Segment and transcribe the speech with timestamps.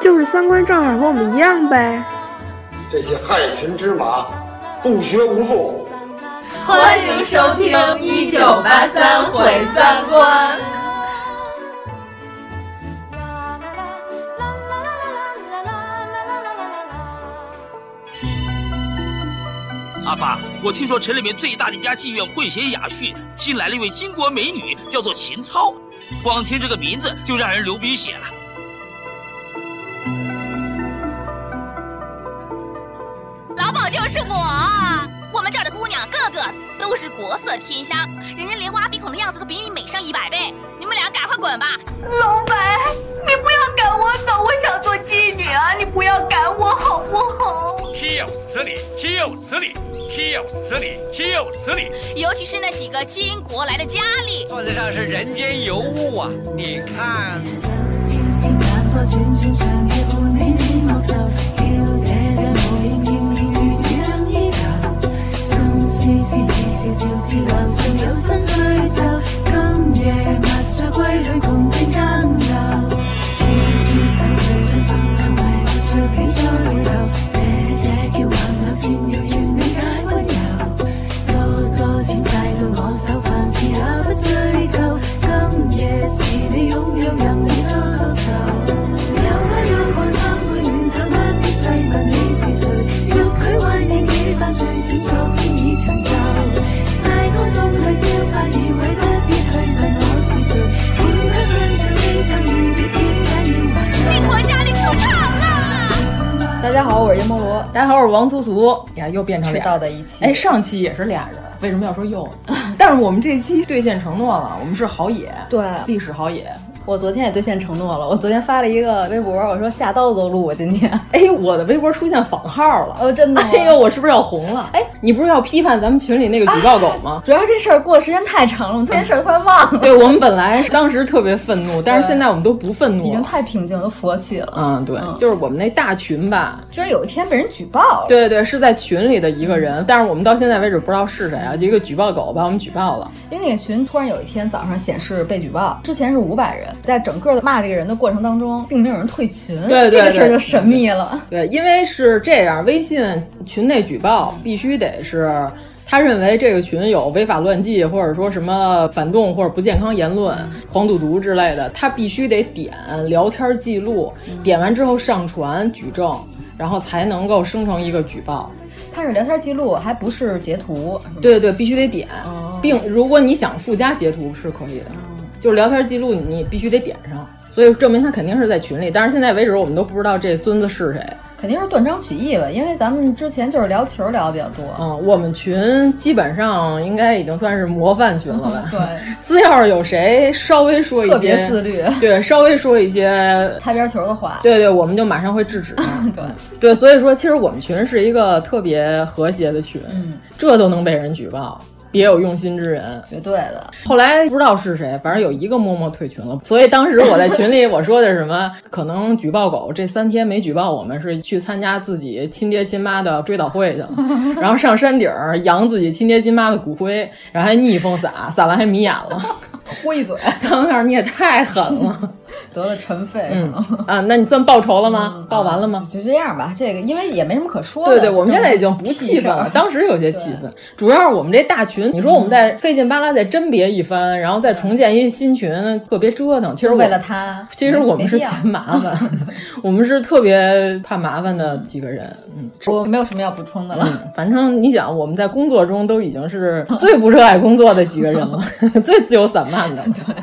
[0.00, 2.02] 就是三观正好和我们一样呗。
[2.90, 4.26] 这些害群之马，
[4.82, 5.86] 不学无术。
[6.66, 10.58] 欢迎收听《一九八三毁三观》。
[20.06, 25.74] 阿爸，我听说城里面最大的一家妓院混血雅婿，新来了一位巾帼美女，叫做秦操。
[26.22, 28.39] 光听这个名字就让人流鼻血了。
[33.90, 34.36] 就是我，
[35.32, 36.40] 我们这儿的姑娘个个
[36.78, 40.54] 都是国色天香，人家连挖鼻孔的样子都比你美上一百倍。
[40.78, 41.66] 你们俩赶快滚吧！
[42.20, 42.78] 老板，
[43.26, 45.74] 你不要赶我走，我想做妓女啊！
[45.74, 47.92] 你不要赶我好不好？
[47.92, 48.78] 岂有此理！
[48.96, 49.74] 岂有此理！
[50.08, 50.98] 岂有此理！
[51.12, 51.90] 岂有此理！
[52.14, 56.30] 尤其是那几个金国来的佳丽，算得上是人间尤物啊！
[56.56, 57.42] 你看。
[66.30, 68.54] 是自笑笑自留，笑有心追
[68.90, 68.98] 就。
[69.46, 69.52] 今
[70.04, 70.06] 夜
[70.38, 72.49] 默在归里共听更。
[106.70, 107.60] 大家好，我是阎摩罗。
[107.72, 108.78] 大家好，我是王苏苏。
[108.94, 110.24] 呀，又变成迟到的一期。
[110.24, 112.28] 哎，上期也是俩人，为什么要说又？
[112.78, 116.48] 但是我们这期兑现承诺了，我们是好野，对，历史好野。
[116.86, 120.90] 我昨天也兑现承诺了，我昨天发了一个微博，我说下刀子都录我今天。
[121.12, 123.40] 哎，我的微博出现仿号了，哦，真的。
[123.40, 124.70] 哎呦，我是不是要红了？
[124.72, 127.22] 哎，你不是要批判咱们群里那个举报狗吗？
[127.24, 129.78] 主要这事儿过的时间太长了，这件事儿快忘了。
[129.78, 134.54] 对我们本来当时特别愤怒，但是现在我们都不愤怒，已经太平静，都佛系了。
[134.56, 138.06] 嗯，对，就是我们那大群吧，居然有一天被人举报了。
[138.08, 143.10] 对对对，是在群里的一个人，但是我们到现在为止不知道是谁啊，就一个举报狗把我们举报了。
[143.30, 151.20] 因为那个群突然有一天早上显示被举报，之前是五百人，在整个的骂这个人的过程当中，并没有人退群，对这个事儿就神秘了。
[151.30, 153.04] 对，因为是这样，微信
[153.46, 155.32] 群内举报必须得是
[155.84, 160.36] 他认为这个群有违法乱纪，或者说什么反动或者不健康言论、
[160.70, 162.72] 黄赌毒之类的，他必须得点
[163.08, 166.16] 聊天记录，点完之后上传举证，
[166.56, 168.50] 然后才能够生成一个举报。
[168.92, 171.00] 它是聊天记录，还不是截图。
[171.20, 172.08] 对对对，必须得点，
[172.62, 174.86] 并如果你想附加截图是可以的，
[175.40, 177.26] 就是聊天记录你必须得点上。
[177.52, 181.04] 所以证明他肯定是在群里，但是现在为止我们都不知道这孙子是谁，
[181.36, 182.48] 肯定是断章取义吧？
[182.48, 188.64] 因为咱们之前就是聊球聊的比较多，嗯，我们群基本上应该已经算是模范群了吧？
[188.70, 188.80] 对，
[189.26, 193.10] 只要是有谁稍微说一些特别自律，对，稍微说一些
[193.58, 195.74] 擦边球的话，对对，我们就马上会制止。
[196.14, 196.24] 对
[196.60, 201.60] 对，所以说其实我们群是一个特别和谐的群，嗯，这都能被人举报。
[201.90, 203.70] 别有用心之人，绝对的。
[203.84, 206.38] 后来不知道是谁，反正有一个默默退群了。
[206.44, 213.90] 所以当时我在群里我说的什么， 可能举报狗这三天没举报我们，是去参加自己亲爹亲妈的追悼会去了，
[214.40, 215.10] 然后上山顶
[215.44, 219.20] 扬自己亲爹亲妈的骨灰，然后还逆风撒，撒完还迷眼了，
[219.82, 220.16] 呼一嘴。
[220.48, 222.12] 当面你也太狠了，
[222.54, 223.30] 得了尘肺。
[223.32, 223.52] 嗯
[223.86, 225.26] 啊，那你算报仇了吗？
[225.28, 225.82] 报完了吗？
[225.90, 227.92] 就这样吧，这个因为也没什么可说的。
[227.92, 231.90] 对对，我们现在已经不气愤了，当时有些气愤，主要是我们这大群。
[231.92, 235.50] 你说我们在费劲巴拉再甄别一番，然后再重建一新群，
[235.88, 236.54] 特别折腾。
[236.56, 239.10] 其实为了他，其实我们是嫌麻烦，
[239.62, 242.04] 我们是特别怕麻烦的几个人。
[242.36, 243.88] 嗯，我没有什么要补充的了。
[244.14, 248.40] 反正你想，我们在工作中都已经是最不热爱工作的几个人了，
[248.84, 249.82] 最自由散漫的。
[249.84, 250.14] 对。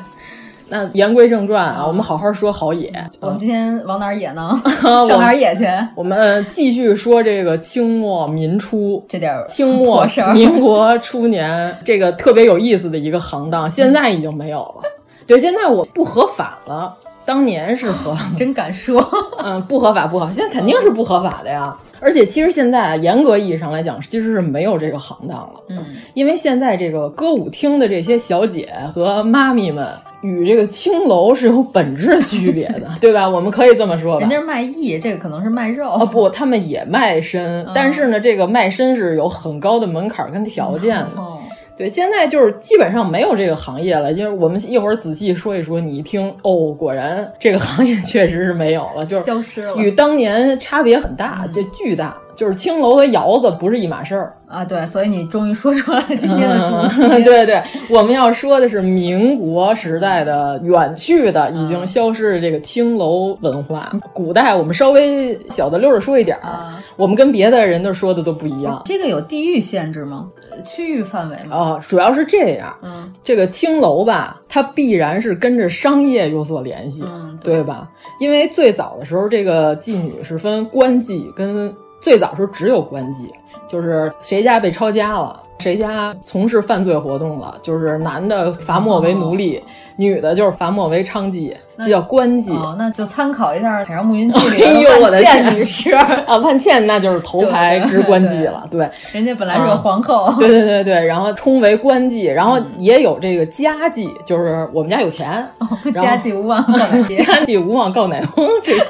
[0.69, 2.91] 那言归正传啊，我们好好说好野。
[3.19, 4.61] 我们今天往哪儿野呢？
[4.81, 5.65] 上哪儿野去？
[5.95, 14.81] 我们继续说这个清末民初这点清末民国初年这个特别有意思的一个行当， 现在已经没有了。
[15.25, 16.95] 对，现在我不合法了。
[17.25, 19.05] 当年是合， 真敢说，
[19.43, 21.75] 嗯，不合法不好，现在肯定是不合法的呀。
[21.99, 25.61] 而且其实现在啊严格意义上来讲，其实是没有这个行当了。
[25.69, 29.87] 嗯，因为现在这个歌舞厅的这些小姐和妈咪们。
[30.21, 33.29] 与这个青楼是有本质区别的， 对吧？
[33.29, 34.21] 我们可以这么说吧。
[34.21, 35.91] 人家是卖艺，这个可能是卖肉。
[35.91, 41.09] 啊，不，他们也卖身，嗯、但是呢，这个卖身是有很高的门槛跟条件的。
[41.17, 41.36] 哦、
[41.77, 44.13] 对，现在就是基本上没有这个行业了。
[44.13, 52.17] 就是我们一会儿仔细说一说，你一听，哦，果然这个行业 确实是没有了，就是消失了，与当年差别很大，嗯、就巨大。
[52.37, 57.01] 就是青楼和窑子不是一码事儿啊，对，所以你终于说出来今天的主题。
[57.01, 63.91] 嗯、 对对，我们要说的是民国时代的远去的、已经消失的这个青楼文化。
[64.13, 68.81] 古代我们稍微小的溜着说一点儿，啊、我们跟别的人都说的都不一样。
[68.85, 70.29] 这个有地域限制吗？
[70.63, 71.57] 区域范围吗？
[71.57, 72.73] 啊，主要是这样。
[72.83, 77.03] 嗯，这个青楼吧，它必然是跟着商业有所联系，
[77.41, 77.89] 对吧？
[78.19, 81.73] 因为最早的时候，这个妓女是分官妓跟。
[81.99, 83.29] 最早时候只有官妓，
[83.67, 89.63] 就是谁家被抄家了，谁家从事犯罪活动了，就是男的罚没为奴隶，哦、
[89.97, 92.53] 女的就是罚没为娼妓，这叫官妓。
[92.53, 95.93] 哦，那就参考一下《海上牧云记》里的 万茜女士。
[96.25, 108.85] 啊，万茜那就是头牌之官妓了，对，人家本来是个皇后， 啊、对对对对，然后充为官妓，然后也有这个家妓，就是我们家有钱，哦、家妓无望告乃翁，家妓无望告乃翁，这个。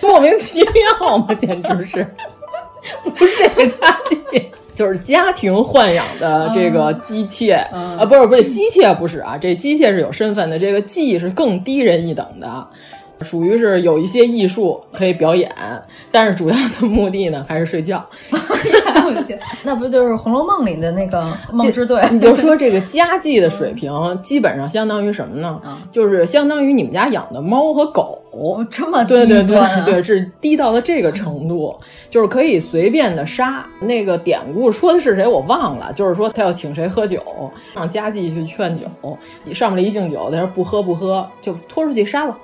[0.02, 2.06] 莫名其妙嘛，简直是。
[3.04, 4.44] 不是这个家妓，
[4.74, 12.66] 就是家庭豢养的这个姬妾、嗯、啊，不是不是姬妾不是啊，这姬妾是有身份的，这个妓是更低人一等的。
[13.22, 15.50] 属于是有一些艺术可以表演，
[16.10, 18.04] 但是主要的目的呢还是睡觉。
[19.64, 22.02] 那不就是《红楼梦》里的那个梦之队？
[22.10, 23.92] 你就说这个家妓的水平，
[24.22, 25.60] 基本上相当于什么呢？
[25.64, 28.18] 嗯、 就是相当于你们家养的猫和狗。
[28.34, 31.78] 哦、这么对对对啊、对，是低到了这个程度，
[32.08, 33.62] 就是可以随便的杀。
[33.78, 37.20] 那个典故说的是谁我忘了，就是说他要请谁喝酒，
[37.74, 38.86] 让家妓去劝酒，
[39.52, 42.34] 上面了一敬酒，他说不喝不喝，就拖出去杀了。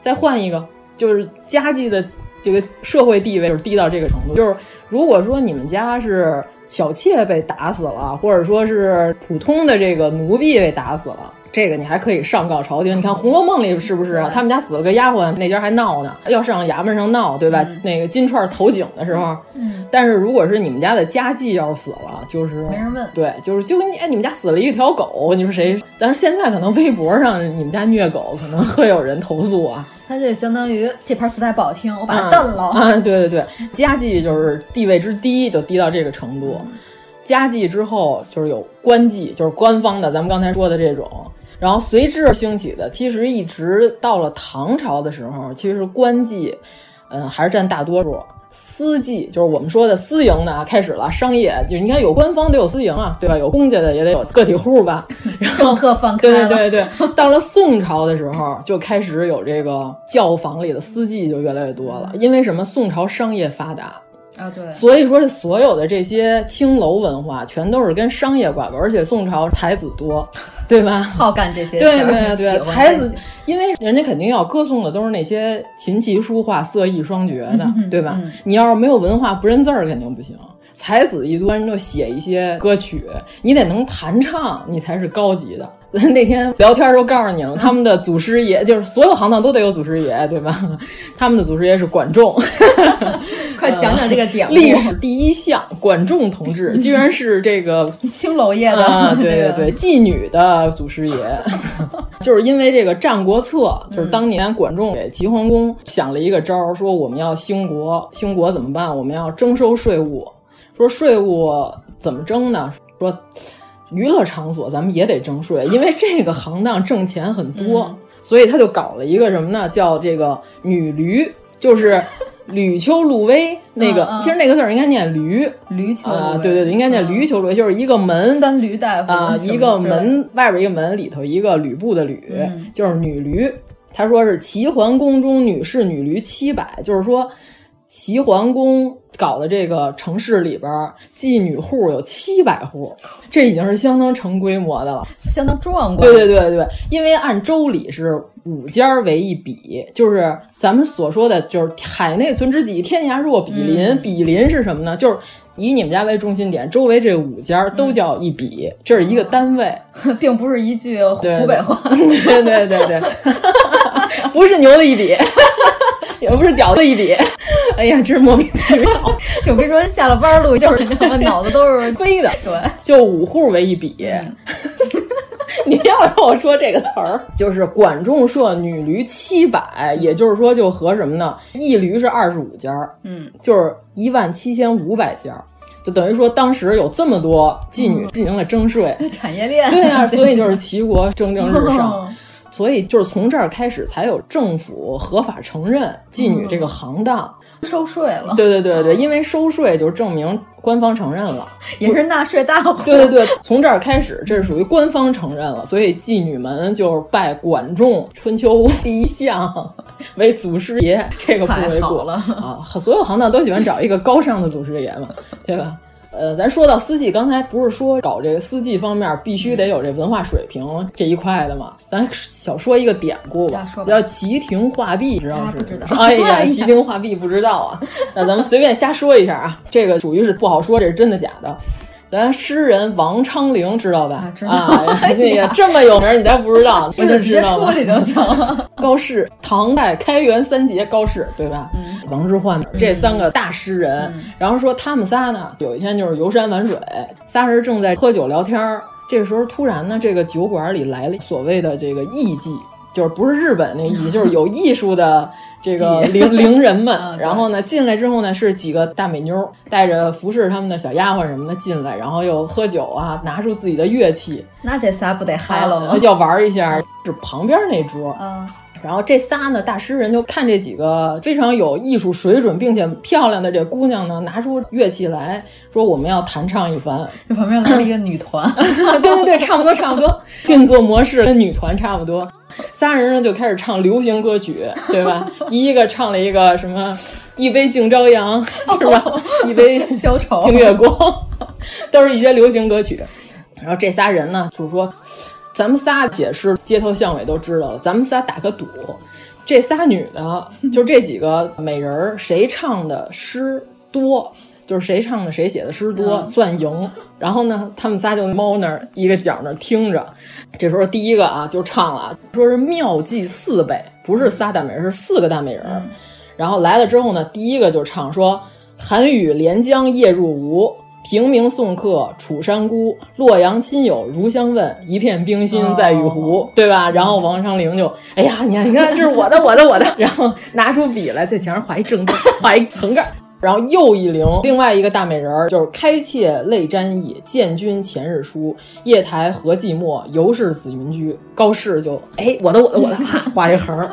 [0.00, 0.64] 再换一个，
[0.96, 2.04] 就是家计的
[2.42, 4.34] 这个社会地位就是低到这个程度。
[4.34, 4.54] 就是
[4.88, 12.94] 如果说你们家是小妾被打死了，或者说是普通的这个奴婢被打死了，这个你还可以上告朝廷。
[12.98, 14.30] 你看《红楼梦》里是不是啊？
[14.30, 17.64] 他们家死了个丫鬟，那家还闹呢，要上衙门上闹，对吧？
[17.66, 25.82] 嗯、那个金钏投井的时候，嗯，但是如果是你们家的家妓要是死了，就是没人问，对，就是就你哎，你们家死了一条狗，你说谁？
[25.98, 29.88] 但是现在可能微博上你们家虐狗，可能会有人投诉啊。
[30.06, 32.64] 它就相当于这盘磁带不好听，我把它蹬了。
[32.64, 36.60] 啊、嗯，对对对，家妓就是地位之低，就低到这个程度。
[36.66, 36.72] 嗯、
[37.24, 41.08] 家妓之后就是有官妓，就是官方的，咱们刚才说的这种。
[41.58, 46.54] 然后随之而兴起的，其实一直到了唐朝的时候，其实官妓，
[47.10, 48.18] 嗯，还是占大多数。
[48.48, 51.10] 私妓就是我们说的私营的啊，开始了。
[51.10, 53.36] 商业就是你看有官方得有私营啊，对吧？
[53.36, 55.06] 有公家的也得有个体户吧。
[55.38, 62.10] 然后政策放开对对对对，到了宋朝的时候，就开始有这个教坊里的私妓就越来越多了。
[62.14, 62.64] 因为什么？
[62.64, 64.00] 宋朝商业发达。
[64.38, 70.28] 啊，对，所以说所有的这些青楼文化全都是跟商业挂钩，而且宋朝才子多，
[70.68, 71.00] 对吧？
[71.02, 73.14] 好干这些事对对对，才子，
[73.46, 78.18] 因为人家肯定要歌颂的都是那些琴棋书画、色艺双绝的，嗯、对吧？
[78.22, 80.36] 嗯、你要是没有文化，不认字儿，肯定不行。
[80.74, 83.06] 才子一端就写一些歌曲，
[83.40, 85.66] 你得能弹唱，你才是高级的。
[86.12, 90.54] 那天聊天都告诉你了，他们的祖师爷就是所有行当都得有祖师爷，对吧？
[91.16, 92.36] 他们的祖师爷是管仲。
[93.56, 94.54] 快讲讲这个典故。
[94.54, 101.16] 历史第一项，管仲同志 居然是这个青楼业的，啊、 对对对，妓女的祖师爷。
[102.20, 103.58] 就是因为这个《战国策》，
[103.94, 108.96] 就是当年管仲给齐桓公想了一个招儿，说我们要兴国，兴国怎么办？
[108.96, 110.26] 我们要征收税务。
[110.76, 111.52] 说税务
[111.98, 112.72] 怎么征呢？
[112.98, 113.16] 说
[113.90, 119.68] 娱乐场所咱们也得征税，因为这个行当挣钱很多，嗯、所以他就搞了一个什么呢？
[119.68, 122.02] 叫这个女驴，就是
[122.48, 124.18] 吕秋露威那个，嗯。
[124.18, 128.34] 嗯、其实那个字儿应该念驴，驴秋啊，对对对，应该念驴秋露威，就是一个门。
[128.34, 133.50] 三驴大夫啊，一个门外边一个门里头一个吕布的吕，嗯、就是女驴。
[133.92, 137.26] 他说是齐桓公中女士女驴七百，就是说
[137.88, 138.96] 齐桓公。
[139.18, 140.70] 搞的这个城市里边，
[141.16, 142.94] 妓女户有七百户，
[143.30, 146.06] 这已经是相当成规模的了，相当壮观。
[146.06, 153.86] 对对对对，因为按周礼是五家为一比，就是咱们所说的，就是海内存知己，天涯若比邻。
[153.86, 154.94] 嗯、比邻是什么呢？
[154.94, 155.16] 就是
[155.56, 159.74] 以你们家为中心点，周围这五家都叫一比，嗯、这是一个单位，
[160.20, 161.80] 并不是一句湖北话。
[161.88, 163.00] 对对对对。
[164.32, 165.18] 不是牛的一笔，也
[166.34, 167.14] 不是屌的一笔。
[167.76, 168.90] 哎呀，真是莫名其妙。
[169.44, 172.30] 就我跟你说，下了班路就是他妈脑子都是 飞的。
[172.42, 172.52] 对，
[172.82, 173.94] 就五户为一笔。
[175.64, 181.36] 你要让我说这个词儿，就是管仲社女驴七百，也就是说，就和什么呢？
[181.54, 185.32] 一驴是二十五家，嗯，就是一万七千五百家，
[185.84, 189.70] 就等于说当时有这么多妓女进行了征税，产业链。
[189.70, 192.08] 对啊， 所以就是齐国蒸蒸日上。
[192.56, 197.30] 所以就是从这儿开始，才有政府合法承认妓女这个行当，
[197.64, 198.32] 收税了。
[198.34, 201.46] 对对对对，因为收税就证明官方承认了，
[201.78, 202.82] 也是纳税大户。
[202.82, 209.74] 对对对，从这儿开始，这是属于官方承认了，所以妓女们就是拜管仲，春秋第一相
[210.14, 212.64] 为祖师爷，这个不为过了啊。
[212.80, 215.10] 所有行当都喜欢找一个高尚的祖师爷嘛，
[215.44, 215.76] 对吧？
[216.18, 221.74] 呃，咱说到司机，刚才不是说搞这个司机方面必须得有这文化水平这一块的吗？
[221.88, 225.58] 咱小说一个典故吧，叫齐亭画壁，知道是？
[225.58, 225.86] 不知道。
[225.98, 227.80] 哎呀，齐亭画壁不知道啊？
[228.14, 231.56] 那咱们随便瞎说一下啊，这个属于是不好说，这是真的假的。
[232.10, 234.32] 咱诗人王昌龄知道吧？
[234.34, 234.52] 知道。
[235.18, 238.68] 那个这么有名，你再不知道， 我就直接出去就行了。
[238.76, 241.70] 高适，唐代开元三杰，高适对吧？
[241.74, 242.08] 嗯。
[242.10, 246.78] 王之涣这三个大诗人，然后说他们仨呢，有一天就是游山玩水，
[247.26, 252.56] 仨人正在喝酒聊天儿，这个时候突然呢，这个酒馆里来了所谓的这个艺妓，
[252.94, 255.28] 就是不是日本那艺，就是有艺术的。
[255.74, 265.98] 这个伶伶 人们，然后呢进来之后呢是几个大美妞带着服侍他们的小丫鬟什么的进来，然后又喝酒啊，拿出自己的乐器，那这仨不得嗨了吗？
[266.00, 268.16] 要玩一下，是旁边那桌。
[268.20, 268.48] 嗯，
[268.86, 277.04] 然后这仨呢大诗人就看这几个非常有艺术水准并且漂亮的这姑娘呢，拿出乐器来说我们要弹唱一番。
[277.28, 278.48] 这 旁边来了一个女团，
[279.02, 282.30] 对对对，差不多差不多，运作模式跟女团差不多。
[282.72, 284.54] 仨人呢就开始唱流行歌曲，
[284.86, 285.28] 对吧？
[285.48, 286.96] 第一个唱了一个什么
[287.36, 288.40] “一杯敬朝阳”
[288.78, 289.04] 是吧？
[289.48, 290.88] 一杯消愁敬月光，
[291.90, 293.02] 都是一些流行歌曲。
[293.56, 294.90] 然后这仨人呢，就是说，
[295.56, 297.78] 咱们仨解释，街头巷尾都知道了。
[297.78, 298.66] 咱们仨打个赌，
[299.46, 304.30] 这仨女的， 就这几个美人儿，谁唱的诗多，
[304.66, 306.90] 就是谁唱的谁写的诗多，算赢。
[307.18, 310.06] 然后呢，他们仨就猫那儿一个角那儿听着。
[310.58, 315.64] 这时候第一个啊就唱了，说是妙计四倍，不是仨大美人，是四个大美人。
[316.36, 318.38] 然后来了之后呢，第一个就唱说
[318.76, 320.70] ：“寒雨连江夜入吴，
[321.08, 322.98] 平明送客楚山孤。
[323.14, 326.90] 洛阳亲友如相问，一片冰心在玉壶。”对吧？
[326.90, 327.86] 然后王昌龄就
[328.16, 329.86] ：“哎呀，你看，你看，这是我的，我的，我的。
[329.96, 333.06] ”然后拿出笔来，在墙上画一正字， 画一层盖。
[333.38, 341.16] 然后又一灵，另外一个大美人儿就是开妾泪沾衣，见君前日书，夜台何寂寞，犹是紫云居。
[341.34, 342.96] 高适就哎，我的我的我的，
[343.32, 343.88] 画一横，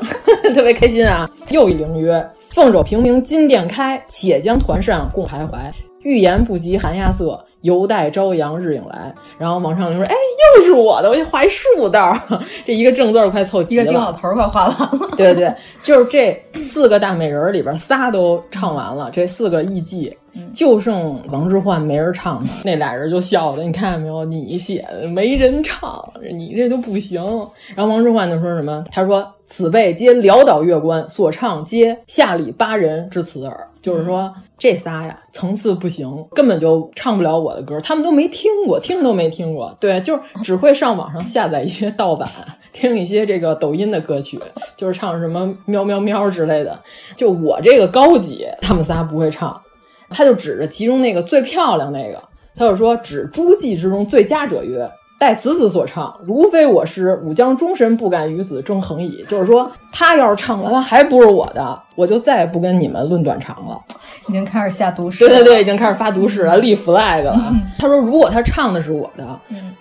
[0.55, 1.29] 特别开心啊。
[1.49, 5.57] 又一灵曰：凤肘平明金殿开，且将团扇共徘徊。
[6.03, 9.13] 欲言不及韩亚瑟，犹待朝阳日影来。
[9.37, 10.15] 然后王昌龄说：“哎，
[10.57, 12.17] 又是我的，我就画一竖道，
[12.63, 13.83] 这一个正字快凑齐了。
[13.83, 15.09] 一个丁老头快画完了。
[15.17, 20.13] 对对，就是这四个大美人里边仨都唱完了，这四个艺妓
[20.53, 24.23] 就剩王之涣没人唱了，那俩人就笑的，你看见没有？
[24.25, 26.03] 你写的没人唱，
[26.33, 27.21] 你这就不行。
[27.75, 28.83] 然后王之涣就说什么？
[28.91, 39.75] 他说：“此辈皆潦倒乐官，所唱皆下里巴人之词耳。”就是说这仨呀，层次不行，根本就唱不了我的歌，他们都没听过，听都没听过。
[39.79, 42.27] 对，就是只会上网上下载一些盗版，
[42.71, 44.39] 听一些这个抖音的歌曲，
[44.75, 46.77] 就是唱什么喵喵喵之类的。
[47.15, 49.59] 就我这个高级，他们仨不会唱。
[50.09, 52.21] 他就指着其中那个最漂亮那个，
[52.55, 59.23] 他就说：“指诸妓之中最佳者曰。”待此子所唱，如非我师，吾将终身不敢与子争衡矣。
[59.25, 63.79] 就是说，他要是唱完了还不是我的，我就再也不跟你们论短长了。
[64.27, 67.37] 已经开始下毒誓，对对对，已经开始发毒誓了，立 flag 了。
[67.77, 69.27] 他说，如果他唱的是我的，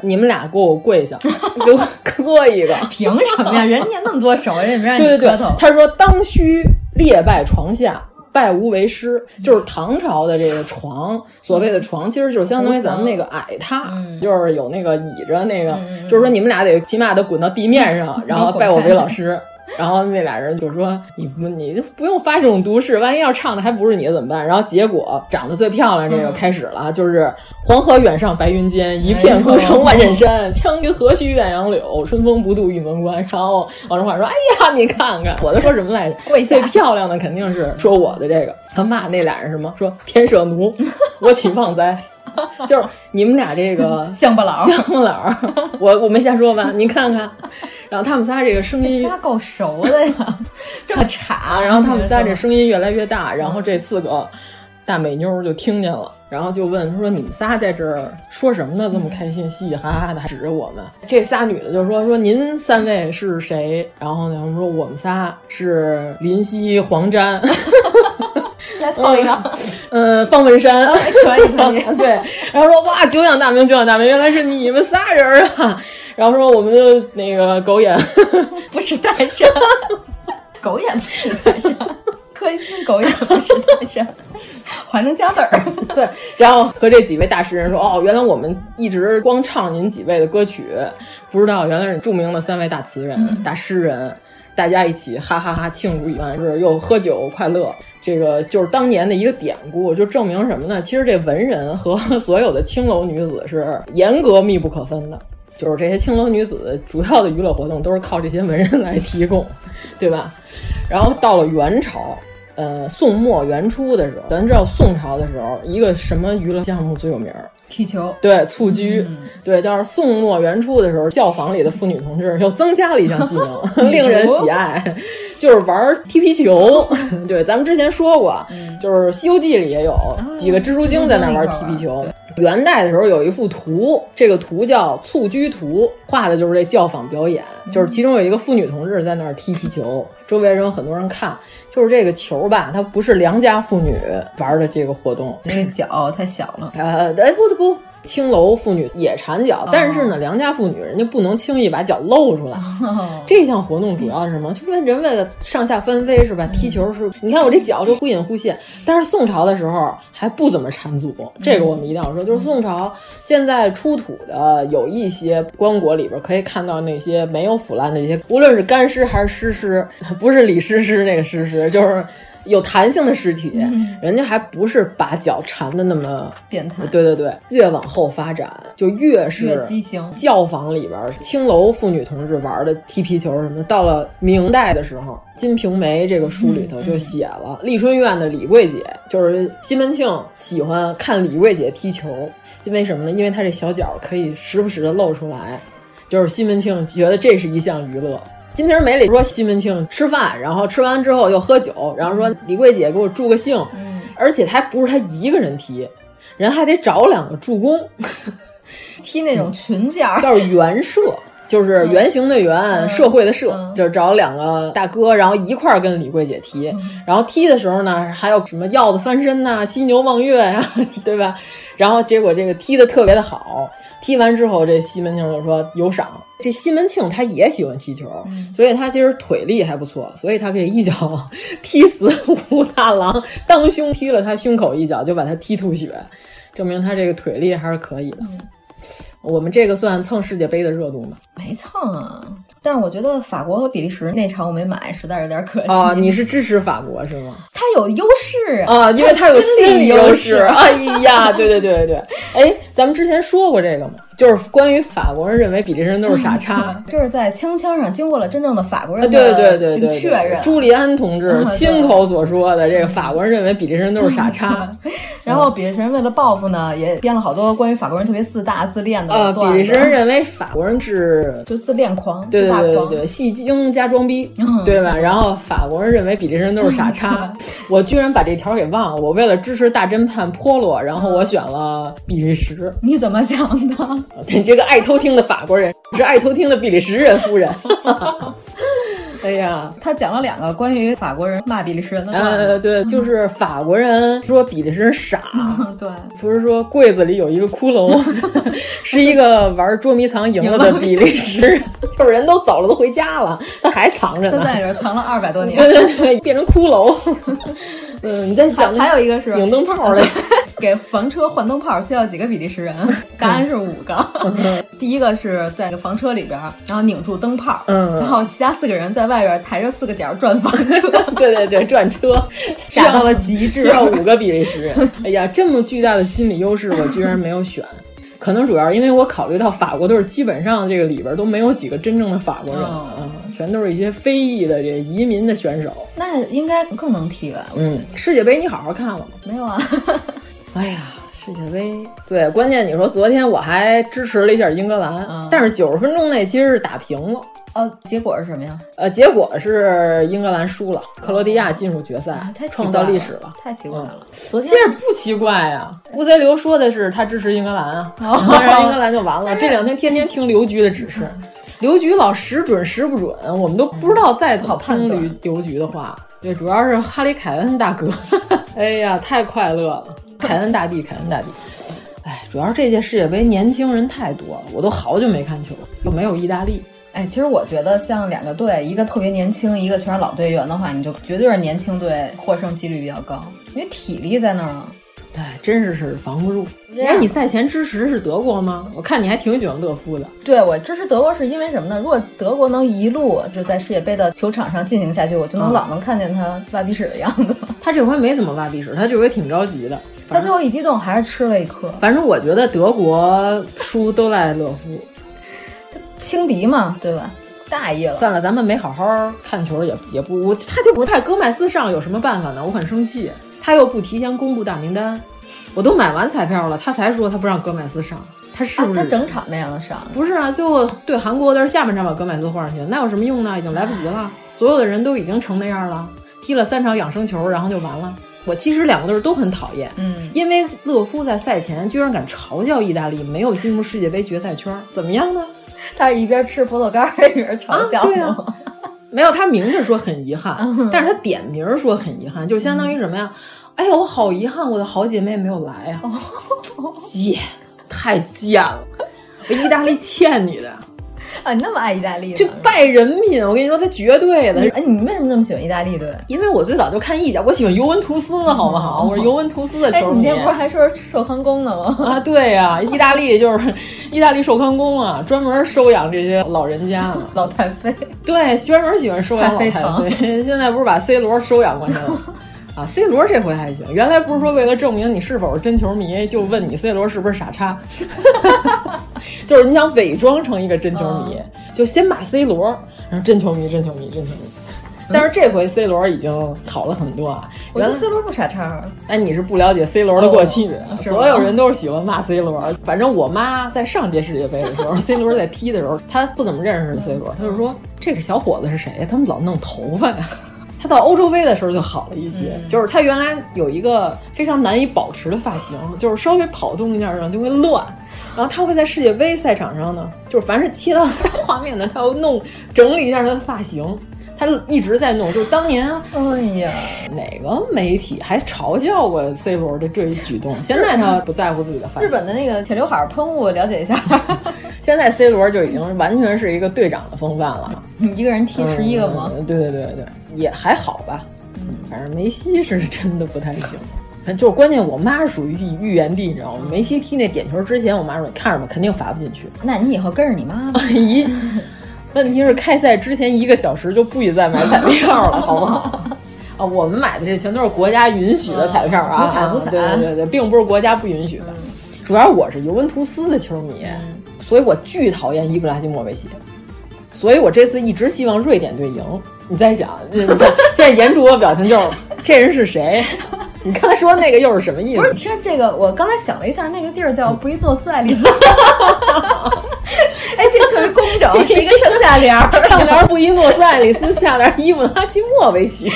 [0.00, 1.18] 你们俩给我跪下，
[1.64, 2.75] 给我 磕一个。
[2.90, 3.64] 凭什么呀？
[3.64, 5.18] 人家那么多手，人也没让你磕头。
[5.18, 6.62] 对对对，他说当须
[6.96, 8.02] 列拜床下。
[8.34, 13.82] 拜吾为师，就是唐朝的这个床，所谓的床，其实就是相当于咱们那个矮榻，
[14.22, 19.38] 就是有那个倚着那个，就是说你们俩得起码得滚到地面上， 然后拜我为老师。
[19.79, 27.33] 然后那俩人就说：“你不，你不用发这种毒誓，万一要唱的还不是你怎么办？”然后结果长得最漂亮这个开始了，就是
[27.64, 30.52] 黄河远上白云间，一片孤城万仞山。
[30.52, 33.17] 羌笛何须怨杨柳，春风不度玉门关。
[33.31, 36.17] 然后王春华说：“哎呀，你看看，我都说什么来着？
[36.45, 38.55] 最漂亮的肯定是说我的这个。
[38.75, 39.73] 他骂那俩人什么？
[39.76, 40.75] 说天舍奴，
[41.21, 41.99] 我岂忘哉？
[42.67, 45.35] 就是你们俩这个 乡巴佬，乡巴佬，
[45.79, 46.71] 我我没瞎说吧？
[46.75, 47.31] 您看看，
[47.89, 50.39] 然后他们仨这个声音，仨够熟的呀，
[50.87, 51.61] 这么差。
[51.61, 54.29] 然后他们仨这声音越来越大，然后这四个
[54.85, 58.91] 大美妞就听见了，然后就问他说：“你们仨在这儿说什么呢？
[58.93, 67.41] 这么开心，嘻嘻哈哈的，还指着我们。”这仨女的就说：“说您三位是谁？”然后呢，他们说：“我们仨是林夕、黄沾。”
[68.83, 69.43] 再凑一个，
[69.91, 70.87] 嗯，方文山，
[71.25, 72.09] 可以可 以，对，
[72.53, 75.81] 然后说哇，久仰大名，久仰大名，原来是你们仨人啊！
[76.17, 77.97] 然后说我们就那个狗眼
[78.73, 79.49] 不是大象，
[80.61, 81.73] 狗眼不是大象，
[82.35, 84.05] 柯心狗眼不是大象，
[84.91, 85.62] 还能加字儿。
[85.95, 90.67] 对，然后和这几位大诗人说，哦，原来我们一直光唱您几位的歌曲，
[91.31, 94.15] 不知道原来是著名的三位大词人、嗯、大诗人。
[94.54, 97.75] 大家一起哈哈哈庆祝一番，是又喝酒快乐。
[98.02, 100.82] 这个就是当年的一个典故，就证明什么呢？
[100.82, 105.18] 其实这文人和所有的青楼女子是严格密不可分的。
[105.56, 109.47] 就是这些青楼女子主要的娱乐活动都是靠这些文人来提供，
[109.99, 110.35] 对吧？
[110.90, 112.18] 然后到了元朝，
[112.56, 117.32] 呃，宋末元初的时候，咱知道宋朝的时候，一个什么娱乐项目最有名？
[117.73, 119.62] 踢球，对，蹴鞠，嗯、对。
[119.62, 124.83] 但是宋末元初的时候，教坊里的妇女同志 又增加了一项技能， 令人喜爱，
[125.38, 126.87] 就是玩踢皮球。
[127.26, 129.97] 对，咱们之前说过，嗯、就是《西游记》里也有
[130.38, 132.05] 几个蜘蛛精在那玩踢皮球。
[132.37, 141.37] 元代的时候有一幅图，这个图叫《蹴鞠图》，画的就是这教坊表演，就是其中有一个妇女同志在那儿踢皮球，周围人有很多人看。
[141.71, 143.95] 就是这个球吧，它不是良家妇女
[144.39, 146.71] 玩的这个活动，那个脚太小了。
[146.77, 152.59] 呃，哎，不不，青楼妇女也缠脚，但是呢，良家妇女人家不能轻易把脚露出来。
[153.26, 154.52] 这项活动主要是什么？
[154.52, 156.47] 就是人为了上下翻飞是吧？
[156.52, 158.59] 踢球是，你看我这脚就忽隐忽现。
[158.85, 162.25] 但是宋朝的时候还不怎么缠足，这个我们一定要说。
[162.25, 162.92] 就是宋朝
[163.23, 169.87] 现在出土的有一些棺椁里边可以看到那些没有腐烂的这些，无论是干尸还是湿尸，
[170.18, 172.04] 不是李师师那个湿尸，就是。
[172.44, 176.87] 有弹性的尸体，嗯、人家还不是把脚缠的那么变态。
[176.87, 180.02] 对对对，越往后发展就越是越畸形。
[180.12, 192.28] 教坊里边青楼妇女同志玩的踢皮球什么的，到了明代的时候，《金瓶梅》这个书里头就写了，丽春院的李桂姐就是西门庆喜欢看李桂姐踢球，
[192.64, 193.11] 因为什么呢？
[193.11, 195.61] 因为她这小脚可以时不时的露出来，
[196.09, 198.16] 就是西门庆觉得这是一项娱乐。
[198.53, 205.88] 《金瓶梅》里说西门庆吃饭，然后吃完之后又喝酒，然后说李桂姐给我助个兴，嗯、而且他还不是他一个人踢，
[206.37, 207.88] 人还得找两个助攻，
[209.03, 211.01] 踢那种群架， 叫圆社，
[211.53, 221.35] 就是圆形的圆，嗯、社会的社，就是找两个大哥，然后一块儿跟李桂姐踢，嗯、然后踢的时候呢，还有什么鹞子翻身呐、 犀牛望月呀、啊， 对吧？
[221.77, 226.19] 然后结果这个踢的特别的好，踢完之后，这西门庆就说有赏。
[226.38, 231.29] 这西门庆他也喜欢踢球，嗯、所以他其实腿力还不错，所以他可以一脚
[231.61, 232.11] 踢死
[232.49, 235.93] 武大郎，当胸踢了他胸口一脚，就把他踢吐血，
[236.55, 238.21] 证明他这个腿力还是可以的。
[239.24, 241.16] 嗯、我们这个算蹭世界杯的热度吗？
[241.37, 242.22] 没蹭啊。
[242.64, 245.66] 但是我觉得法国和比利时那场我没买，实在有点可惜。
[245.66, 247.37] 啊，你是支持法国是吗？
[247.52, 250.37] 他有优势啊，因为他有心理优势。
[250.37, 251.96] 哎呀，对对对对对，
[252.35, 260.40] 哎，咱们之前说过这个嘛，就是关于法国人认为比利时人都是傻叉， 就是在枪枪上经过了真正的法国人的对对对对确认。
[260.40, 264.70] 朱利安同志亲口所说的，这个法国人认为比利时人都是傻叉。
[265.24, 269.32] 然后比利时人为了报复呢，也编了好多关于法国人特别自大自恋的呃。
[269.32, 274.32] 比利时人认为法国人是就自恋狂，对对对对，戏精加装逼，
[274.64, 274.96] 对吧？
[274.96, 277.32] 然后法国人认为比利时人都是傻叉。
[277.68, 279.02] 我居然把这条给忘了。
[279.02, 282.72] 我为了支持大侦探波洛，然后我选了比利时。
[282.80, 283.74] 你怎么想的？
[284.29, 287.48] 你这个爱偷听的法国人是爱偷听的比利时人夫人。
[289.25, 292.12] 哎呀，他讲了两个关于法国人骂比利时人的。
[292.12, 295.22] 呃，对， 就是法国人说比利时人傻，
[295.79, 295.88] 对，
[296.20, 298.03] 不是说柜子里有一个骷髅，
[298.83, 301.62] 是一个玩捉迷藏赢了的比利时人，
[301.96, 306.92] 就是人都走了，都回家了，他还藏着呢，他在这儿藏了二百多年，对对对，变成骷髅。
[308.03, 310.05] 嗯，你再讲，还有一个是拧灯泡的，
[310.59, 312.75] 给房车换灯泡需要几个比利时人？
[313.19, 314.07] 答案是五个。
[314.79, 322.21] 第一个是在个房车里边，然后拧住灯泡，嗯，然后其他四个人在外边抬着四个角转房车， 对对对，转车，
[322.75, 324.91] 达到了极致，需要五个比利时人。
[325.05, 327.65] 哎呀，这么巨大的心理优势，我居然没有选。
[328.19, 335.88] 可能主要因为我考虑到法国队基本上这个里边都没有几个真正的法国人啊、哦，全都是一些非裔的这移民的选手。
[335.97, 337.47] 那应该更能踢吧？
[337.57, 339.07] 嗯，世界杯你好好看了吗？
[339.25, 339.61] 没有啊。
[340.55, 340.79] 哎呀，
[341.12, 347.21] 世界杯对，关键你说昨天我还支持了一下英格兰，嗯、但是九十分钟内其实是打平了。
[347.55, 348.59] 哦，结果是什么呀？
[348.77, 353.97] 呃，结果是英格兰输了，克罗地亚进入决赛，啊、创造历史了，太奇怪了。
[354.01, 359.35] 嗯、昨天这不奇怪呀、啊，乌贼刘说的是他支持英格兰啊，哦、然后英格兰就完了。
[359.41, 361.01] 这两天天天听刘局的指示，
[361.61, 365.97] 刘局老时准时不准，我们都不知道再怎么听刘刘局的话。
[366.23, 367.91] 对，主要是哈里凯恩大哥，
[368.57, 369.85] 哎呀，太快乐了，
[370.22, 371.26] 凯恩大帝，凯恩大帝。
[372.04, 375.54] 哎，主要是这届世界杯年轻人太多了，我都好久没看球，
[375.85, 376.62] 又没有意大利。
[376.92, 384.66] 哎，其实我觉得像两个队，一个特别年轻，一个全是老队员的话，你就绝对是年轻队获胜几率比较高，因为体力在那儿啊。
[385.12, 386.46] 对，真是是防不住。
[386.81, 388.66] 哎，你赛前支持是德国吗？
[388.75, 390.07] 我看你还挺喜欢勒夫的。
[390.25, 391.79] 对，我支持德国是因为什么呢？
[391.79, 397.37] 如果德国能一路就在世界杯的球场上进行下去，我就能老能看见他挖鼻屎的样子。
[397.61, 399.79] 他这回没怎么挖鼻屎，他这回挺着急的。
[400.09, 401.70] 他最后一激动还是吃了一颗。
[401.79, 404.81] 反正我觉得德国输都赖勒夫，
[405.98, 407.11] 轻敌嘛，对吧？
[407.51, 407.92] 大意了。
[407.92, 412.42] 算了，咱们没好好看球，也也不，我他就不派戈麦斯上有什么办法呢？
[412.42, 413.11] 我很生气，
[413.44, 414.98] 他又不提前公布大名单，
[415.52, 417.98] 我都买完彩票了，他才说他不让戈麦斯上，
[418.33, 418.81] 他是不是？
[418.81, 419.83] 啊、他整场没让他上？
[419.92, 423.37] 不是啊，最后对韩国的是下半场把戈麦斯换上去，那有什么用呢？
[423.37, 425.88] 已经来不及了，所有的人都已经成那样了，
[426.22, 427.92] 踢了三场养生球，然后就完了。
[428.24, 435.20] 我其实两个队都很讨厌，嗯，因为勒夫在赛前居然敢嘲笑意大利没有进入世界杯决赛圈，怎么样呢？
[435.76, 438.16] 他一边吃葡萄干一边嘲笑、啊，对啊，
[438.92, 440.37] 没有他明着说很遗憾，
[440.70, 443.11] 但是他点名说很遗憾，就相当于什么呀？
[443.57, 445.83] 哎呀，我好遗憾，我的好姐妹没有来啊！
[446.76, 447.18] 贱，
[447.68, 448.66] 太贱了，
[449.28, 450.52] 意大利 欠你的。
[451.22, 453.22] 啊，你那么爱意大利，就拜人品！
[453.27, 454.40] 我跟你说，他绝对的。
[454.55, 455.88] 哎，你为什么那么喜欢意大利队？
[456.09, 458.87] 因为我最早就看意甲，我喜欢尤文图斯，好不好？
[458.90, 460.07] 我是尤文图斯的球迷。
[460.07, 461.77] 哎，你那不是还说寿康宫呢吗？
[461.85, 463.55] 啊，对呀、啊，意大利就是
[463.90, 467.75] 意大利寿康宫啊，专门收养这些老人家， 老太妃。
[468.05, 469.51] 对，专门喜欢收养老太
[469.88, 470.22] 妃。
[470.25, 471.98] 现在不是把 C 罗收养过去了？
[472.55, 477.59] 啊，C 罗这回还行，原来不是说为了证明你是否是真球迷，就问你 C 罗是不是傻叉，
[479.27, 482.49] 就是你想伪装成一个真球迷，嗯、就先骂 C 罗，
[482.91, 484.19] 然后真球迷，真球迷，真球迷。
[484.93, 486.12] 但是这回 C 罗已经
[486.47, 487.27] 好了很多啊！
[487.55, 492.53] 我觉得 C 罗不傻叉，哎，你是不了解 C 罗的过去，哦、所有人都是喜欢骂 C 罗。
[492.62, 498.87] 反正我妈在上届世界杯的时候， C 罗在踢的时候，她不怎么认识 C 罗，她就说这个小伙子是谁呀？
[498.91, 500.07] 他们老弄头发呀。
[500.62, 507.66] 他到欧洲杯的时候就好了一些，嗯、就是他原来有一个非常难以保持的发型，就是稍微跑动一下上就会乱，
[508.16, 512.22] 然后他会在世界杯赛场上呢，就是凡是切到大画面的，他要弄
[512.55, 513.77] 整理一下他的发型，
[514.16, 515.12] 他一直在弄。
[515.12, 516.53] 就是当年，哎呀，
[516.92, 520.40] 哪个媒体还嘲笑过 C 罗的这一举动？
[520.44, 521.88] 现在他不在乎自己的发型。
[521.88, 523.83] 日本的那个铁刘海喷雾，了解一下。
[524.62, 527.62] 现在 C 罗就已经完全是一个队长的风范了。
[527.77, 529.11] 你 一个人踢十一个吗？
[529.14, 531.05] 嗯、对对对对，也还好吧。
[531.40, 533.59] 嗯，反正梅西是真的不太行。
[534.16, 536.46] 就是关键，我妈是属于预言帝，你知道吗？
[536.51, 540.61] 梅西踢那点球之前，我妈说：“你看着吧，肯定罚不进去。”那你以后跟着你妈吧。
[540.70, 541.07] 一
[541.94, 545.85] 问题是开赛之前一个小时就不许再买彩票了，好不好？
[546.37, 551.27] 啊，我们买的这全都是国家允许的彩票啊，足彩足彩，对对对对，并不是国家不允许的。
[551.85, 553.66] 主要我是尤文图斯的球迷，
[554.33, 556.09] 所以我巨讨厌伊布拉希莫维奇。
[556.90, 558.83] 所以我这次一直希望瑞典队赢。
[559.29, 560.16] 你在想，你看
[560.55, 561.66] 现在严主播表情就是
[562.03, 562.83] 这人是谁？
[563.42, 564.81] 你刚才说那个又是什么意思？
[564.81, 568.09] 不是，其实这个我刚才想了一下，那个地儿叫布宜诺斯艾利斯。
[570.16, 575.71] 哎，这个特别工整，是一个上下联儿，上联布宜诺斯艾利斯，下联伊布拉希莫维奇。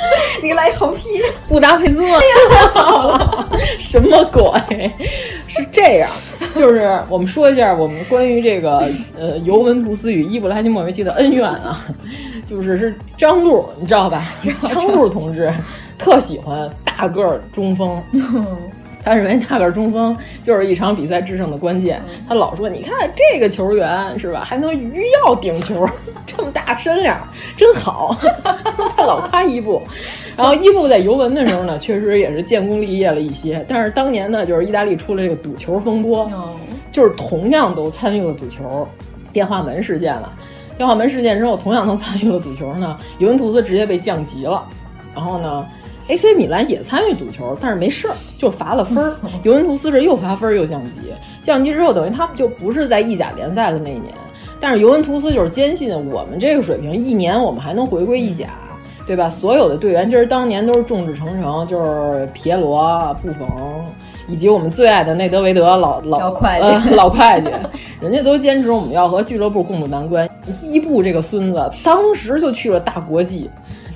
[0.42, 2.00] 你给来一横批，布达佩斯。
[2.74, 4.90] 好了， 什么鬼？
[5.46, 6.08] 是这样，
[6.54, 11.84] 就是我们说一下我们关于这个呃尤文图斯与伊布拉希莫维奇的恩怨啊，
[12.46, 14.32] 就是是张璐，你知道吧？
[14.64, 15.52] 张璐同志
[15.98, 18.02] 特喜欢大个儿中锋。
[19.02, 22.00] 他认为大个中锋就是一场比赛制胜的关键。
[22.28, 25.88] 他老说：“你看这个球员是吧，还能鱼跃顶球，
[26.26, 27.18] 这么大身量，
[27.56, 28.16] 真好。
[28.96, 29.82] ”他老夸伊布。
[30.36, 33.64] 然后伊布在尤文的时候呢，确实也是建功立业了一些。
[33.68, 36.30] 但是当年呢，就是意大利出了这个赌球风波，
[36.92, 38.86] 就是同样都参与了赌球，
[39.32, 40.32] 电话门事件了。
[40.76, 44.64] 电话门事件之后，同样都参与了赌球呢，尤文图斯直接被降级了。
[45.14, 45.66] 然后呢
[46.10, 49.14] ？AC 米兰也参与赌球，但是没事儿，就罚了分儿。
[49.44, 50.98] 尤文图斯是又罚分又降级，
[51.42, 54.12] 降级之后等于他们就不是在意甲联赛的那一年。
[54.58, 58.48] 但是尤文图斯就是坚信我们这个水平，一年我们还能回归意甲，
[59.06, 59.30] 对吧？
[59.30, 63.48] 所有的队员其实当年都是众志成城，就是皮耶罗、布冯、
[64.28, 67.48] 以及我们最爱的内德维德老老老会计、呃、老会计，
[68.00, 70.28] 人家都坚持我们要和俱乐部共度难关。
[70.62, 73.48] 伊布这个孙子当时就去了大国际，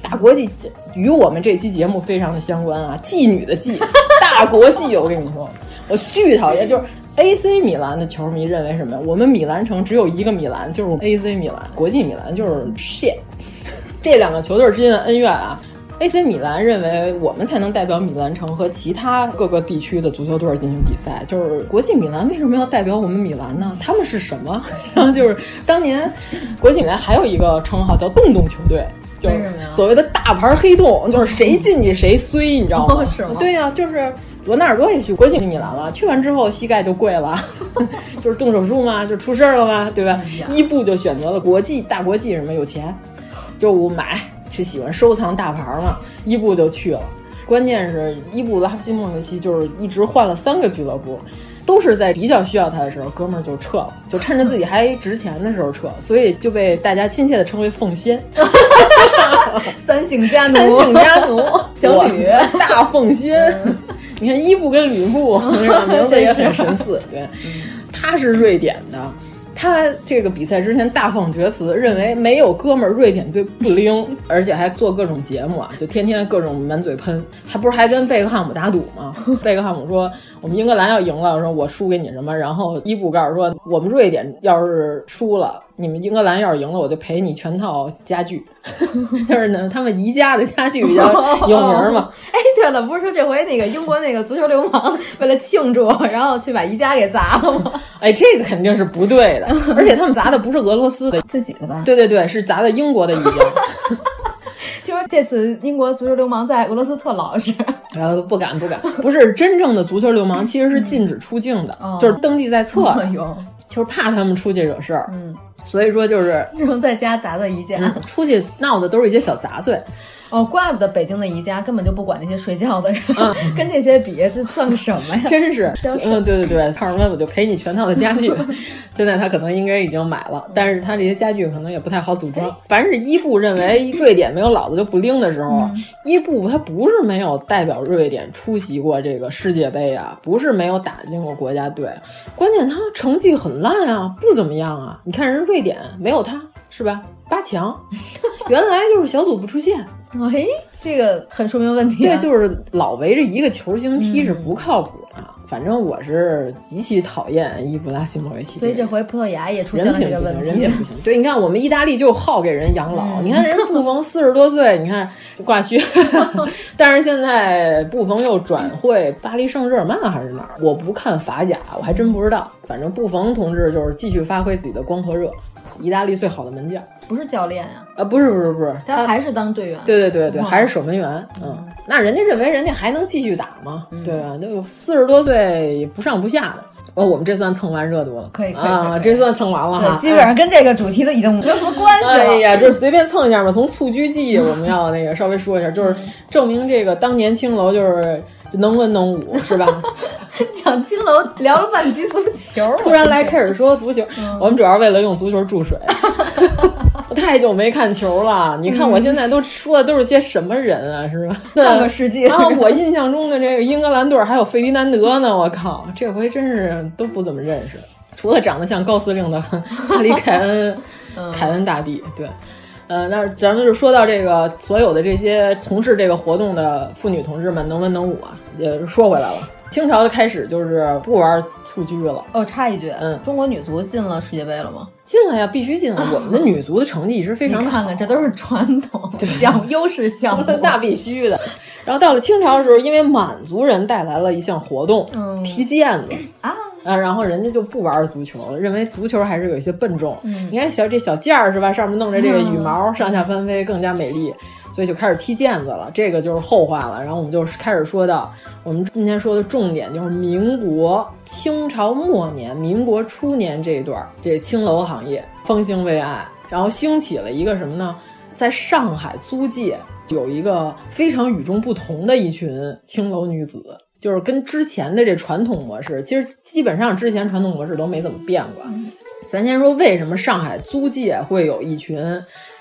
[0.05, 0.49] 大国际
[0.95, 3.79] 与我们这期节目非常的相关啊，妓女的妓，
[4.21, 5.49] 大国际，我跟你说，
[5.89, 6.83] 我巨讨厌，就是
[7.17, 9.03] AC 米兰的球迷认为什么呀？
[9.07, 13.17] 我们米兰城只有一个米兰，就是我们 AC 米兰，国际米兰就是 shit。
[14.03, 15.59] 这两个球队之间的恩怨啊。
[16.01, 21.23] AC 米兰认为我们才能代表米兰城和其他各个地区的足球队进行比赛。
[21.25, 23.75] 就是国际米兰为什么要代表我们米兰呢？
[23.81, 24.61] 他们是什么？
[24.93, 26.13] 然后就是当年
[26.61, 28.85] 国际米兰还有一个称号叫“洞洞球队”，
[29.25, 33.05] 就是所谓的大牌黑洞，就是谁进去谁衰，你知道吗？
[33.05, 33.31] 是吗？
[33.39, 34.13] 对呀、啊，就是
[34.45, 37.43] 罗纳尔多也去国际米兰了，去完之后膝盖就跪了，
[38.23, 40.21] 就是动手术嘛，就出事儿了嘛，对吧？
[40.51, 42.95] 伊布就选择了国际大国际，什么有钱
[43.59, 44.21] 就我买。
[44.51, 45.99] 去喜欢收藏大牌嘛？
[46.25, 47.01] 伊布就去了，
[47.45, 51.19] 关键是伊布拉西莫维奇就是一直换了三个俱乐部，
[51.67, 58.23] 都是在比较需要他的时候，哥们儿就撤了，就趁着自己还值钱的时候撤，所以就被大家亲切的称为凤仙，
[59.87, 61.43] 三姓家奴，三姓家奴，
[61.75, 62.27] 小吕
[62.59, 63.55] 大凤仙。
[64.21, 65.39] 你看伊布跟吕布
[65.89, 67.29] 名字也很神似， 对，
[67.93, 68.99] 他是瑞典的。
[69.57, 77.25] 他这个比赛之前大放厥词，认为没有哥们儿瑞典队不灵，而且还做各种节目啊，就天天各种满嘴喷。
[77.49, 79.15] 他不是还跟贝克汉姆打赌吗？
[79.45, 80.11] 贝克汉姆说
[80.45, 82.37] 我们英格兰要赢了，说我输给你什么？
[82.37, 88.45] 然后伊布告诉说我们瑞典要是输了，你们英格兰要是赢了，我就赔你全套家具。
[89.27, 91.11] 就是呢，他们宜家的家具比较
[91.49, 92.11] 有名嘛。
[92.31, 97.81] 哎，对了，不是说这回那个英国那个足球流氓 为了庆祝，然后去把宜家给砸了吗？
[97.99, 101.83] 哎，这个肯定是不对的，而且他们砸的不是俄罗斯的，自己的吧？
[101.87, 103.31] 对对对，是砸的英国的宜家。
[104.85, 107.53] 就说这次英国足球流氓在俄罗斯特老实，
[107.97, 112.95] 呃，不敢不敢，不是真正的足球流氓，其实是禁止出境的，嗯、 就是登记在册，
[113.67, 115.09] 就是怕他们出去惹事儿。
[115.13, 119.83] 嗯，所以说就是只能在家打打宜家、嗯，出去闹的都是一些小杂碎。
[120.31, 125.23] 哦，怪不得北京的宜家根本就不管那些睡觉的人，嗯、 跟这些比，这算个什么呀？
[125.29, 128.33] 真是，嗯，对对对，告诉他我就赔你全套的家具。
[128.95, 132.55] 现在他可能应该已经买了，但是他这些家具可能也不太好组装。
[132.69, 141.89] 凡是伊布认为瑞典没有老子就不拎的时候，嗯、伊布他不是没有代表瑞典出席过这个世界杯啊，不是没有打进过国家队，
[142.37, 145.01] 关键他成绩很烂啊，不怎么样啊。
[145.05, 147.03] 你看人瑞典没有他是吧？
[147.29, 147.77] 八强，
[148.49, 149.85] 原来就是小组不出线。
[150.23, 150.47] 哎，
[150.81, 152.17] 这个很说明问题、啊。
[152.17, 155.15] 对，就是老围着一个球星踢是不靠谱的。
[155.17, 160.49] 嗯、反正我是极其讨厌伊布拉希莫维奇，所以这回葡萄牙也出现了这个问题。
[160.49, 165.09] 人品不行，对，你看我们意大利就好给人养老，嗯、你看人布冯四十多岁，你看
[165.45, 165.81] 挂靴
[166.77, 170.59] 但是现在布冯又转会巴黎圣日耳曼还是哪儿？
[170.61, 172.51] 我不看法甲，我还真不知道。
[172.67, 175.31] 反正布冯同志就是继续发挥自己的光和热。
[175.81, 178.03] 意大利最好的门将不是教练呀、啊？
[178.03, 179.79] 啊，不是不是不是，他还是当队员。
[179.85, 181.27] 对对对对，还是守门员。
[181.43, 181.57] 嗯，
[181.87, 183.87] 那人家认为人家还能继续打吗？
[183.91, 184.39] 嗯、对吧？
[184.41, 186.65] 都四十多岁不上不下的。
[186.95, 189.99] 哦，我们这算蹭完热度了，可以可以啊，这算蹭完了哈。
[190.01, 192.11] 基本上跟这个主题都已经没有什么关系了。
[192.13, 193.51] 哎呀，就是随便蹭一下吧。
[193.51, 195.95] 从蹴鞠记我们要那个稍微说一下，就是
[196.31, 198.23] 证明这个当年青楼就是
[198.59, 199.67] 能文能武，是吧？
[200.53, 205.79] 讲金楼聊了半集足球，突然来开始说足球，嗯、我们主要为了用足球注水。
[207.09, 211.37] 我 太久没看球了，你看我现在都说的都是些什么人啊，是吧？
[211.55, 212.23] 上个世纪。
[212.23, 217.79] 然后我印象中的这个英格兰队还有费迪南德呢，我靠，这回真是都不怎么认识，
[218.17, 219.63] 除了长得像高司令的哈
[220.03, 220.77] 里凯恩，
[221.33, 222.29] 凯恩大帝，对。
[222.87, 229.37] 呃，那咱们就说到这个所有的这些从事这个活动的妇女同志们能文能武啊，也说回来了。
[229.71, 232.23] 清朝的开始就是不玩蹴鞠了。
[232.33, 234.87] 哦，插一句，嗯，中国女足进了世界杯了吗？
[235.05, 236.09] 进了呀，必须进了。
[236.15, 241.41] 我们的女足的成绩一直非常你看看，这都是传统 项优势项目， 那必须的。
[241.85, 246.09] 然后到了清朝的时候，因为满族人带来了一项活动，嗯，踢毽子
[246.41, 246.55] 啊。
[246.85, 250.17] 啊，然后人家就不玩足球了，认为足球还是有一些笨重。
[250.23, 251.73] 嗯，你看小这小件儿是吧？
[251.73, 254.33] 上面弄着这个羽毛，上下翻飞更加美丽，
[254.75, 255.91] 所以就开始踢毽子了。
[255.95, 257.03] 这个就是后话了。
[257.03, 258.31] 然后我们就开始说到
[258.63, 267.97] 我们今天说的重点，就是民国清朝末年、民国初年这一段，这青楼行业风兴未艾，然后兴起了一个什么呢？
[268.35, 272.51] 在上海租界有一个非常与众不同的一群
[272.85, 273.63] 青楼女子。
[274.05, 278.63] 就是跟之前的这传统模式，其实基本上之前传统模式都没怎么变过。
[278.67, 278.93] 嗯、
[279.25, 281.99] 咱先说为什么上海租界会有一群，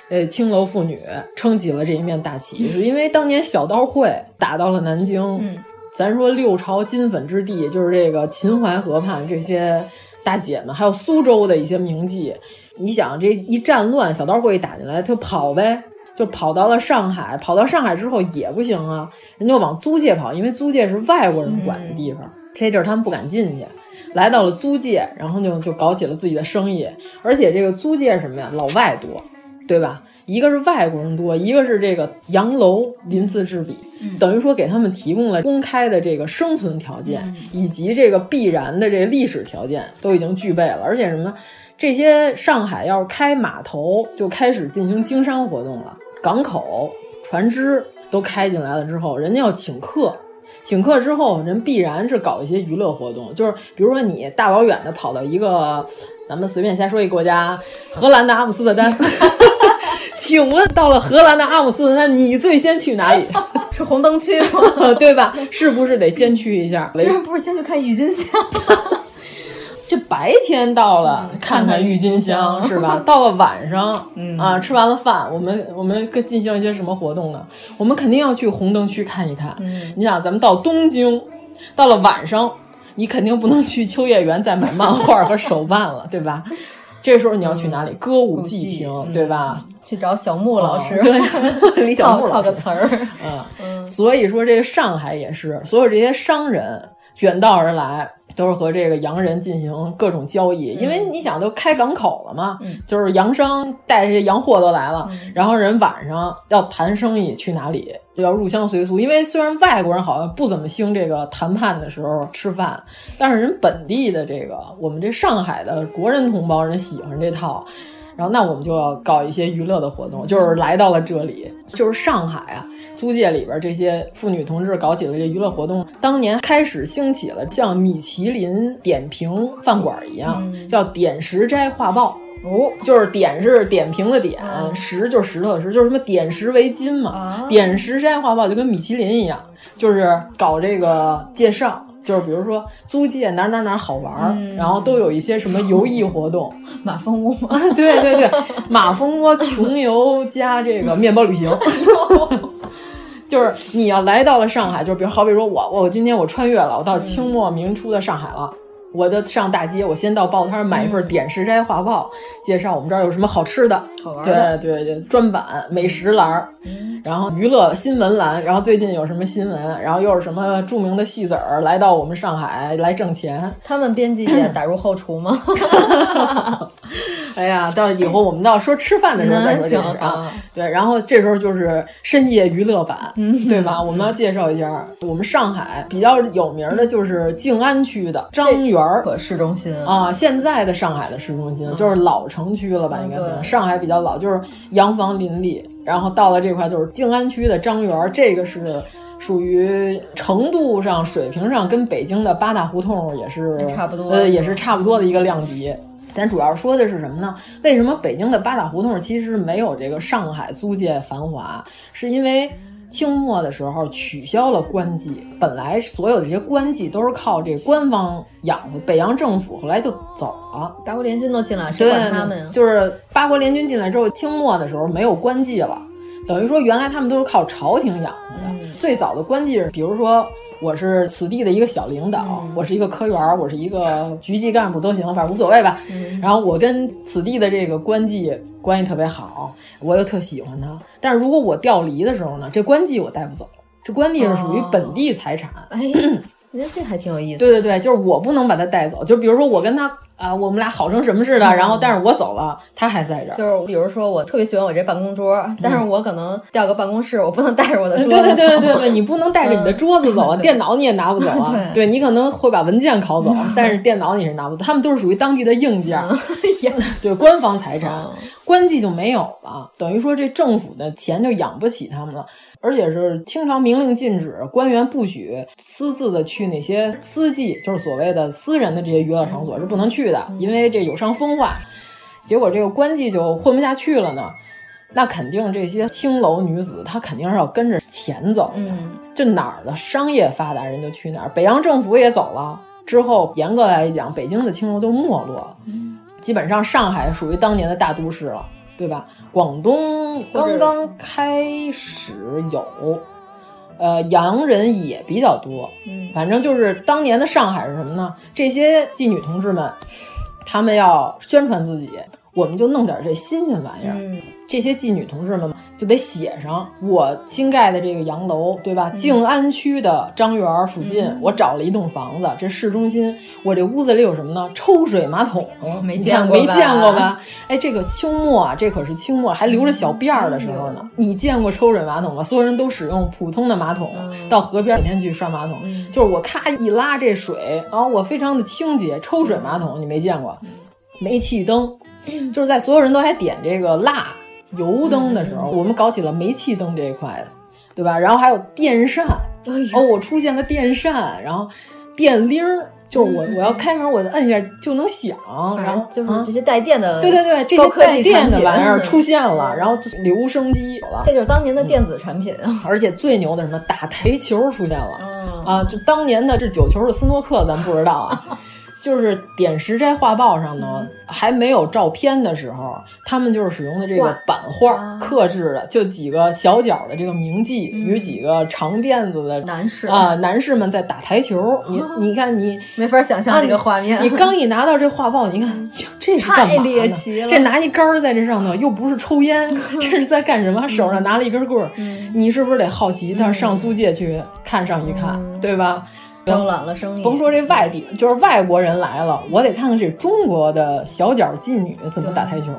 [0.10, 0.97] 呃，青楼妇女
[1.36, 5.58] 撑起了这一面大旗，是因为当年小刀会打到了南京，嗯、
[5.93, 9.84] 咱说六朝金粉之地，就是这个秦淮河畔这些
[10.23, 12.34] 大姐们，还有苏州的一些名妓。
[12.77, 15.84] 你想这一战乱，小刀会一打进来，就跑呗，
[16.15, 17.38] 就跑到了上海。
[17.38, 22.21] 跑到上海之后也不行啊，人就往租界跑，因为租界是外国人管的地方，
[22.54, 23.65] 这地儿他们不敢进去。
[24.13, 26.88] 来到了租界，然后就就搞起了自己的生意。
[27.21, 29.23] 而且这个租界什么呀，老外多，
[29.67, 30.04] 对吧？
[30.26, 33.76] 一个是外国人多，一个是这个洋楼鳞次栉比，
[34.17, 37.21] 等于说给他们提供了公开的这个生存条件，
[37.52, 40.82] 以及这个必然的这个历史条件都已经具备了。
[40.82, 41.34] 而且什么，
[41.78, 46.89] 这些上海要是开码头，就开始进行经商活动了，港口、
[47.21, 50.15] 船只都开进来了之后，人家要请客。
[50.63, 55.86] 请客之后，人必然是搞一些娱乐活动，就是比如说你大老远的跑到一个，
[56.25, 57.59] 咱们随便瞎说一个国家，
[57.91, 58.97] 荷兰的阿姆斯特丹。
[60.15, 63.25] 请问到了荷兰的阿姆斯特丹，你最先去哪里？
[63.71, 64.93] 是红灯区吗？
[64.97, 65.36] 对吧？
[65.51, 66.89] 是不是得先去一下？
[66.95, 68.25] 居然不是先去看郁金香？
[69.88, 73.02] 这白天到了看看郁金香是吧？
[73.06, 77.46] 到了晚上，嗯啊，吃完了饭，我们我们进行一些什么活动呢？
[77.78, 79.56] 我们肯定要去红灯区看一看。
[79.60, 81.22] 嗯，你想，咱们到东京，
[81.76, 82.52] 到了晚上，
[82.96, 86.43] 你肯定不能去秋叶原再买漫画和手办了，对吧？
[87.02, 87.91] 这时候你要去哪里？
[88.00, 89.60] 歌舞伎町，对吧？
[89.84, 91.19] 去找小木老师，对，
[91.86, 92.89] 李小木套个词儿。
[93.62, 96.82] 嗯，所以说这个上海也是，所有这些商人
[97.13, 98.10] 卷道而来。
[98.36, 108.99] 都是和这个洋人进行各种交易，因为你想都开港口了嘛，就是洋商带这些洋货都来了，然后人晚上要谈生意，去哪里就要入乡随俗。
[108.99, 112.82] 因为虽然外国人好像不怎么兴这个谈判的时候吃饭，
[113.19, 117.63] 但是人本地的这个我们这上海的国人同胞人喜欢这套。
[118.15, 125.86] 然后，那我们就要搞一些娱乐的活动，就是来到了这里，就是上海啊，租界里边这些妇女同志搞起了这娱乐活动。
[125.99, 132.17] 当年开始兴起了像米其林点评饭馆一样，叫点石斋画报。
[132.45, 134.43] 哦，就是点是点评的点，
[134.76, 137.45] 石就是石头的石，就是什么点石为金嘛。
[137.47, 139.41] 点石斋画报就跟米其林一样，
[139.78, 141.82] 就是搞这个介绍。
[142.04, 147.34] 就是比如说租界哪哪哪好玩儿，然后都有一些什么游艺活动， 马蜂窝？
[147.76, 148.30] 对对对，
[148.70, 151.50] 马蜂窝穷游加这个面包旅行，
[153.28, 158.54] 就是你要来到了上海，就比如好比说我我今天我穿越了，我到清末明初的上海了。
[158.93, 162.12] 我就上大街，我先到报摊买一份《点石斋画报》，
[162.45, 166.47] 介绍我们这儿有什么好吃的，好玩的，对对对，专版美食栏儿，
[167.03, 175.41] 然后娱乐新闻栏，然后最近有什么新闻，然后又是什么著名的戏子儿来到我们上海来挣钱，他们编辑也打入后厨吗？
[177.36, 180.32] 哎呀，到以后我们到说吃饭的时候再说这个啊。
[180.54, 182.98] 对，然后这时候就是深夜娱乐版，
[183.50, 183.82] 对吧？
[183.82, 190.12] 我们要介绍一下我们上海比较有名的就是静安区的张园儿市中心啊。
[190.12, 193.00] 现在的上海的市中心就是老城区了吧？
[193.04, 194.39] 应该是上海比较老，就是
[194.72, 195.67] 洋房林立。
[195.84, 198.82] 然后到了这块就是静安区的张园儿，这个是
[199.19, 205.74] 属于程度上、水平上跟北京的八大胡同也是差不多，呃，也是差不多的一个量级。
[206.13, 207.36] 咱主要说的是什么呢？
[207.63, 211.63] 为什么北京的八大胡同其实没有这个上海租界繁华？
[211.91, 212.49] 是因为
[212.89, 222.49] 清末的时候取消了官妓，本来所有的这些官妓都是靠这官方养活，北洋政府后来就走了，八国联军都进来，谁管他们呀？
[222.52, 225.82] 就是八国联军进来之后，清末的时候没有官妓了，
[226.28, 228.73] 等于说原来他们都是靠朝廷养活的。
[228.73, 230.28] 最早的官妓是，比如说。
[230.63, 235.78] 我是此地的一个小领导，我是一个科员，我是一个局级干部都行，反正无所谓吧。
[236.21, 240.80] 然后我跟此地的这个官妓关系特别好，我又特喜欢他。
[241.02, 243.45] 但是如果我调离的时候呢，这官妓我带不走，
[243.84, 245.49] 这官妓是属于本地财产。
[245.69, 245.82] 哎，
[246.49, 247.39] 那这还挺有意思。
[247.39, 249.04] 对对对，就是我不能把他带走。
[249.04, 249.91] 就比如说我跟他。
[250.23, 253.36] 啊，我们俩好成什么似的，然后但是我走了，他还在这儿。
[253.36, 258.09] 就是比如说，我特别喜欢我这办公桌，但是我可能调个办公室，我不能带着我的桌子。
[258.09, 261.53] 对对对对对，你不能带着你的桌子走啊， 电脑你也拿不走啊。
[261.73, 264.63] 对你可能会把文件拷走，但是电脑你是拿不走。
[264.63, 266.01] 他们都是属于当地的硬件，
[267.01, 267.91] 对官方财产，
[268.45, 272.26] 官妓就没有了，等于说这政府的钱就养不起他们了。
[272.65, 281.53] 而且是清朝明令禁止官员不许私自的去那些私妓，就是所谓的私人的这些娱乐场所是不能去的，因为这有伤风化。
[282.26, 284.32] 结果这个官妓就混不下去了呢，
[284.93, 288.74] 那肯定这些青楼女子她肯定是要跟着钱走的。
[289.14, 295.57] 这哪儿的商业发达人就去哪儿，北洋政府也走了之后，严格来讲，北京的青楼都没落了，
[296.22, 298.45] 基本上上海属于当年的大都市了。
[298.76, 299.05] 对吧？
[299.32, 302.99] 广东刚刚开始有，
[303.78, 305.69] 呃，洋人也比较多。
[305.88, 308.13] 嗯，反正就是当年的上海是什么呢？
[308.34, 309.71] 这些妓女同志们，
[310.45, 311.89] 他们要宣传自己，
[312.34, 313.95] 我们就弄点这新鲜玩意儿。
[313.95, 318.89] 嗯这些妓女同志们就得写上我新盖的这个洋楼，对吧？
[318.91, 324.50] 静安区的张园附近，嗯我找了一栋房子，这市中心，我这屋子里有什么呢？
[324.54, 325.48] 抽水马桶，
[325.82, 327.20] 没见过吧没见过吧？
[327.48, 330.88] 哎，这个清末啊，这可是清末还留着小辫儿的时候呢。
[330.96, 332.22] 你见过抽水马桶吗？
[332.22, 333.91] 所有人都使用普通的马桶，
[334.30, 335.58] 到河边每天去刷马桶，
[335.89, 339.00] 就是我咔一拉这水，然后我非常的清洁。
[339.00, 340.38] 抽水马桶你没见过？
[341.00, 341.74] 煤气灯，
[342.32, 344.08] 就是在所有人都还点这个蜡。
[344.58, 347.28] 油灯的时候，我们搞起了煤气灯这一块的，
[347.76, 347.97] 对吧？
[347.97, 349.08] 然后还有电扇，
[349.74, 351.47] 哦，我出现了电扇，然后
[351.95, 355.18] 电铃儿，就是我我要开门，我摁一下就能响，
[355.58, 362.34] 然后就是这些带电的，对对对，这些带电的玩意儿出现了， 然后留声机有了，这就是当年的电子产品。
[362.36, 362.62] 啊！
[362.66, 363.60] 而且最牛的什么？
[363.68, 364.99] 打台球出现了，
[365.45, 368.39] 啊，就当年的这九球是斯诺克咱不知道啊。
[368.84, 372.75] 就是点石斋画报上呢，还没有照片的时候，
[373.05, 381.63] 他们就是使用的这个版画刻制的，就几个小脚的这个名妓与几个长辫子的男士啊，男士们在打台球。
[381.69, 384.03] 你你看你 没法想象这个画面。
[384.03, 385.49] 你刚一拿到这画报，你看
[385.97, 387.29] 这是干嘛太猎奇了。
[387.29, 390.67] 这拿一杆儿在这上头，又不是抽烟， 这是在干什么？
[390.67, 391.71] 手上拿了一根棍儿，
[392.13, 393.15] 你是不是得好奇？
[393.17, 395.84] 但是上租界去看上一看，对吧？
[396.26, 402.51] 招揽了生意，甭说这外地，就是外国人来了，我得看看这中国的小脚妓女怎么打台球。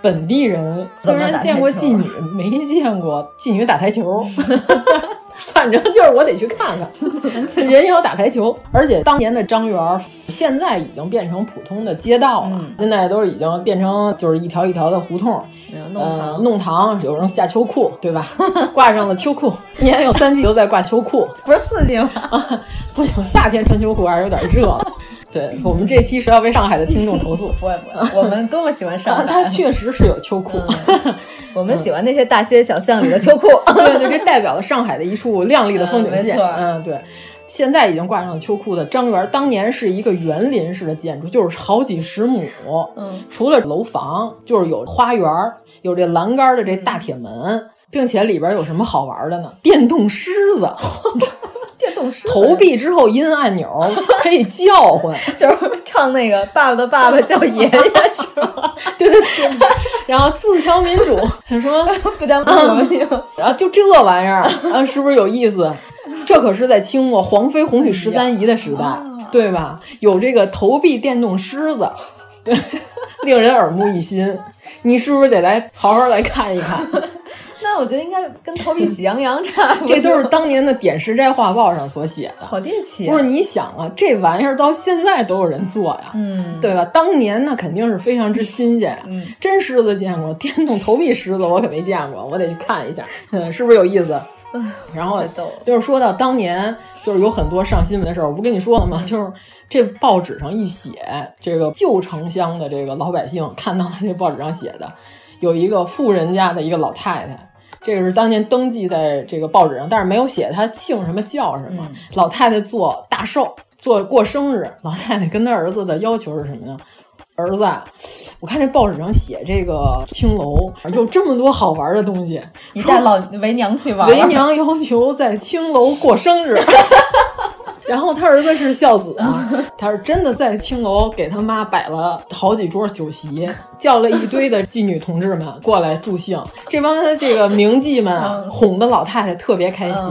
[0.00, 4.24] 本地人虽然见过妓女，没见过妓女打台球。
[5.46, 6.88] 反正就是我得去看看，
[7.66, 8.56] 人妖打台球。
[8.70, 15.42] 而且当年的张园，现在已经变成普通的街道了，嗯、现在都是已经变成就是一条一条的胡同。
[15.92, 18.26] 弄堂、呃，弄堂有人架秋裤，对吧？
[18.72, 22.08] 挂上了秋裤，一年有三季都在挂秋裤，不是四季吗？
[22.94, 24.78] 不行，夏天穿秋裤还是有点热。
[25.32, 31.14] 对我们这期是要被上海的听众投诉，不会不会，我们多么喜欢上海，它确实是有秋裤，嗯、
[31.54, 37.00] 我们喜欢那些大街小巷里的秋裤，对 对，这代表了上海的一处亮丽的风景线，嗯，嗯，对。
[37.48, 42.42] 现在已经挂上了秋裤的张园，当年是一个园林式的建筑，就是好几十亩，
[42.96, 45.30] 嗯，除了楼房，就是有花园，
[45.82, 49.52] 有这栏杆的这大铁门，嗯、并且里边有什么好玩的呢？
[49.62, 50.66] 电动狮子。
[51.82, 53.68] 电动狮投币之后音按钮
[54.22, 57.70] 可以叫唤，就是唱那个爸爸的爸爸叫爷爷
[58.14, 58.74] 是吧？
[58.96, 59.50] 对对对，
[60.06, 61.18] 然后自强民主
[61.48, 61.84] 什么
[62.18, 62.44] 不讲
[62.76, 63.06] 民主，
[63.36, 65.70] 然后就这玩意儿啊，是不是有意思？
[66.26, 68.84] 这可是在清末黄飞鸿与十三姨的时代，
[69.30, 69.80] 对吧？
[70.00, 71.90] 有这个投币电动狮子，
[72.44, 72.54] 对，
[73.24, 74.38] 令人耳目一新。
[74.82, 76.80] 你是不是得来好好来看一看？
[77.74, 79.88] 那我觉得应该跟投币喜羊羊差不多。
[79.96, 83.10] 这都是当年的《点石斋画报》上所写的，好猎奇、啊。
[83.10, 86.84] 不是你想啊，这玩意儿到现在都有人做呀，嗯，对吧？
[86.84, 89.02] 当年那肯定是非常之新鲜呀。
[89.06, 94.20] 嗯，真狮子见过，电动投币狮子我可没见过，我得去看一下，嗯，是不是有意思？
[94.92, 95.24] 然后
[95.62, 99.02] 就是说到当年，就是有很多上新闻的事儿，我不跟你说了吗？
[99.06, 99.32] 就是
[99.66, 100.90] 这报纸上一写，
[101.40, 104.92] 这个旧城乡的这个老百姓看到了这报纸上写的，
[105.40, 107.48] 有一个富人家的一个老太太。
[107.82, 111.86] 这个是当年登记在这个报纸上，但是没有写他姓什么叫什么。
[111.90, 116.76] 嗯、老太太做大寿，做过生日，老太太跟她儿子的要求是什么呢？
[117.34, 117.66] 儿子，
[118.40, 122.40] 我看这报纸上写这个青楼有这么多好玩的东西，
[122.74, 124.06] 你带老为娘去玩。
[124.08, 126.60] 为娘要求在青楼过生日。
[127.92, 133.46] 然后他儿子是孝子啊，他是真的在青楼给他妈摆了好几桌酒席，
[133.78, 136.42] 叫了一堆的妓女同志们过来助兴。
[136.70, 140.10] 这帮这个名妓们啊，哄的老太太特别开心。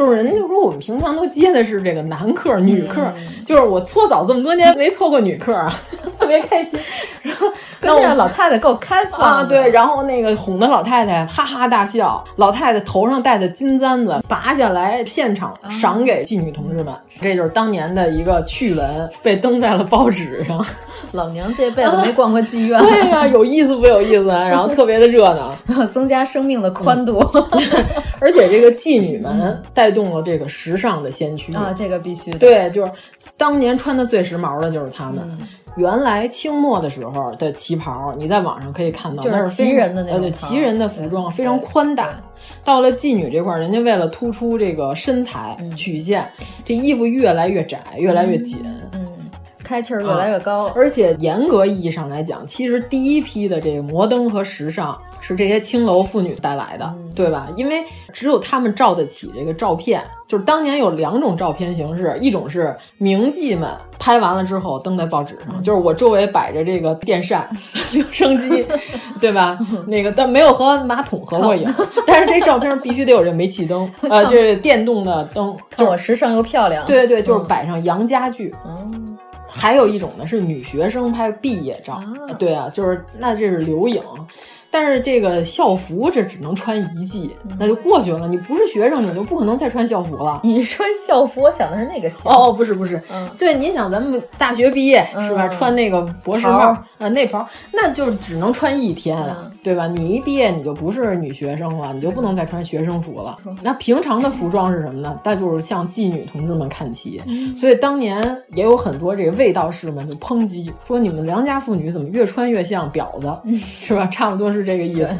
[0.00, 3.02] 就是人家就说我们平常都接的是这个男客、女客，
[3.44, 5.78] 就是我搓澡这么多年没搓过女客啊，
[6.18, 6.80] 特别开心。
[7.20, 7.46] 然后
[7.82, 16.94] 关键老太太够开放啊，对，然后那个哄的老太太哈哈大笑，老太太头上戴的金簪子拔下来，现场赏给妓女同志们。
[17.20, 20.64] 这就是当年的一个趣闻，被登在了报纸上。
[21.12, 24.24] 老娘这辈子没逛过妓院， 对呀、啊，有意思不有意思？
[24.28, 27.18] 然后特别的热闹，增加生命的宽度。
[27.34, 27.84] 嗯、
[28.20, 32.38] 而且这个妓女们带动了这个时尚的先驱啊，这个必须的。
[32.38, 32.92] 对，就是
[33.36, 35.20] 当年穿的最时髦的就是他们。
[35.30, 35.38] 嗯
[35.76, 42.20] 原来清末的时候的旗袍，你在网上可以看到，就是旗人的那种呃，旗人的服装非常宽大。
[42.64, 46.28] 到了妓女这块，人家为了突出这个身材曲线，
[46.64, 48.58] 这衣服越来越窄，越来越紧。
[48.92, 49.06] 嗯，
[49.70, 50.72] 开气儿越来越高。
[50.74, 57.48] 而且严格意义上来讲，其实第一批的这个摩登和时尚是这些青楼妇女带来的，嗯、对吧？
[57.56, 60.02] 因为只有她们照得起这个照片。
[60.26, 63.68] 就是当年有两种照片形式，一种是名妓们
[63.98, 67.48] 拍完了之后登在报纸上，就是我周围摆着这个电扇、
[67.92, 68.64] 留声机，
[69.20, 69.58] 对吧？
[69.88, 71.68] 那个但没有和马桶合过影，
[72.06, 76.86] 但是这照片必须得有这煤气灯，呃，这电动的灯，看我时尚又漂亮。
[76.86, 78.54] 对对对，就是摆上洋家具。
[78.64, 79.18] 嗯。
[79.50, 82.04] 还有一种呢是女学生拍毕业照，啊
[82.38, 84.02] 对啊，就是那这是留影。
[84.72, 88.28] 但是这个校服这只能穿一季，那就过去了。
[88.28, 90.40] 你不是学生，你就不可能再穿校服了。
[90.44, 92.30] 你穿校服，我想的是那个校。
[92.30, 95.48] 哦，不是不是，嗯，对，你想咱们大学毕业、嗯、是吧？
[95.48, 99.86] 穿那个博士帽啊、呃，那袍，那就只能穿一天，嗯、对吧？
[99.86, 103.36] 你一毕业你就不是女学生了，你就不能再穿学生服了。
[103.62, 105.18] 那平常的服装是什么呢？
[105.24, 107.22] 那就是向妓女同志们看齐。
[107.26, 108.22] 嗯、所以当年
[108.54, 114.06] 也有很多这个卫道士们就抨击说，你们良家妇女怎么越穿越像婊子，是吧？
[114.06, 115.10] 差不多是这个意思。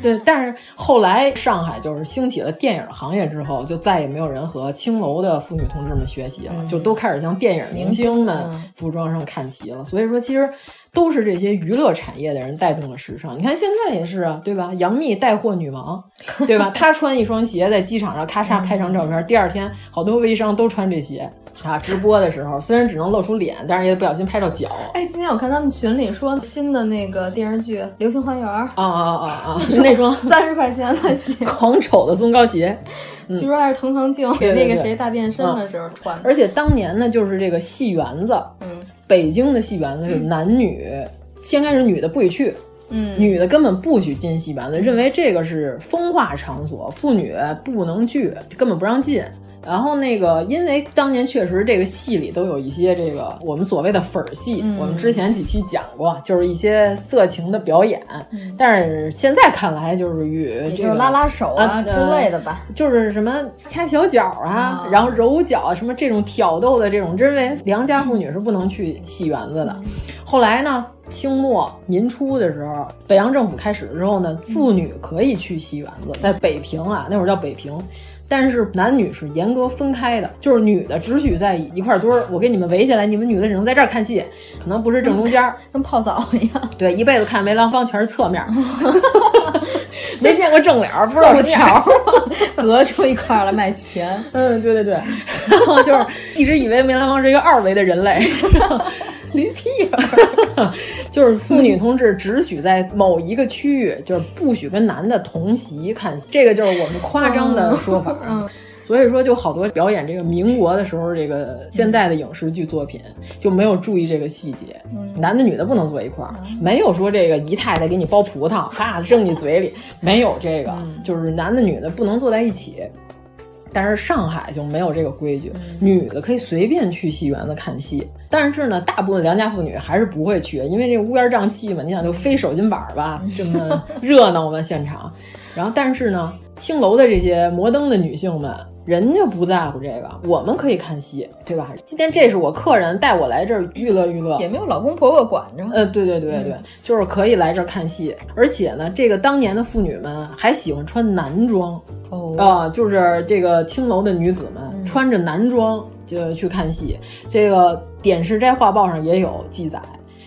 [0.00, 9.84] 对，但是后来上海就是兴起了电影行业之后，就再也没有人和青楼的妇女同志们学习了，嗯、就都开始向电影明星们服装上看齐了。
[9.84, 10.48] 所以说，其实
[10.92, 13.38] 都是这些娱乐产业的人带动了时尚。
[13.38, 14.72] 你看现在也是啊，对吧？
[14.78, 16.02] 杨幂带货女王，
[16.46, 16.70] 对吧？
[16.74, 21.30] 她穿一双鞋在机场上咔嚓拍张照片，第二天好多微商都穿这鞋。
[21.64, 24.68] 啊，直播的时候虽然只能露出脸，但是也不小心拍到脚。
[24.94, 29.60] 哎，今天我看他们群里说新的那个电视剧《流星花园》啊啊啊啊！
[29.82, 36.22] 那双三十块钱的鞋， 狂丑的松糕鞋，嗯、据说还是藤堂静给那个谁大变身的时候穿的。
[36.24, 38.68] 而且当年呢，就是这个戏园子，嗯，
[39.06, 40.86] 北京的戏园子是男女，
[41.36, 42.54] 先开始女的不许去。
[42.92, 49.22] 嗯，女的根本不许进戏园子，认为这个是风化场所，妇女不能去，根本不让进。
[49.64, 58.02] 然后那个，因为当年确实这个戏里都有一些这个我们所谓的粉儿戏，嗯、我们之前几期讲过，就是一些色情的表演。
[58.32, 63.32] 嗯、但是现在看来，就是与这个拉拉手啊、呃、之类的吧，就是什么
[63.62, 69.80] 掐小脚啊，哦、然后揉脚什么这种挑逗的这种，认为良家妇女是不能去戏园子的。
[70.24, 70.86] 后来呢？
[71.08, 77.76] 清末民初的时候，北洋政府开始之后呢，妇女可以去戏园子，在北平啊，那会儿叫北平，
[78.32, 84.24] 但是男女是严格分开的，就是女的只许在一块堆儿，我给你们围起来，你们女的只能在这儿看戏，
[84.62, 86.70] 可能不是正中间， 跟泡澡一样。
[86.78, 88.40] 对，一辈子看梅兰芳全是侧面，
[90.22, 91.84] 没见过正脸，不知道什条
[92.56, 94.22] 隔出一块来卖钱。
[94.30, 94.94] 嗯，对对对，
[95.48, 96.06] 然后就是
[96.36, 98.24] 一直以为梅兰芳是一个二维的人类。
[99.40, 99.68] 驴屁
[101.10, 108.16] 就是妇女同志只许在某一个区域，就是不许跟男的同席看戏，这个就是我们夸张的说法。
[108.28, 108.46] 嗯，
[108.84, 113.00] 所以说就好多表演这个民国的时候，这个现代的影视剧作品
[113.38, 122.82] 就没有注意这个细节，嗯、男的女的不能坐一块儿，没有说这个姨太太给你剥葡萄，哈扔你嘴里，没有这个，嗯、就是男的女的不能坐在一起。
[123.72, 128.06] 但是上海就没有这个规矩，女的可以随便去戏园子看戏。
[128.28, 131.82] 但是呢，大部分良家妇女还是不会去，因为这乌烟瘴气嘛。
[131.82, 135.12] 你想，就飞手巾板吧，这么 热闹嘛现场。
[135.54, 138.54] 然后，但是呢，青楼的这些摩登的女性们，
[138.84, 141.72] 人家不在乎这个，我们可以看戏，对吧？
[141.86, 145.64] 今天这是我客人带我来这儿娱乐娱乐，也没有老公婆婆管着。
[145.72, 148.14] 呃，对对对对，嗯、就是可以来这儿看戏。
[148.36, 151.80] 而且呢，这个当年的妇女们还喜欢穿男装。
[152.10, 156.98] 哦啊、呃，就是这个青楼的女子们、嗯、穿着男装就去看戏。
[157.30, 159.80] 这个《点石斋画报》上也有记载，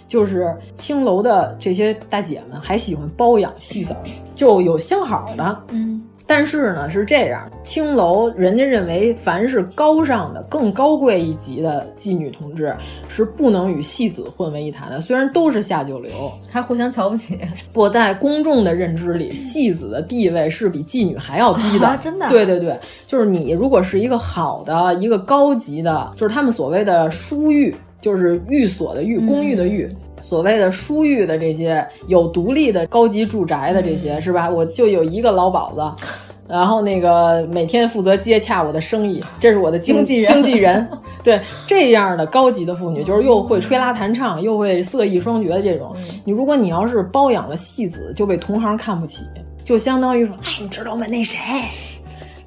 [0.08, 3.96] 就是青楼的这些大姐们还喜欢包养戏子，
[4.36, 5.64] 就有相好的。
[5.70, 6.02] 嗯。
[6.26, 12.74] 但是呢，是这样，青楼人家认为，凡是高尚的、更高贵一级的妓女同志，
[13.10, 15.02] 是不能与戏子混为一谈的。
[15.02, 16.12] 虽然都是下九流，
[16.50, 17.38] 还互相瞧不起。
[17.74, 21.88] 不在公众的认知里，戏子的地位是比妓女还要低的。
[21.88, 22.30] 啊、真的？
[22.30, 29.88] 对对对，就是你如果是一个好的、一个高级的，就是他们所谓的书寓，就是寓所的寓，公寓的寓。
[29.90, 34.50] 嗯所谓的书寓的这些有独立的高级住宅的这些、嗯、是吧？
[34.50, 36.06] 我就有一个老鸨子，
[36.48, 40.32] 然后那个每天负责接洽我的生意，这是我的经纪人。
[40.32, 40.88] 经纪人，
[41.22, 45.94] 对这样的高级的妇女，就是又会吹拉弹唱，又会色艺双绝的这种。
[45.98, 49.26] 嗯、你如果你要是包养了戏子，就被同行看不起，
[49.66, 51.06] 就相当于说，哎，你知道吗？
[51.06, 51.38] 那谁，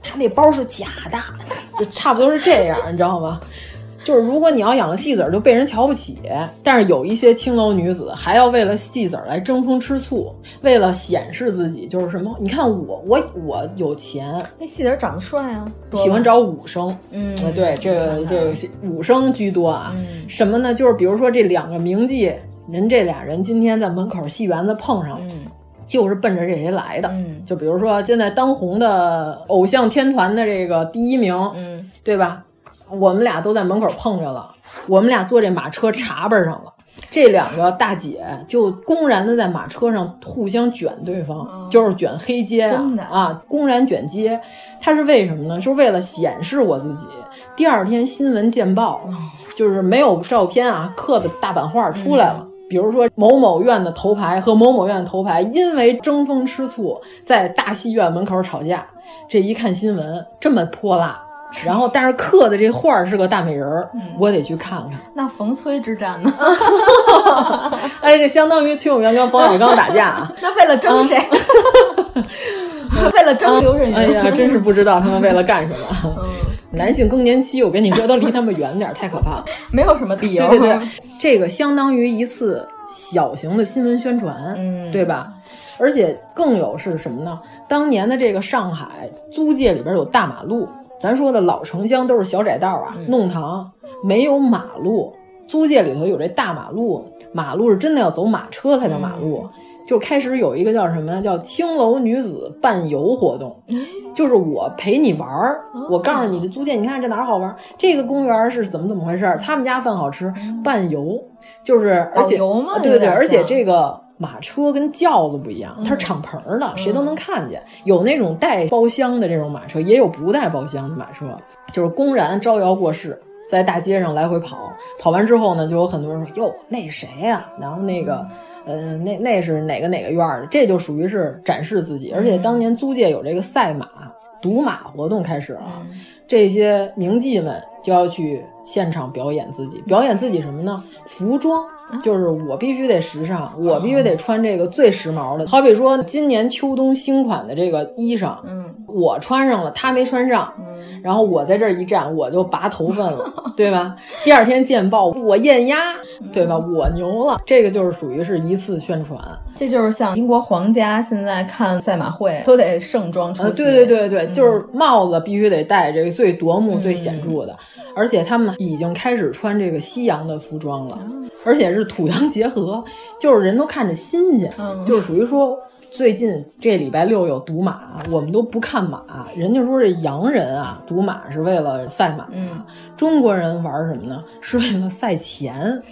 [0.02, 1.18] 他那包是假的，
[1.78, 3.38] 就差不多是这样，你知道吗？
[4.06, 6.16] 就是如果你要养了戏子儿，就被人瞧不起。
[6.62, 12.32] 但是有一些青楼女子还要为了戏子儿来争风吃醋，为了显示自己，就是什么？
[12.38, 16.96] 你看我，我我有钱，那戏子儿长得帅啊，喜欢找武生。
[17.10, 18.54] 嗯，对，这个这个
[18.84, 19.92] 武生居多啊。
[19.96, 20.72] 嗯、什么呢？
[20.72, 22.32] 就是比如说这两个名妓，
[22.70, 25.26] 人这俩人今天在门口戏园子碰上了。
[25.28, 25.40] 嗯
[25.86, 32.44] 就是奔着这谁来的，嗯，就比如说现在当红的偶像天团的这个第一名，嗯，对吧？
[32.90, 34.48] 我们俩都在门口碰着了，
[34.86, 36.72] 我们俩坐这马车茶班上了，
[37.10, 44.40] 这两个大姐就公然的在马车上互相卷对方，哦、就是卷黑街啊，真的啊，公然卷街，
[44.80, 45.56] 他是为什么呢？
[45.56, 47.06] 就是为了显示我自己。
[47.54, 49.14] 第二天新闻见报，哦、
[49.56, 52.38] 就是没有照片啊，刻的大版画出来了。
[52.40, 58.84] 嗯比如说某某院的头牌和某某院的头牌因为争风吃醋，在大戏院门口吵架。
[59.28, 61.16] 这一看新闻这么泼辣，
[61.64, 64.98] 然后但是刻的这画是个大美人儿，嗯、我得去看看。
[65.14, 66.32] 那冯崔之战呢？
[68.02, 70.32] 哎，这相当于崔永元跟冯小刚打架啊。
[70.42, 71.16] 那为了争谁？
[73.14, 73.94] 为了争刘震云。
[73.94, 75.76] 哎呀，真是不知道他们为了干什么。
[76.04, 76.24] 嗯
[76.72, 79.44] 男性更年期，我跟你说，都离他们远点，太可怕了。
[79.72, 80.46] 没有什么理由。
[80.48, 80.88] 对对对，
[81.18, 85.32] 这个相当于一次小型的新闻宣传，嗯，对吧？
[85.78, 87.40] 而且更有是什么呢？
[87.66, 90.68] 当年的这个上海租界里边有大马路，
[90.98, 93.70] 咱说的老城乡都是小窄道啊，嗯、弄堂
[94.02, 95.12] 没有马路，
[95.46, 99.42] 租界里头有这大马路，马路是真的要走马车才叫马路。
[99.42, 99.50] 嗯
[99.86, 103.56] 就开始有一个叫什么叫青楼女子伴游活动，
[104.12, 107.54] 就是我陪你玩儿，我告诉你的租界，你看这哪儿好玩？
[107.78, 109.38] 这个公园是怎么怎么回事？
[109.40, 110.34] 他们家饭好吃，
[110.64, 111.16] 伴游
[111.62, 112.36] 就是而且？
[112.82, 117.62] 对对对，而且这个马车跟轿子不一样，它是敞篷的，谁都能看见。
[117.84, 121.36] 有那种带包厢的这种马车，也有不带包厢的马车，
[121.72, 123.20] 就是公然招摇过市。
[123.48, 128.26] 在大街上来回跑，跑完之后呢，就有很多人说：“哟，那谁呀、啊？”然后那个，
[128.64, 130.46] 呃，那那是哪个哪个院的？
[130.50, 132.10] 这就属于是展示自己。
[132.10, 133.88] 而且当年租界有这个赛马、
[134.42, 135.86] 赌马活动开始了，
[136.26, 140.82] 这些名妓们就要去现场表演自己，表演自己什么呢？
[141.06, 141.64] 服装。
[142.02, 145.46] 就是我必须得时尚，我必须得穿这个最时髦的。
[145.46, 153.96] 好比说今年秋冬新款的这个衣裳，嗯，我穿上了，他没穿上，嗯，然后我在这儿一站，我就拔头发了， 对吧？
[154.24, 155.76] 第二天见报，我艳压，
[156.32, 156.58] 对吧？
[156.58, 159.20] 我牛了，这个就是属于是一次宣传。
[159.54, 167.56] 这就是像英国皇家现在看赛马会都得盛装出席，呃，对对对对，嗯、就是帽子必须得戴这个最夺目、嗯、最显著的，
[167.94, 172.82] 而且他们已经开始穿这个西洋的服装了，嗯、而且是土洋结合，
[173.20, 175.58] 就是人都看着新鲜，嗯、就是属于说。
[175.92, 179.02] 最近这礼拜六有赌马，我们都不看马。
[179.34, 182.62] 人家说这洋人啊，赌马是为了赛马，嗯，
[182.98, 184.22] 中国人玩什么呢？
[184.42, 185.82] 是为了赛钱。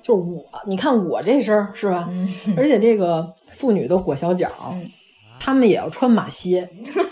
[0.00, 2.08] 就是我，你看我这身是吧？
[2.10, 4.90] 嗯、而且这个妇女都裹小脚，嗯、
[5.38, 6.68] 她们也要穿马靴。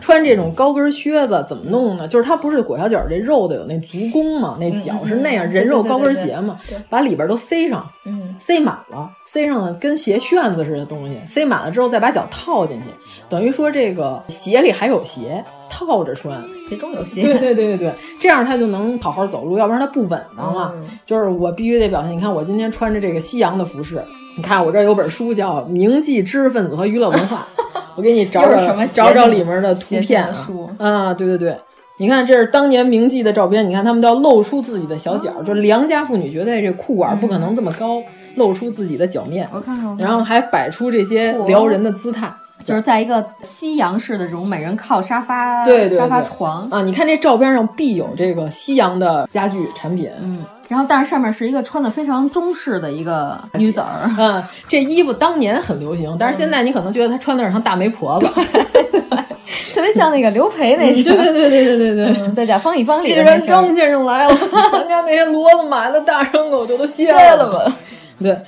[0.00, 2.06] 穿这种高跟靴子怎么弄呢？
[2.08, 6.56] 就是它不是裹小脚这肉的有那足弓嘛，那脚是那样、嗯、人肉高跟鞋嘛，
[6.88, 12.86] 把里边都塞上，嗯，塞满了，塞上了跟鞋楦子似的东西，塞满了之后再把脚套进去，
[13.28, 20.72] 等于说这个鞋里还有鞋套着穿，鞋中有鞋，对对对对对，这样它就能好好走路，要不然它不稳当嘛。
[20.76, 24.02] 嗯、就是我必须得表现，你看我今天穿着这个西洋的服饰，
[24.38, 27.44] 你看我这儿有本书叫《铭记知识分子和娱乐文化》。
[27.96, 30.32] 我给你找找找找里面的图片啊！
[30.78, 31.58] 啊，对对对，
[31.96, 38.00] 你看这是当年铭记的照片，你看他们都要露出自己的小脚，就良家妇女绝对这裤管不可能这么高，
[38.36, 39.48] 露出自己的脚面。
[39.52, 42.32] 我看看，然后还摆出这些撩人的姿态，
[42.64, 46.68] 就是在一个西洋式的这种美人靠沙发、对沙发床。
[46.70, 50.44] 啊，你看这照片上必有这个西洋的家具产品，嗯。
[50.68, 58.26] 然后，但是上面是一个穿的非常中式的一个女子儿，嗯，这衣服当年很流行，但是现在你可能觉得她穿的有点像大媒婆子，
[59.74, 64.36] 特别像那个刘培那是，对对对对对对对，嗯在甲方乙方里，既然张先生来了，
[64.70, 67.74] 咱家那些骡子马的大牲口就都歇了吧。
[68.22, 68.38] 对，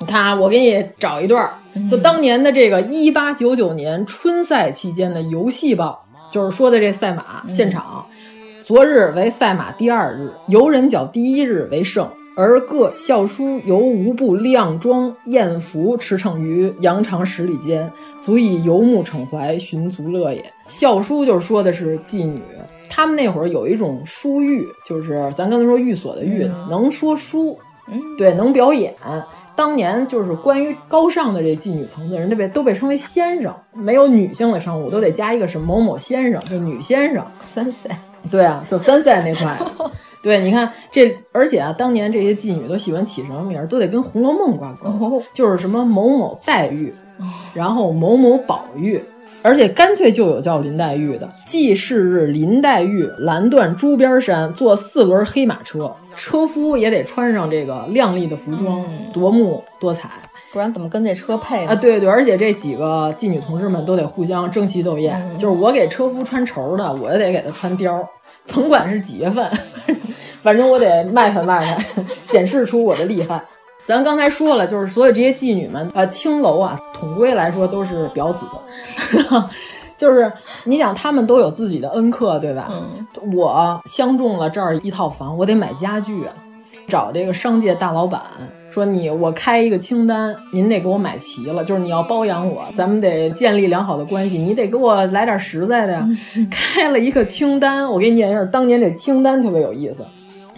[0.00, 1.50] 你看啊，我给你找一段，
[1.88, 8.04] 就当年的这个一八九九年春赛期间的游戏报，就是说的这赛马现场。
[8.62, 17.90] 昨日为赛马第二日，游人角第一日为胜，而各校书由无不靓装艳服驰骋于羊肠十里间，
[18.20, 20.44] 足以游目骋怀，寻足乐也。
[20.66, 22.42] 校书就是说的是妓女，
[22.88, 27.58] 他们那会儿有一种书寓，就是咱刚才说寓所的寓，嗯、能说书，
[28.18, 28.94] 对，能表演。
[29.56, 37.24] 当年就是关于高尚的这妓女层次，人家被都被称为先生，没有女性的称呼，都得加一个什么某某先生，就女先生。
[37.44, 37.90] 三岁。
[38.30, 39.56] 对啊，就三赛那块，
[40.22, 46.94] 对，你看这，而且啊，当年这些妓女都喜欢起什么名儿，都得跟《红楼梦》挂钩，哦就是什么某某黛玉，
[47.52, 49.02] 然后某某宝玉。
[49.46, 58.82] 而且干脆就有叫林黛玉的，记事日林黛玉蓝缎珠边衫，坐四轮黑马车，车夫也得穿上这个亮丽的服装，
[59.12, 60.08] 夺目多彩，
[60.50, 61.72] 不然怎么跟这车配呢？
[61.72, 68.02] 啊，对对，而且这几个妓女同志们都得互相争奇斗艳，嗯就是我给车夫穿绸的，我也得给他穿貂，
[68.50, 69.46] 甭管是几月份，
[70.42, 71.86] 反正我得卖卖卖卖，
[72.24, 73.44] 显示出我的厉害。
[73.86, 78.46] 咱刚才说了，就是所有这些妓女们，呃，青楼啊，统归来说都是婊子，
[79.98, 80.32] 就是
[80.64, 82.70] 你想，他们都有自己的恩客，对吧？
[82.70, 83.06] 嗯、
[83.36, 86.32] 我相中了这儿一套房，我得买家具啊，
[86.88, 88.22] 找这个商界大老板
[88.70, 96.08] 说你，我开一个清单，您得给我买齐了，就是你要包养我，咱们得建立良好的关系，你得给我来点实在的呀。
[96.50, 100.04] 开了一个清单，我给你念一下，当年这清单特别有意思。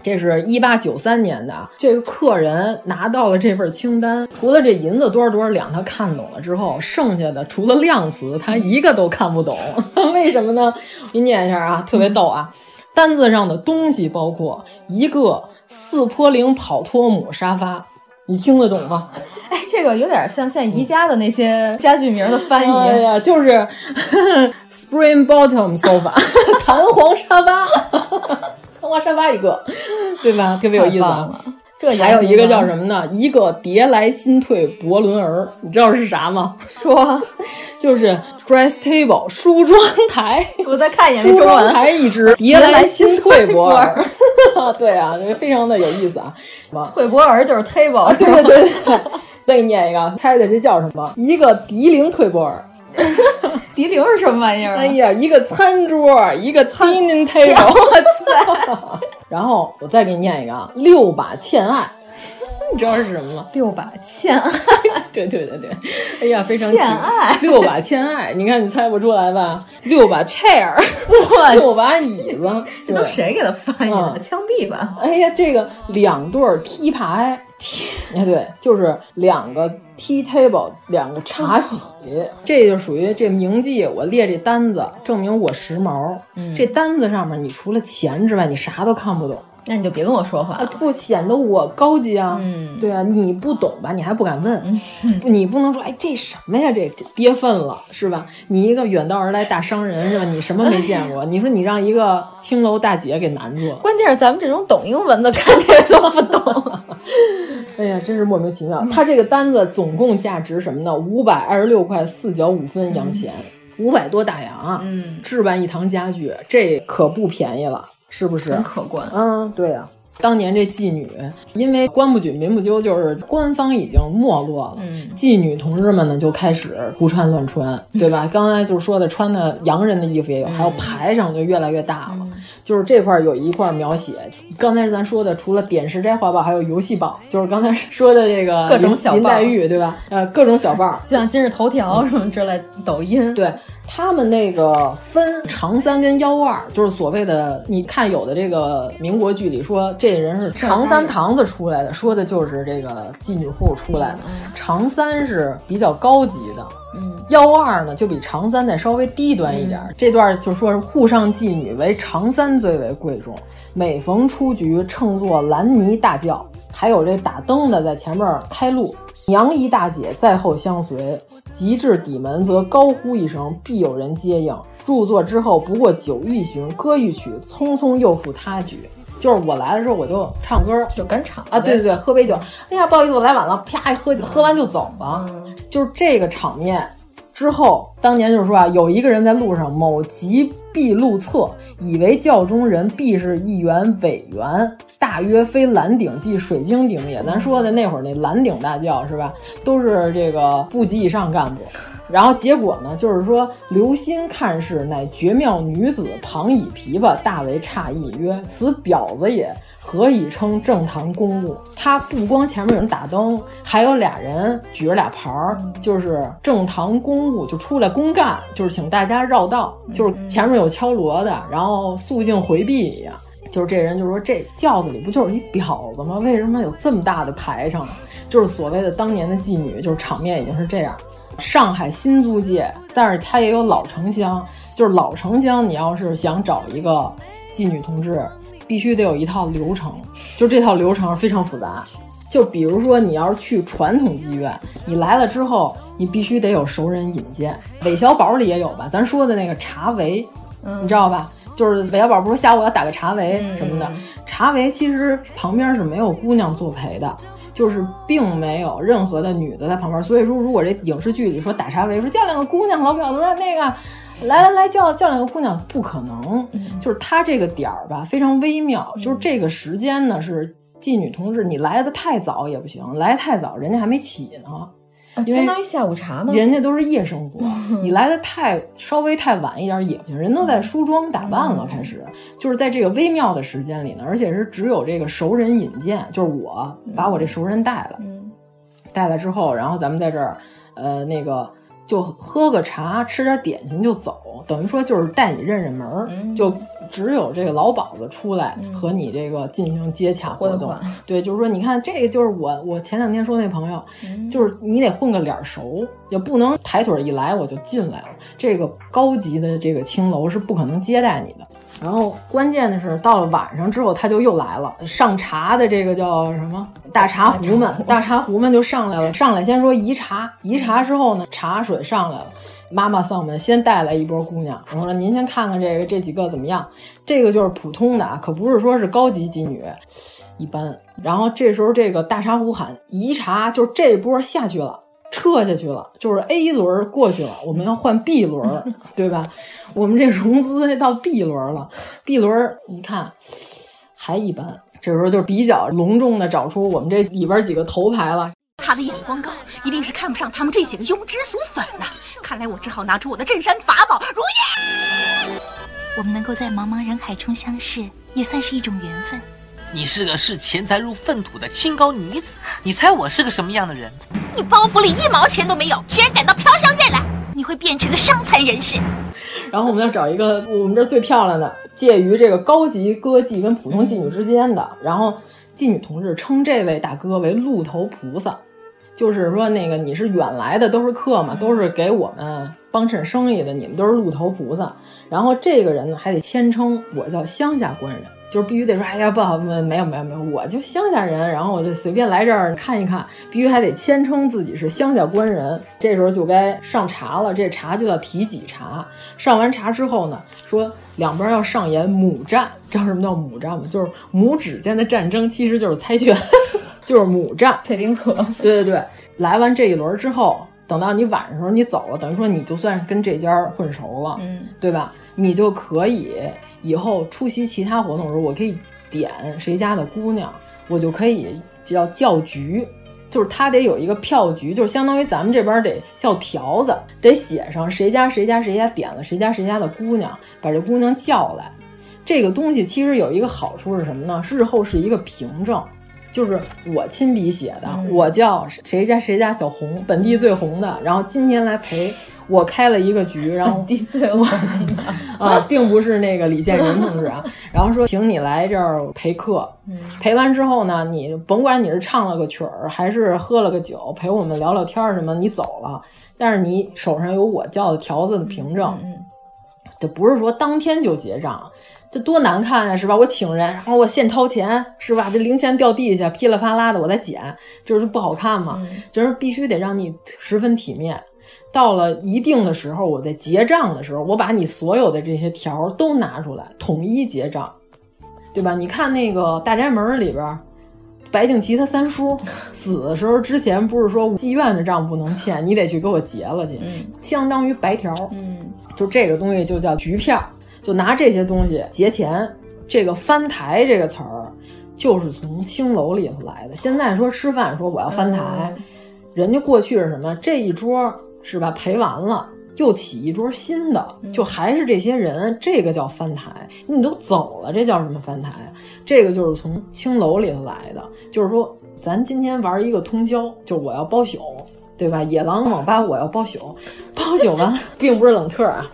[0.07, 9.59] 这是一八九三年的，这个客人拿到了这份清单，除了这银子多少多少两他看懂了之后，剩下的除了量词，他一个都看不懂。
[10.15, 10.73] 为什么呢？
[11.03, 12.55] 我给你念一下啊，特别逗啊！
[12.95, 17.85] 单子上的东西包括一个四坡零跑脱姆沙发，
[18.27, 19.09] 你听得懂吗？
[19.51, 22.73] 哎，这个有点像现在宜家的那些家具名的翻译。
[22.73, 23.51] 哎呀，就是
[24.71, 26.13] spring bottom sofa，
[26.65, 27.67] 弹簧沙发。
[28.87, 29.63] 弹簧沙发一个，
[30.23, 30.59] 对吧？
[30.63, 31.29] 特别有意思啊。
[31.79, 33.07] 这还有一个叫什么呢？
[33.11, 36.57] 一个迭来新退博伦儿，你知道是啥吗？
[36.67, 37.21] 说
[37.79, 38.19] 就是
[38.49, 39.79] dress table 梳妆
[40.09, 40.47] 台。
[40.67, 41.75] 我再看一眼梳妆中文。
[41.75, 44.03] 台一只，迭来新退博儿。
[44.79, 46.33] 对啊，这个非常的有意思啊。
[46.95, 49.01] 退博尔就是 table，对对对对。
[49.47, 51.13] 再给你念一个，猜猜这叫什么？
[51.17, 52.65] 一个迪灵退博儿。
[53.77, 54.79] 涤灵是什么玩意儿、啊？
[54.81, 57.75] 哎呀，一个餐桌，一个 dining table。
[59.29, 61.85] 然后我再给你念一个啊，六把欠爱，
[62.73, 63.47] 你知道是什么吗？
[63.53, 64.51] 六把欠爱。
[65.13, 65.71] 对对对对，
[66.23, 67.37] 哎呀，非常欠爱。
[67.41, 69.65] 六把欠爱，你看你猜不出来吧？
[69.85, 70.75] 六把 chair，
[71.55, 74.13] 六把椅子，这都谁给他翻译的？
[74.17, 74.95] 嗯、枪毙吧！
[75.03, 77.46] 哎呀，这个两对踢牌，踢，
[78.15, 81.77] 哎对，就是两个 tea table，两个茶几，
[82.45, 83.87] 这就属于这名记。
[83.87, 86.17] 我列这单子，证明我时髦。
[86.35, 89.37] 嗯、这单子上面，你除了钱之外，你啥都看不懂。
[89.69, 92.39] 那你就别跟我说话啊，不显得我高级啊。
[92.41, 93.93] 嗯，对啊，你不懂吧？
[93.93, 94.63] 你还不敢问，
[95.03, 96.71] 嗯、 你不能说哎这什么呀？
[96.71, 98.27] 这跌份了是吧？
[98.47, 100.25] 你一个远道而来大商人是吧？
[100.27, 101.25] 你什么没见过？
[101.27, 103.75] 你说你让一个青楼大姐给难住了。
[103.77, 106.81] 关键是咱们这种懂英文的看这个都不懂。
[107.79, 108.87] 哎呀，真是莫名其妙。
[108.91, 110.95] 他这个单子总共价值什么呢？
[110.95, 113.33] 五百二十六块四角五分洋钱，
[113.79, 114.81] 五百、多大洋啊！
[114.83, 117.85] 嗯，置办一堂家具，这可不便宜了。
[118.09, 119.07] 是不是很可观？
[119.13, 119.96] 嗯，对呀、啊。
[120.19, 121.11] 当年这妓女，
[121.53, 128.29] 因为官不举民不究，就是官方已经没落了，嗯，妓女同志们呢就开始胡穿乱穿，对吧？
[128.33, 132.21] 刚才就是说的穿的洋人的衣服也有，嗯、还有排场就越来越大了。
[132.21, 132.33] 嗯、
[132.65, 134.13] 就是这块有一块描写，
[134.59, 139.99] 刚才咱说的除了点石斋画报，还有游戏报，就是刚才说的这个各种小林黛玉，对吧？
[140.09, 143.53] 呃，各种小报， 像今日头条什么之类，抖音，对。
[143.89, 154.19] 他们那个分长三跟幺二，就是所谓的，你看有的这个民国剧里说这人是长三堂子出来的，说的就是这个妓女户出来的。
[154.55, 159.81] 长三是比较高级的，嗯，幺二呢就比长三再稍微低端一点。
[159.87, 163.35] 嗯、这段就说是沪上妓女为长三最为贵重，
[163.75, 168.95] 每逢出局乘坐蓝泥大轿，还有这打灯的在前面开路，
[169.27, 171.21] 娘姨大姐在后相随。
[171.53, 174.55] 及至底门，则高呼一声，必有人接应。
[174.85, 178.91] 入座之后，不过酒一巡，歌一曲，匆匆又赴他局。
[179.19, 182.39] 就是我来的时候，我就唱歌，就赶场啊，对对对，喝杯酒。
[182.71, 185.27] 哎呀，不好意思，我来晚了，啪一喝酒，喝完就走了。
[185.29, 186.87] 嗯、就是这个场面
[187.35, 194.71] 之后，当年就是说啊，有一个人在路上，某疾必路侧，以为教中人必是一员委员。
[194.99, 199.33] 大约非蓝顶即水晶顶也，咱说的那会儿那蓝顶大教是吧？
[199.63, 201.63] 都是这个部级以上干部。
[202.09, 223.13] 然后结果呢，就是说留心看事，乃绝妙女子，旁倚琵琶，大为诧异，曰：“此婊子也，何以称正堂公务？”他不光前面有人打灯，还有俩人举着俩牌儿，就是正堂公务，就出来公干，就是请大家绕道，就是前面有敲锣的，然后肃静回避一样。
[223.51, 226.19] 就是这人就说这轿子里不就是一婊子吗？
[226.19, 227.89] 为什么有这么大的排场？
[228.29, 230.95] 就是所谓的当年的妓女，就是场面已经是这样。
[231.39, 237.13] 上海新租界，但是它也有老城乡，就是老城乡，你要是想找一个
[237.55, 238.27] 妓女同志，
[238.67, 239.93] 必须得有一套流程，
[240.37, 241.85] 就这套流程非常复杂。
[242.31, 244.53] 就比如说，你要是去传统妓院，
[244.85, 247.59] 你来了之后，你必须得有熟人引荐。
[247.85, 248.89] 韦小宝里也有吧？
[248.91, 250.27] 咱说的那个茶围，
[250.65, 251.31] 嗯、你知道吧？
[251.55, 253.91] 就是韦小宝不是下午要打个茶围什么的，
[254.27, 257.17] 茶围其实旁边是没有姑娘作陪的。
[257.57, 263.63] 就是并没有任何的女的在旁边，所以说如果这影视剧里说打茶围，说叫两个姑娘，老表子说那个
[264.27, 266.47] 来来来叫叫两个姑娘，不可能。
[266.79, 274.69] 就是他这个点儿吧非常微妙，就是这个时间呢是妓女同志，你来的太早也不行，来太早人家还没起呢。
[275.25, 277.41] 相当于下午茶嘛，人家都是夜生活，
[277.83, 282.05] 你来的太稍微太晚一点也不行，人都在梳妆打扮了，开始
[282.39, 287.99] 就是在这个微妙的时间里呢，而且是只有这个熟人引荐，就是我把我这熟人带了，
[288.93, 290.37] 带了之后，然后咱们在这儿，
[290.75, 291.49] 呃，那个
[291.87, 296.51] 就喝个茶，吃点点心就走，等于说就是带你认认门儿，就
[296.91, 300.75] 只有这个老鸨子出来和你这个进行接洽活动。
[301.05, 303.83] 对，就是说，你看这个就是我我前两天说那朋友，
[304.31, 308.09] 就是你得混个脸熟，也不能抬腿一来我就进来了。
[308.39, 311.47] 这个高级的这个青楼是不可能接待你的。
[311.79, 314.75] 然后关键的是，到了晚上之后，他就又来了。
[314.87, 319.13] 上茶的这个叫什么大茶壶们，大茶壶们就上来了。
[319.13, 322.27] 上来先说移茶，移茶之后呢，茶水上来了。
[322.71, 326.69] 妈妈桑们先带来一波姑娘，然后说您先看看这个这几个怎么样？
[327.05, 329.65] 这个就是普通的啊，可不是说是高级妓女，
[330.39, 330.79] 一般。
[331.03, 334.81] 然后这时候这个大茶壶喊一茶，就是这波下去了。
[335.13, 339.27] 撤下去了，就是 A 轮过去了，我们要换 B 轮，对吧？
[339.73, 341.71] 我们这融资到 B 轮了
[342.05, 343.11] ，B 轮一看
[343.95, 348.33] 还一般，这时候就比较隆重的找出我们这里边几个头牌了。
[348.63, 349.31] 他的眼光高，
[349.65, 351.87] 一定是看不上他们这些个庸脂俗粉的、
[352.29, 355.39] 看来我只好拿出我的镇山法宝如意。
[355.97, 359.21] 我们能够在茫茫人海中相识，也算是一种缘分。
[359.73, 363.93] 你是个视钱财如粪土的清高女子，你猜我是个什么样的人？
[364.35, 367.01] 你包袱里一毛钱都没有，居然敢到飘香院来，
[367.33, 368.81] 你会变成个伤残人士。
[369.53, 374.69] 然后我们要找一个我们这儿最漂亮的，介于这个高级歌妓跟普通妓女之间的。
[374.83, 375.17] 然后
[375.57, 378.37] 妓女同志称这位大哥为鹿头菩萨，
[378.97, 384.75] 就是说那个你是远来的，都是客嘛，都是给我们帮衬生意的，你们都是鹿头菩萨。
[385.11, 388.03] 然后这个人呢还得谦称我叫乡下官人。
[388.29, 395.61] 就是必须得说，哎呀，不好，没有没有没有，我就乡下人，然后我就随便来这儿看一看，必须还得谦称自己是乡下官人。
[395.79, 398.87] 这时候就该上茶了，这茶就叫提己茶。
[399.17, 403.63] 上完茶之后呢，说两边要上演母战，知道什么叫母战吗？
[403.71, 406.17] 就是母指间的战争，其实就是猜拳，
[406.85, 407.59] 就是母战。
[407.65, 408.13] 佩丁克，
[408.43, 408.83] 对对对，
[409.19, 410.47] 来完这一轮之后。
[410.67, 414.93] 等到你晚上的时候你走了，等于说你就算是跟这家混熟了，嗯，对吧？
[415.15, 416.13] 你就可以
[416.63, 418.59] 以后出席其他活动的时候，我可以
[418.91, 420.33] 点谁家的姑娘，
[420.69, 422.67] 我就可以叫叫局，
[423.09, 431.51] 就是他得有一个票局，就是相当于咱们这边得叫条子，得写上谁家谁家谁家点了谁家谁家的姑娘，把这姑娘叫来。
[432.05, 434.23] 这个东西其实有一个好处是什么呢？
[434.29, 435.63] 日后是一个凭证。
[436.17, 436.41] 就是
[436.75, 441.93] 我亲笔写的，嗯、我叫谁家谁家小红，本地最红的，然后今天来陪
[442.27, 444.83] 我开了一个局，然后本地最红的。
[445.23, 455.83] 啊，并不是那个李建仁同志啊， 然后说请你来这儿陪客，嗯、陪完之后呢，你甭管你是唱了个曲儿，还是喝了个酒，陪我们聊聊天什么，你走了，
[456.17, 458.95] 但是你手上有我叫的条子的凭证，嗯、
[459.79, 461.51] 这不是说当天就结账。
[461.97, 462.95] 这多难看呀，是吧？
[462.95, 465.09] 我请人，然后我现掏钱，是吧？
[465.11, 467.23] 这零钱掉地下，噼里啪啦的，我再捡，
[467.65, 468.59] 这就不好看嘛。
[468.61, 471.03] 嗯、就是必须得让你十分体面。
[471.51, 477.51] 到了一定的时候，我在结账的时候，我把你所有的这些条都拿出来，统一结账，
[478.35, 478.55] 对吧？
[478.55, 480.39] 你看那个《大宅门》里边，
[481.11, 482.15] 白敬琦他三叔
[482.53, 487.95] 死的时候之前不是说妓院的账不能欠，你得去给我结了去，嗯、相当于白条。
[488.13, 488.37] 嗯，
[488.77, 490.23] 就这个东西就叫局票。
[490.67, 492.29] 就拿这些东西结钱，
[492.67, 494.27] 这个翻台这个词儿，
[494.77, 496.57] 就是从青楼里头来的。
[496.57, 498.21] 现在说吃饭说我要翻台，
[498.57, 498.65] 嗯、
[499.15, 500.13] 人家过去是什么？
[500.17, 500.93] 这一桌
[501.23, 501.53] 是吧？
[501.53, 506.33] 陪完了又起一桌新的，嗯、就还是这些人，这个叫翻台。
[506.67, 508.33] 你都走了，这叫什么翻台？
[508.85, 510.83] 这个就是从青楼里头来的。
[511.13, 514.19] 就是说，咱今天玩一个通宵，就我要包宿，
[514.77, 515.05] 对吧？
[515.05, 516.57] 野狼网吧我要包宿，
[516.93, 518.69] 包宿完了 并不是冷特啊。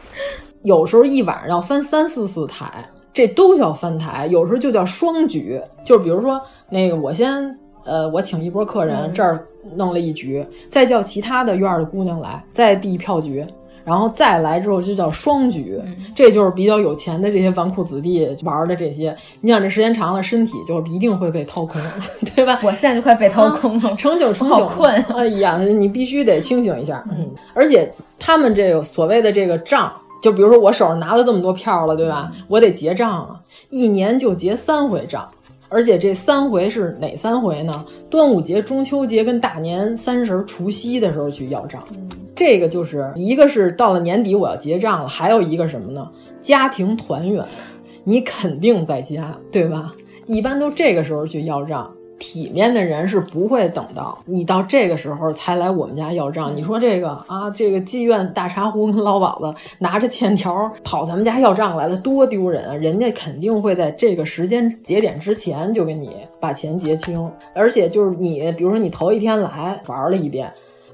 [0.63, 4.27] 有时候一晚上要翻三四次台，这都叫翻台。
[4.27, 9.45] 有时候就叫双局，就是比如说那个我先呃，我请一波客人，嗯、这儿
[9.75, 13.45] 弄了一局，再叫其他的院的姑娘来，再递票局，
[13.85, 15.81] 然后再来之后就叫双局，
[16.15, 19.13] 这就是比较有钱的这些纨绔子弟玩的这些。
[19.41, 21.83] 你想这时间长了，身体就一定会被掏空，
[22.37, 22.61] 对吧？
[22.63, 24.95] 我现在就快被掏空了， 成宿成宿好困。
[25.17, 27.05] 哎呀，你必须得清醒一下。
[27.11, 29.93] 嗯，而且他们这个所谓的这个账，
[30.23, 32.33] 就比如说我手上拿了这么多票了，对吧？
[32.49, 35.29] 我得结账啊，一年就结三回账。
[35.69, 37.73] 而且这三回是哪三回呢？
[38.11, 41.83] 端午节、中秋节跟大年三十、除夕的时候去要账。
[42.35, 46.09] 这个就是一个是到了年底我要结账了，还有一个什么呢？
[46.41, 47.43] 家庭团圆，
[48.05, 49.95] 你肯定在家，对吧？
[50.27, 51.91] 一般都这个时候去要账。
[52.25, 56.55] 体面的人是不会等到你到这个时候才来我们家要账。
[56.55, 62.75] 你说这个啊，这个妓院大茶壶跟老鸨子拿着欠条跑咱们家要账来了，多丢人啊！
[62.77, 70.49] 人家肯定会在这个时间节点之前就给你把钱结清，而且就是你，比如说你头一天来玩了一遍，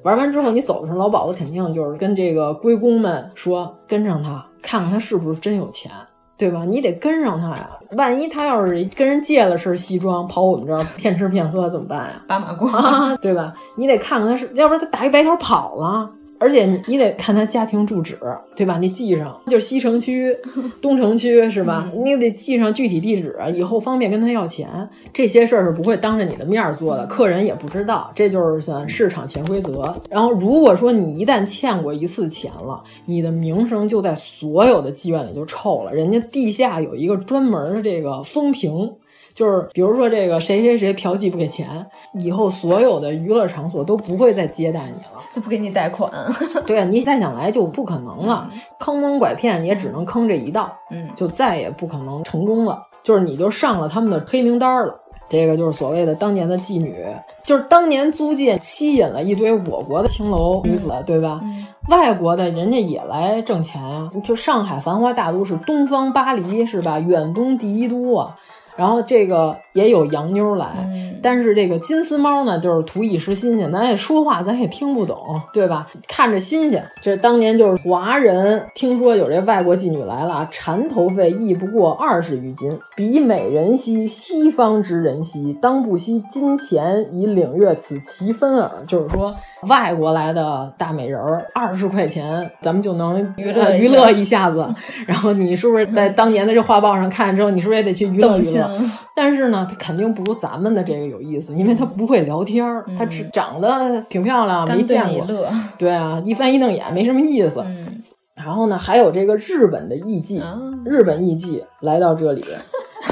[0.05, 5.91] 玩完之后你走的时候，老鸨子肯定就是跟这个龟公们说，跟上他，看看他是不是真有钱。
[6.39, 6.65] 对吧？
[6.65, 12.23] 你得跟上他呀，万一他要是跟人借了身西装跑我们这儿骗吃骗喝怎么办呀？
[12.29, 13.53] 八马褂、啊，对吧？
[13.75, 16.09] 你得看看他是，要不然他打一白条跑了。
[16.39, 18.19] 而且你得看他家庭住址，
[18.55, 18.79] 对吧？
[18.79, 20.37] 你记上，就是西城区、
[20.81, 21.91] 东城区，是吧？
[22.05, 24.69] 你得记上具体地址，以后方便跟他要钱。
[25.13, 29.95] 这些事儿是不会当着你的面做的，客人也不知道，这就是算市场潜规则。
[30.09, 35.93] 然后，如果说你一旦欠过一次钱了，你的名声就在所有的妓院里就臭了。
[35.93, 38.91] 人家地下有一个专门的这个风评。
[39.39, 41.69] 就是比如说这个谁谁谁嫖妓不给钱，
[42.15, 46.11] 以后所有的娱乐场所都不会再接待你了，就不给你贷款。
[46.67, 52.83] 对啊，你再想来就不可能了，坑蒙拐骗你也只能坑这一道，嗯，就再也不可能成功了。
[53.05, 54.93] 就是你就上了他们的黑名单了。
[55.31, 57.05] 这个就是所谓的当年的妓女，
[57.45, 61.41] 就是当年租界吸引了一堆我国的青楼女子，对吧？
[61.89, 64.11] 外国的人家也来挣钱啊。
[64.25, 66.99] 就上海繁华大都市，东方巴黎是吧？
[66.99, 68.35] 远东第一都啊。
[68.79, 70.67] 然后这个也有洋妞来，
[71.23, 75.17] 但是这个金丝猫呢，就是图一时新鲜，咱也说话咱也听不懂，
[75.53, 75.87] 对吧？
[76.09, 88.69] 看着新鲜，这当年就是华人听说有这外国妓女来了，缠头费亦不过二十余金，比美人兮，西方之人兮，当不惜金钱以领略此奇分耳。
[88.89, 89.33] 就是说，
[89.69, 94.67] 外国来的大美人儿，二十块钱咱们就能娱乐娱乐一下子。
[95.07, 98.69] 然后你是不是在当年的这画报上看之后，你是不是也得去娱乐娱乐？
[99.21, 105.27] 但是呢，他肯定不如咱们的这个有意思，因为他不会聊天儿，他只长得挺漂亮，没见过。
[105.77, 107.65] 对啊，一翻一瞪眼没什么意思。
[108.37, 110.41] 然后呢，还有这个日本的艺妓，
[110.85, 112.45] 日本艺妓来到这里，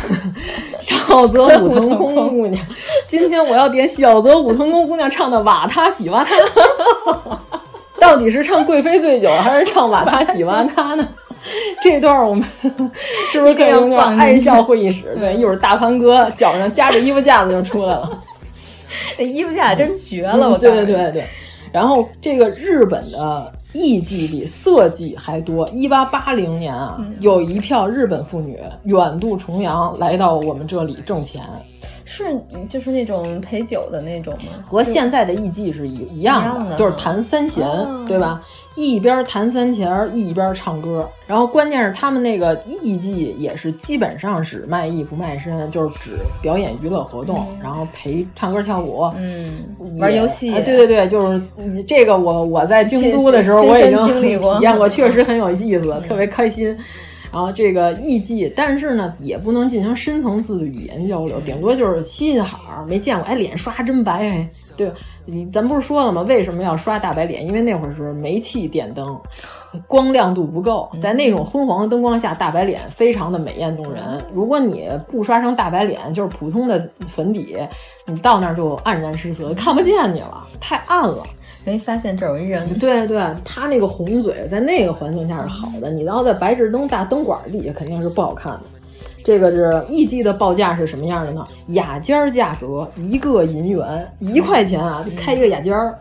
[0.78, 2.64] 小泽武藤宫姑娘。
[3.08, 6.32] 今天我要点小泽武藤宫姑娘唱的《瓦他喜瓦他》，
[7.98, 11.08] 到底是唱贵妃醉酒还是唱瓦他喜瓦他呢？
[11.82, 12.46] 这段我们
[13.30, 15.16] 是不是可以用爱笑会议室？
[15.18, 18.22] 对， 一会儿大盘哥脚上夹着衣服架子就出来了。
[19.18, 20.50] 那衣服架真绝了！
[20.50, 21.24] 我对对对对。
[21.72, 25.68] 然后这个日本的艺妓比色妓还多。
[25.70, 31.42] 一八八零年啊，有一票日本妇女远渡重洋来到我们这里挣钱。
[32.16, 34.64] 是，就是那种陪酒的那种吗？
[34.64, 37.66] 和现在的艺妓是一一样的，就是弹三弦，
[38.06, 38.40] 对吧？
[38.74, 46.10] 一边弹三弦一边唱歌，然后关键是他们那个艺妓也是基本上只卖艺不卖身，就是只
[46.40, 49.66] 表演娱乐活动，然后陪唱歌跳舞，嗯，
[49.98, 51.42] 玩游戏，对对对，就是
[51.86, 56.76] 这个我我在京都的时候我已经经历过， 体验过，确实很有意思， 特别开心。
[57.36, 64.92] 然后这个艺妓，但是呢，也不能进行深层次的语言交流，顶多就是嘻嘻哈哈，没见过，哎，脸刷真白，哎，对，
[65.24, 66.22] 你咱不是说了吗？
[66.22, 67.46] 为什么要刷大白脸？
[67.46, 69.18] 因为那会儿是煤气电灯，
[69.86, 74.02] 光亮度不够，在那种昏黄的灯光下，大白脸非常的美艳动人。
[74.32, 77.56] 如果你不刷成大白脸，就是普通的粉底，
[78.06, 81.22] 你到那儿就黯然失色，看不见你了，太暗了。
[81.64, 88.62] 没发现这有一人，对对，他那个红嘴在那个环境下是好的，你要在白炽灯大灯管底下肯定是不好看的。
[89.26, 91.44] 这个是艺妓的报价是什么样的呢？
[91.70, 95.98] 雅间儿价格一个银元，一块钱啊，就开一个雅间儿，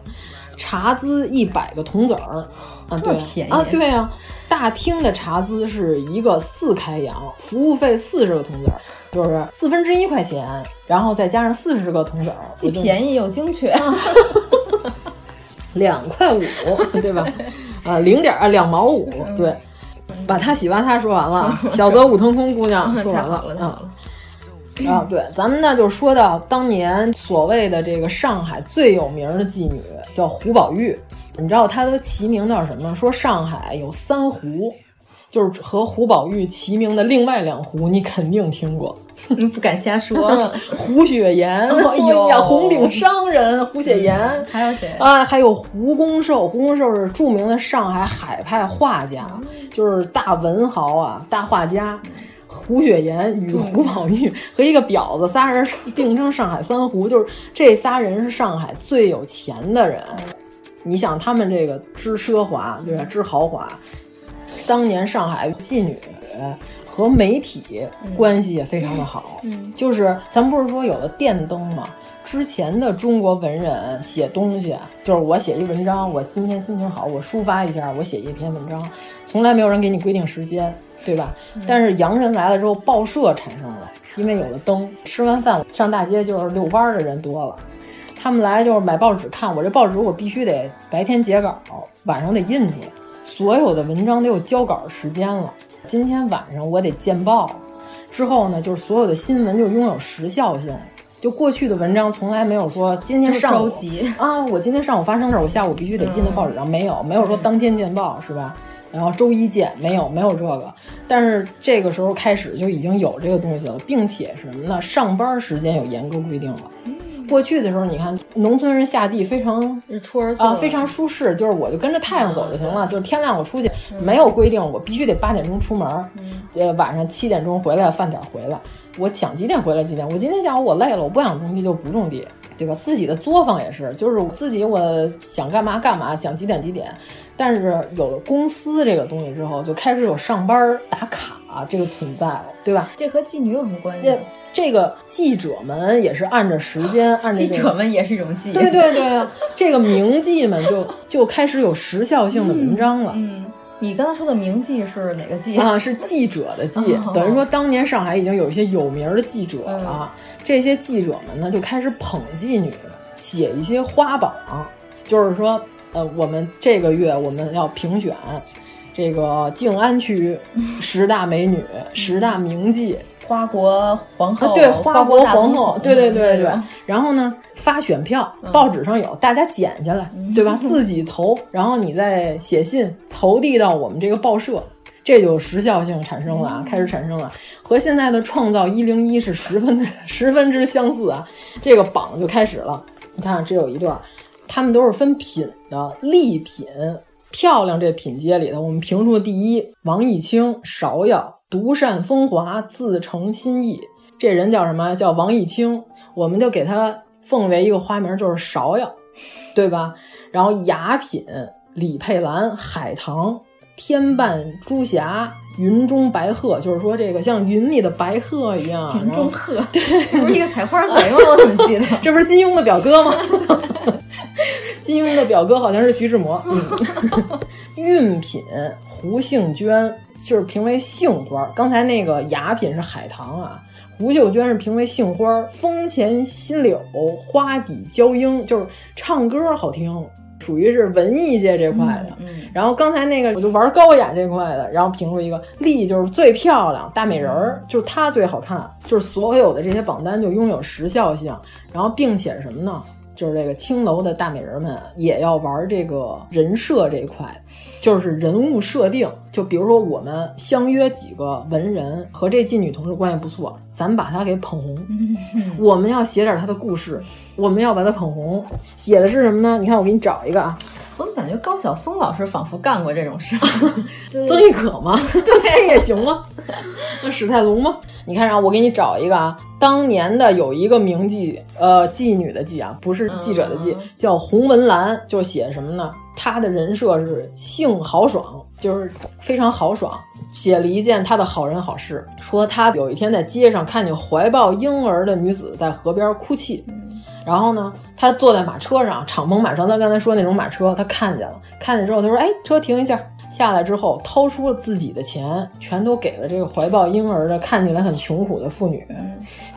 [0.58, 2.48] 茶资一百个铜子儿
[2.88, 4.08] 啊，对便宜啊，对啊，
[4.48, 8.78] 大厅的茶资是一个四开洋，服务费四十个铜子儿，
[9.12, 10.48] 就是四分之一块钱，
[10.86, 13.76] 然后再加上四十个铜子儿，既便宜又精确。
[15.74, 16.42] 两块五，
[17.02, 17.28] 对吧？
[17.84, 19.52] 啊，零点啊，两毛五，对。
[20.28, 24.88] 把他喜欢他说完了， 小泽武藤空姑娘说完了 嗯。
[24.88, 29.82] 啊，对，咱们呢就说到当年所谓的这个上海最有名的妓女
[30.14, 30.98] 叫胡宝玉。
[31.38, 32.94] 你知道她都齐名叫什么？
[32.96, 34.74] 说上海有三湖，
[35.36, 38.98] 就是和胡宝玉齐名的另外两胡，你肯定听过。
[39.28, 40.50] 你不敢瞎说。
[40.78, 45.26] 胡雪岩，哎呦 呀，红顶商人胡雪岩，还有谁啊？
[45.26, 49.30] 还有胡公寿，胡公寿是著名的上海海派画家，
[49.74, 52.00] 就是大文豪啊，大画家。
[52.48, 60.02] 胡雪岩与胡宝玉和一个婊子仨人并称上海三胡，就是这仨人是上海最有钱的人。
[60.82, 63.04] 你想他们这个之奢华，对吧？
[63.04, 63.68] 之豪华，
[64.68, 65.98] 当年上海妓女
[66.86, 67.86] 和媒体
[68.16, 69.40] 关系也非常的好。
[69.44, 71.88] 嗯，就是咱不是说有了电灯吗？
[72.24, 78.90] 之前的中国文人写东西，就是我写一文章，我今天心情好，我抒发一下，我写一篇文章，
[79.26, 80.74] 从来没有人给你规定时间，
[81.06, 81.36] 对吧？
[81.68, 87.56] 但是洋人来了之后，报社产生了，因为有了灯，吃完饭上大街就是遛弯的人多了，
[88.20, 91.62] 他们来就是买报纸看，我这报纸我必须得白天截稿，
[92.06, 92.88] 晚上得印出来，
[93.26, 95.52] 所有的文章都有交稿时间了，
[95.84, 97.50] 今天晚上我得见报，
[98.12, 100.72] 之后呢，就是所有的新闻就拥有时效性。
[101.20, 103.72] 就过去的文章从来没有说今天上午
[104.20, 108.54] 啊，我今天上午发生事儿，我下午必须得印在报纸上，没有，没有说当天见报是吧？
[108.92, 110.72] 然后周一见，没有，没有这个。
[111.08, 114.80] 但是这个时候开始就已经有这个东西了，并且是什么呢？
[114.80, 116.62] 上班时间有严格规定了。
[117.30, 123.70] 过去的时候，你看农村人下地非常日出而啊，非常舒适，就是我就跟着太阳走就行了，就是天亮我出去，
[124.00, 125.88] 没有规定我必须得八点钟出门，
[126.56, 128.60] 呃，晚上七点钟回来，饭点回来。
[128.98, 130.08] 我想几点回来几点？
[130.10, 132.26] 我今天下午我累了，我不想种地就不种地，
[132.58, 132.74] 对吧？
[132.82, 136.88] 自己的作坊也是，就是我自己我想干嘛干嘛，想几点几点。
[137.38, 142.90] 但是有了公司这个东西之后，就开始有上班打卡这个存在了，对吧？
[142.96, 144.18] 这和妓女有什么关系？
[144.54, 153.14] 这个记者们也是按着时间，按着、记者们也是一种记，对对对啊，这个名记们就就开始有时效性的文章了。
[153.16, 153.46] 嗯。
[153.78, 155.78] 你刚才说的名记是哪个记啊？
[155.78, 160.10] 是记者的记，等于说当年上海已经有一些有名的记者了。
[160.46, 162.72] 这些记者们呢，就开始捧妓女，
[163.18, 164.34] 写一些花榜，
[165.04, 165.62] 就是说，
[165.96, 168.14] 呃，我们这个月我们要评选
[168.94, 170.38] 这个静安区
[170.82, 172.96] 十大美女、十大名妓。
[173.28, 176.52] 花国皇后，对，花国皇后，对对对对。
[176.86, 180.60] 然后呢，发选票，报纸上有，大家剪下来，对吧？
[180.62, 184.64] 自己投，然后你再写信投递到我们这个报社，
[185.04, 187.32] 这就时效性产生了啊，开始产生了，
[187.64, 191.28] 和现在的创造一零一是十分的 十分之相似啊。
[191.64, 192.84] 这个榜就开始了，
[193.16, 194.00] 你看这有一段，
[194.48, 196.66] 他们都是分品的，丽品
[197.32, 201.34] 漂亮这品阶里头，我们评出第一，王义清，芍药。
[201.48, 203.80] 独善风华，自成心意。
[204.18, 204.96] 这人叫什么？
[204.96, 205.82] 叫王义清。
[206.16, 208.92] 我们就给他奉为一个花名，就是芍药，
[209.54, 209.94] 对吧？
[210.32, 211.24] 然后雅品，
[211.74, 213.40] 李佩兰，海棠，
[213.76, 219.00] 天半朱霞，云中白鹤，就是说这个像云里的白鹤一样。
[219.02, 219.82] 云中鹤，对，
[220.20, 221.18] 不是一个采花嘴吗？
[221.30, 221.86] 我怎么记得？
[222.02, 223.14] 这不是金庸的表哥吗？
[224.86, 226.42] 金庸的表哥好像是徐志摩。
[227.76, 228.44] 韵品，
[228.88, 229.94] 胡杏娟。
[230.18, 233.62] 就是评为杏花，刚才那个雅品是海棠啊，
[233.98, 236.82] 胡秀娟是评为杏花，风前新柳，
[237.20, 238.66] 花底娇莺，就是
[238.96, 239.94] 唱歌好听，
[240.40, 242.18] 属于是文艺界这块的。
[242.20, 251.38] 嗯，然后刚才那个我就玩高雅这块的，然后评出一个丽，就是最漂亮大美人儿，就是她最好看，就是所有的这些榜单就拥有时效性，
[251.74, 252.82] 然后并且什么呢？
[253.16, 257.26] 就是这个青楼的大美人们也要玩这个人设这一块，
[257.82, 259.10] 就是人物设定。
[259.32, 264.78] 就比如说，我们相约几个文人和这妓女同事关系不错，咱把她给捧红。
[265.60, 267.02] 我们要写点她的故事，
[267.36, 268.46] 我们要把她捧红。
[268.78, 269.58] 写的是什么呢？
[269.58, 270.58] 你看，我给你找一个啊。
[270.98, 273.36] 我怎么感觉高晓松老师仿佛干过这种事？
[274.10, 274.98] 曾轶可吗？
[275.14, 276.24] 这也行吗？
[277.04, 277.78] 那史泰龙吗？
[278.06, 279.38] 你看，让，我给你找一个啊。
[279.60, 285.92] 当年的有一个名妓，呃，妓女的妓啊，不是记者的妓，叫洪文兰，就写什么呢？
[286.16, 288.24] 他的人设是性豪爽，
[288.58, 290.00] 就是非常豪爽。
[290.32, 296.66] 写了一件他的好人好事，说他有一天在街上看见怀抱婴儿的女子在河边哭泣。
[297.26, 308.86] 然后呢，他坐在马车上，敞篷马车，他刚才说那种马车，他看见了，看见之后，他说：“哎，车停一下。”下来之后，掏出了自己的钱，全都给了这个怀抱婴儿的看起来很穷苦的妇女。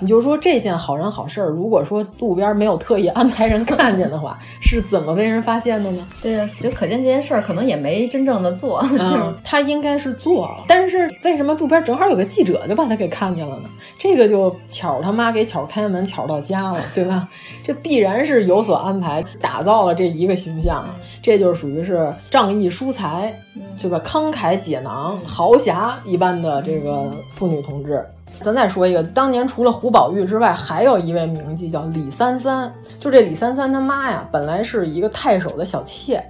[0.01, 6.07] 你就说这件好人好事儿，如果说路边没有特意安排人看见的话， 是怎么被人发现的呢？
[6.23, 13.69] 对呀、就可见这件事儿可能也没真正的做，就是嗯，他应该是做了，但是为什么路边正好有个记者就把他给看见了呢？
[13.99, 17.29] 这个就巧他妈给巧开门，巧到家了，对吧？
[17.65, 20.85] 这必然是有所安排，打造了这一个形象，
[21.21, 23.37] 这就属于是仗义疏财，
[23.81, 24.01] 对吧？
[24.05, 28.05] 慷慨解囊、豪侠一般的这个妇女同志。
[28.41, 32.73] 咱再说一个，当年除了胡宝玉之外，还有一位名妓叫李三三。
[33.01, 36.23] 就这李三三他妈呀，本来是一个太守的小妾，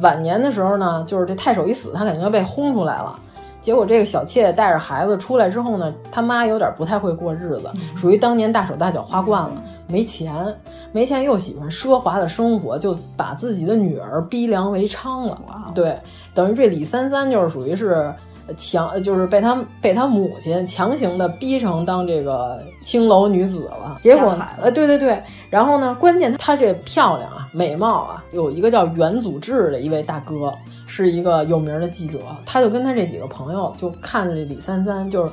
[0.00, 3.16] 晚年的时候呢，就是这太守一死，她肯定就被轰出来了。
[3.64, 9.52] 结果这个小妾带着孩子出来之后呢，他妈有点不太会过日子，属于当年大手大脚花惯了，
[9.86, 10.54] 没钱，
[10.92, 15.40] 没钱又喜欢奢华的生活，就把自己的女儿逼良为娼了。
[15.74, 15.98] 对，
[16.34, 18.12] 等于这李三三就是属于是。
[18.58, 25.18] 强就是被他被他母亲强行的逼成当这个青楼女子了，结果呃对对对，
[25.48, 30.52] 然后呢，关键她这漂亮啊，美貌啊，有一个叫袁祖志的一位大哥，
[30.96, 35.32] 是一个有名的记者，他就跟他这几个朋友就看着李三三，就是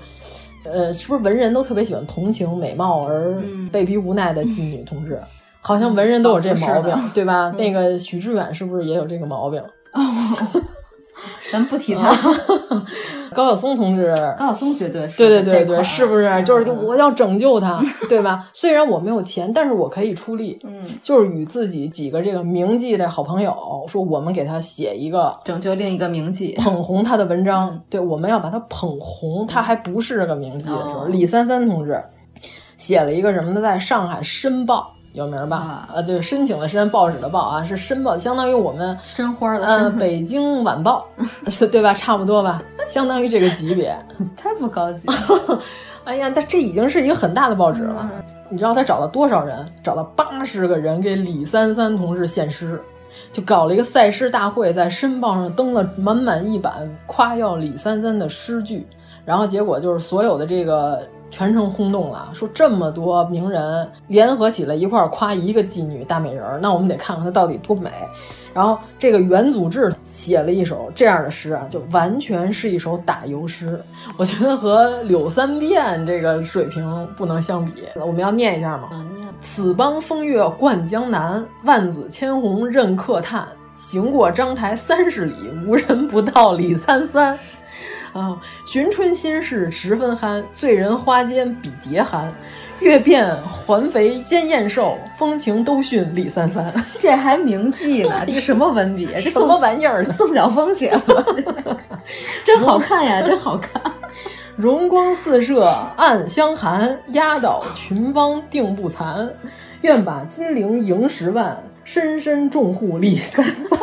[0.64, 3.40] 呃，是不是文人都特别喜欢同情美貌而
[3.72, 5.22] 被逼无奈的妓女同志？
[5.60, 7.54] 好像文人都有这毛病，对吧？
[7.56, 9.62] 那个许志远是不是也有这个毛病？
[11.52, 12.16] 咱不提他。
[13.34, 16.44] 高晓松同志，高晓松绝对是对对对对，是不是？
[16.44, 18.46] 就是我要拯救他， 对吧？
[18.52, 23.56] 虽然我没有钱，但是我可以出力，嗯，就是与自己几个这个名妓的好朋友
[23.88, 27.82] 说，我们给他写一个拯救另一个名妓，捧红他的文章。
[27.90, 32.04] 对，我们要把他捧红，他还不是个名妓的时候，李三三同志
[32.76, 33.62] 写了一个什么呢？
[33.62, 34.94] 在上海《申报》。
[35.14, 35.90] 有名吧？
[35.94, 41.06] 呃，就是申请的申，报纸的报啊，是申报，相当于我们申花的呃， 北京晚报，
[41.70, 41.94] 对吧？
[41.94, 43.94] 差不多吧，相当于这个级别。
[44.38, 45.60] 太不高级了！
[46.06, 48.10] 哎呀，但这已经是一个很大的报纸了。
[48.50, 49.66] 你知道他找了多少人？
[49.84, 52.82] 找了八十个人给李三三同志献诗，
[53.34, 58.88] 就搞了一个赛诗大会，在申报上登了满满一版夸耀李三三的诗句，
[59.26, 61.06] 然后结果就是所有的这个。
[61.32, 67.90] 全城轰动了，说这么多名人联合起来一块儿夸一个妓女大美人儿，那我们得看看她到底多美。
[68.54, 73.82] 然后这个元祖志写了一首这样的诗啊，就完全是一首打油诗，
[74.18, 77.72] 我觉得和柳三变这个水平不能相比。
[77.96, 78.90] 我们要念一下吗？
[79.40, 83.48] 此邦风月冠江南，万紫千红任客叹。
[83.74, 85.34] 行过章台三十里，
[85.66, 87.40] 无人不道李三三。
[88.14, 92.34] 啊，寻春心事十分酣，醉人花间比蝶寒。
[92.80, 96.74] 月变环肥兼燕瘦，风情都逊李三三。
[96.98, 98.24] 这还名妓呢？
[98.26, 99.08] 这什么文笔？
[99.16, 100.04] 这什么玩意儿？
[100.06, 101.78] 宋晓峰写的，
[102.44, 103.80] 真好看呀，真好看。
[104.56, 109.30] 荣光四射暗香寒，压倒群芳定不残。
[109.82, 111.58] 愿把金陵赢十万，
[111.92, 113.80] 深深重护李三三。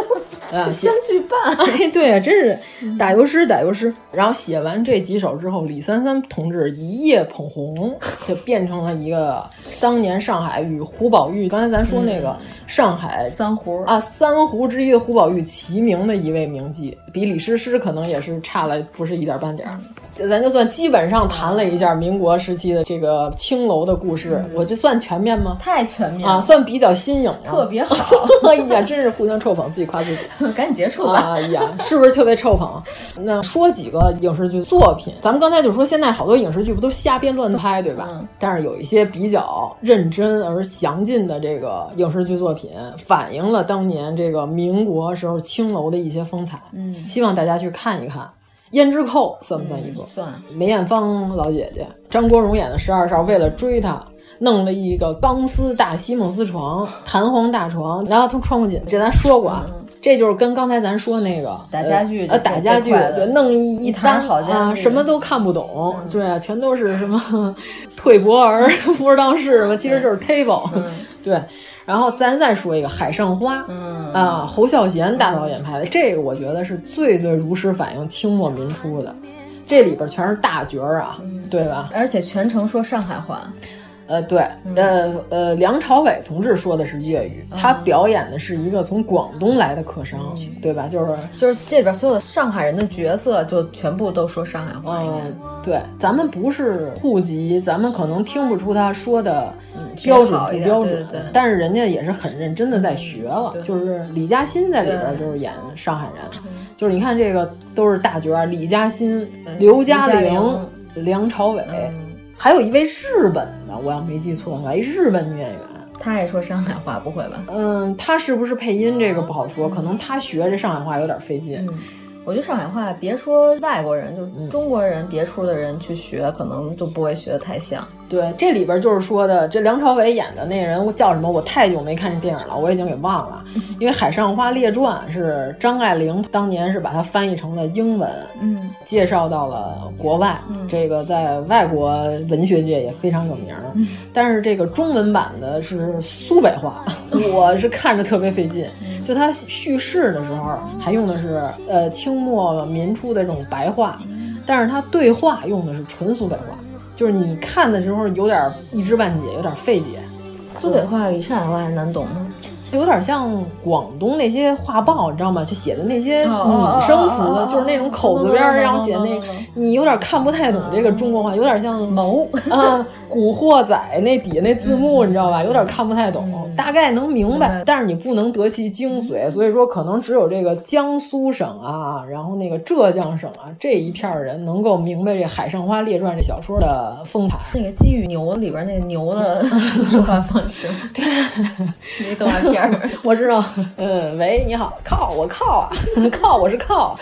[0.64, 2.58] 就先去办， 哎，对啊，真是
[2.98, 3.92] 打油诗，打油诗。
[4.10, 7.94] 然后写完这几首之后，李三三同志一夜捧红，
[8.26, 9.44] 就变成了一个
[9.78, 12.34] 当年上海与胡宝玉，刚才咱说那个
[12.66, 19.78] 上海三胡啊三胡之一的胡宝玉齐名的一位名妓，比李师师可能也是差了不是一点半点儿。
[20.26, 25.56] 咱就算基本上谈了一下民国时期的这个青楼的故事，我这算全面吗？
[25.60, 27.94] 太全面啊，算比较新颖，特别好。
[28.48, 30.18] 哎呀，真是互相臭捧，自己夸自己。
[30.56, 31.34] 赶紧结束吧！
[31.34, 32.82] 哎呀，是不是特别臭捧？
[33.16, 38.08] 那说几个影视剧作品，咱们刚才就说，现在好多影视剧不都瞎编乱拍，对吧？
[38.10, 46.58] 嗯、但是有一些比较认真而详尽的这个影视剧作品，反映了当年这个民国时候青楼的一些风采。
[46.72, 48.28] 嗯，希望大家去看一看。
[48.72, 50.02] 胭脂扣算不算一个？
[50.02, 50.28] 嗯、算。
[50.52, 54.02] 梅艳芳老姐姐，张国荣演的十二少，为了追她。
[54.40, 67.52] 弄了一个钢丝大席梦思床，弹簧大床，然后他穿过去，这咱说过啊，嗯、这就是跟刚才咱说那个打家具呃打家具对，弄一一摊好啊，什么都看不懂，对啊，全都是什么
[67.96, 70.70] 退博儿、 不知道是什么，其实就是 table，
[71.24, 71.42] 对。
[71.88, 79.16] 然后咱再说一个《海上花》，嗯啊，侯孝贤大导演拍的，这个我觉得是最最如实反映清末民初的，
[79.66, 81.18] 这里边全是大角儿啊，
[81.50, 81.88] 对吧？
[81.94, 83.50] 而且全程说上海话。
[84.08, 84.38] 呃，对，
[84.74, 90.88] 呃呃，梁朝伟同志说的是粤语，他表演的是一个从广东来的客商，对吧？
[90.88, 95.02] 就是就是这边所有的上海人的角色，就全部都说上海话。
[95.02, 99.52] 嗯，对，咱们不是户籍，咱们可能听不出他说的
[100.02, 103.54] 标准不标准，但是人家也是很认真的在学了。
[103.62, 106.24] 就是李嘉欣在里边就是演上海人，
[106.78, 110.32] 就是你看这个都是大角儿，李嘉欣、刘嘉玲
[110.94, 111.62] 玲、梁朝伟，
[112.40, 115.60] 还有一位日本的，我要没记错的话，一日本女演员。
[115.98, 117.42] 她也说上海话，不会吧？
[117.48, 121.68] 嗯，她是不是配音这个不好说，可能她学这上海话有点费劲。
[122.24, 127.84] 我觉得上海话，别说外国人，就是中国人别处的人去学，可能就不会学的太像。
[128.08, 131.30] 对，这里边就是说的，这梁朝伟演的那人叫什么？
[131.30, 133.44] 我太久没看这电影了，我已经给忘了。
[133.78, 138.10] 因为《海上花列传》是张爱玲当年是把它翻译成了英文，
[138.40, 140.36] 嗯，介绍到了国外，
[140.68, 141.92] 这个在外国
[142.28, 143.54] 文学界也非常有名。
[144.12, 146.84] 但是这个中文版的是苏北话，
[147.32, 148.66] 我是看着特别费劲。
[149.04, 153.96] 就他叙事的时候还用的是呃清末民初的这种白话，
[154.44, 156.57] 但是他对话用的是纯苏北话。
[156.98, 160.00] 就是你看的时候有点一知半解，有点费解。
[160.58, 162.26] 苏北话比上海话还难懂吗？
[162.72, 163.30] 有点像
[163.62, 165.44] 广东那些画报，你知道吗？
[165.44, 169.20] 就写的那些哦拟声词，就是那种口字边儿，然后写那，
[169.54, 172.26] 你有点看不太懂这个中国话，有点像谋。
[172.50, 175.42] 啊，古惑仔那底下那字幕，你知道吧？
[175.42, 187.38] 有点看不太懂，大概能明白，但是你不能得其精髓，所以说可能只有这个江苏省啊，然后那个浙江省啊这一片人能够明白这《海上花列传》这小说的风采。
[187.54, 189.42] 那个《鸡与牛》里边那个牛的
[189.88, 191.04] 说话方式， 对，
[192.00, 193.42] 那动画片儿， 我知道。
[193.76, 195.70] 嗯，喂，你好，靠，我靠啊，
[196.10, 196.98] 靠，我是靠。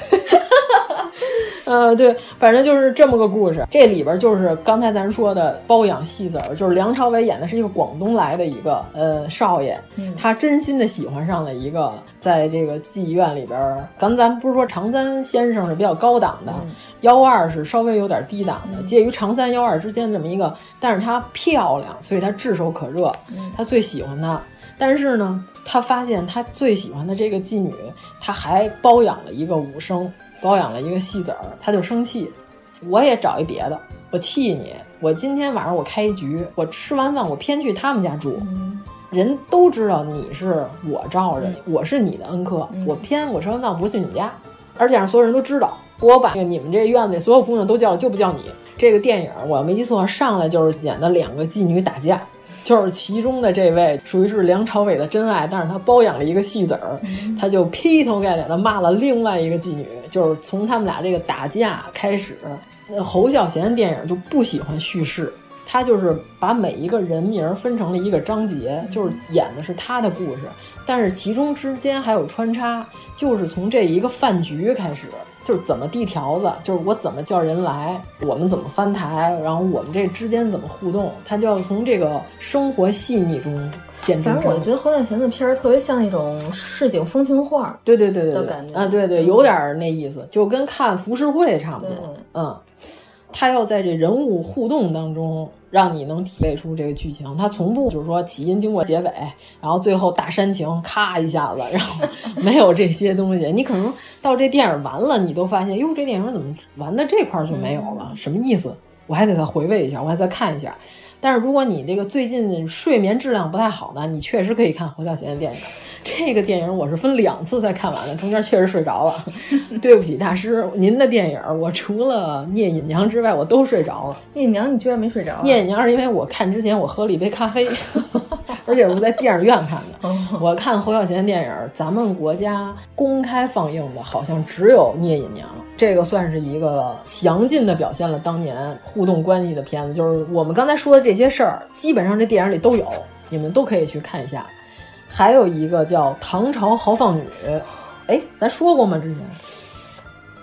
[1.65, 3.66] 呃， 对，反正就是这么个故事。
[3.70, 9.77] 这里边就是刚才咱说的包养戏子儿，就是梁朝伟演的是一个广东来的一个呃少爷，
[10.16, 16.53] 他真心的喜欢上了一个在这个妓院里边儿，刚咱不是说常三先生是比较高档的，
[17.01, 23.12] 幺二是稍微有点低档的，介于常三幺二之间这么一个，但是她漂亮，所以他炙手可热，
[23.57, 24.41] 他最喜欢她。
[24.78, 27.74] 但是呢，他发现他最喜欢的这个妓女，
[28.20, 32.31] 他还包养了一个武生，包养了一个戏子儿，他就生气。
[32.89, 33.81] 我也找一别的，
[34.11, 34.74] 我气你！
[35.01, 38.39] 我今天晚上我开一局，我吃完饭我偏去他们家住，
[39.11, 44.31] 人都知道你是我罩着你，我是你的恩客，我偏我吃完饭不去你家，
[44.77, 48.43] 而且让所有人都知道，我把你们这院子里所有姑娘都叫了，就不叫你。
[48.77, 52.20] 这个电影我要没记错，上来就是演的两个妓女打架。
[52.66, 57.01] 就是其中的这位属于是梁朝伟的真爱，但是他包养了一个戏子儿，
[57.40, 59.86] 他就劈头盖脸的骂了另外一个妓女。
[60.10, 62.36] 就是从他们俩这个打架开始，
[62.88, 65.32] 那侯孝贤电影就不喜欢叙事，
[65.64, 70.43] 他就是把每一个人名分成了一个章节，就是演的是他的故事，
[70.84, 72.84] 但是其中之间还有穿插，
[73.14, 75.06] 就是从这一个饭局开始。
[75.47, 83.52] 就是怎么递条子，就是我怎么叫人来，我们怎么翻台，然后我们这之间怎么互动，他就要从这个生活细腻中
[84.02, 84.24] 见真。
[84.24, 92.14] 反正我觉得侯孝贤的片儿特别像那种市井风情画，对对对对的感觉啊，对对，有点那意思，就跟看浮世绘差不多。
[92.35, 92.56] 嗯，
[93.36, 95.48] 他要在这人物互动当中。
[95.68, 99.12] 让你能体会出这个剧情，他从不就是说起因经过结尾，
[99.60, 102.06] 然后最后大煽情，咔一下子，然后
[102.40, 103.52] 没有这些东西。
[103.52, 103.92] 你可能
[104.22, 108.10] 到这电影完了，你都发现，哟，这电影怎么完的这块就没有了？
[108.16, 108.74] 什么意思？
[109.06, 110.74] 我还得再回味一下，我还再看一下。
[111.27, 115.59] 但是如果你这个最近睡眠质量不太好呢，你确实可以看侯孝贤的电影。
[116.05, 119.12] 这个电影我是分两次才看完的，中间确实睡着了。
[119.82, 124.16] 对不起，大师，您的电影我除了《聂隐娘》之外，我都睡着了。
[124.35, 125.40] 聂隐娘，你居然没睡着、啊？
[125.43, 127.66] 聂隐娘是因为我看之前我喝了一杯咖啡，
[128.65, 130.39] 而且我在电影院看的。
[130.40, 135.48] 我看侯孝贤电影，咱们国家公开放映的好像只有《聂隐娘》。
[135.77, 142.86] 这个算是一个详尽的表现了当年互动关系的片子，就是我们刚才说的这些事儿，基本上这电影里都有，
[143.28, 144.47] 你们都可以去看一下。
[145.07, 147.23] 还有一个叫《唐朝豪放女》，
[148.07, 148.98] 哎，咱说过吗？
[148.98, 149.19] 之前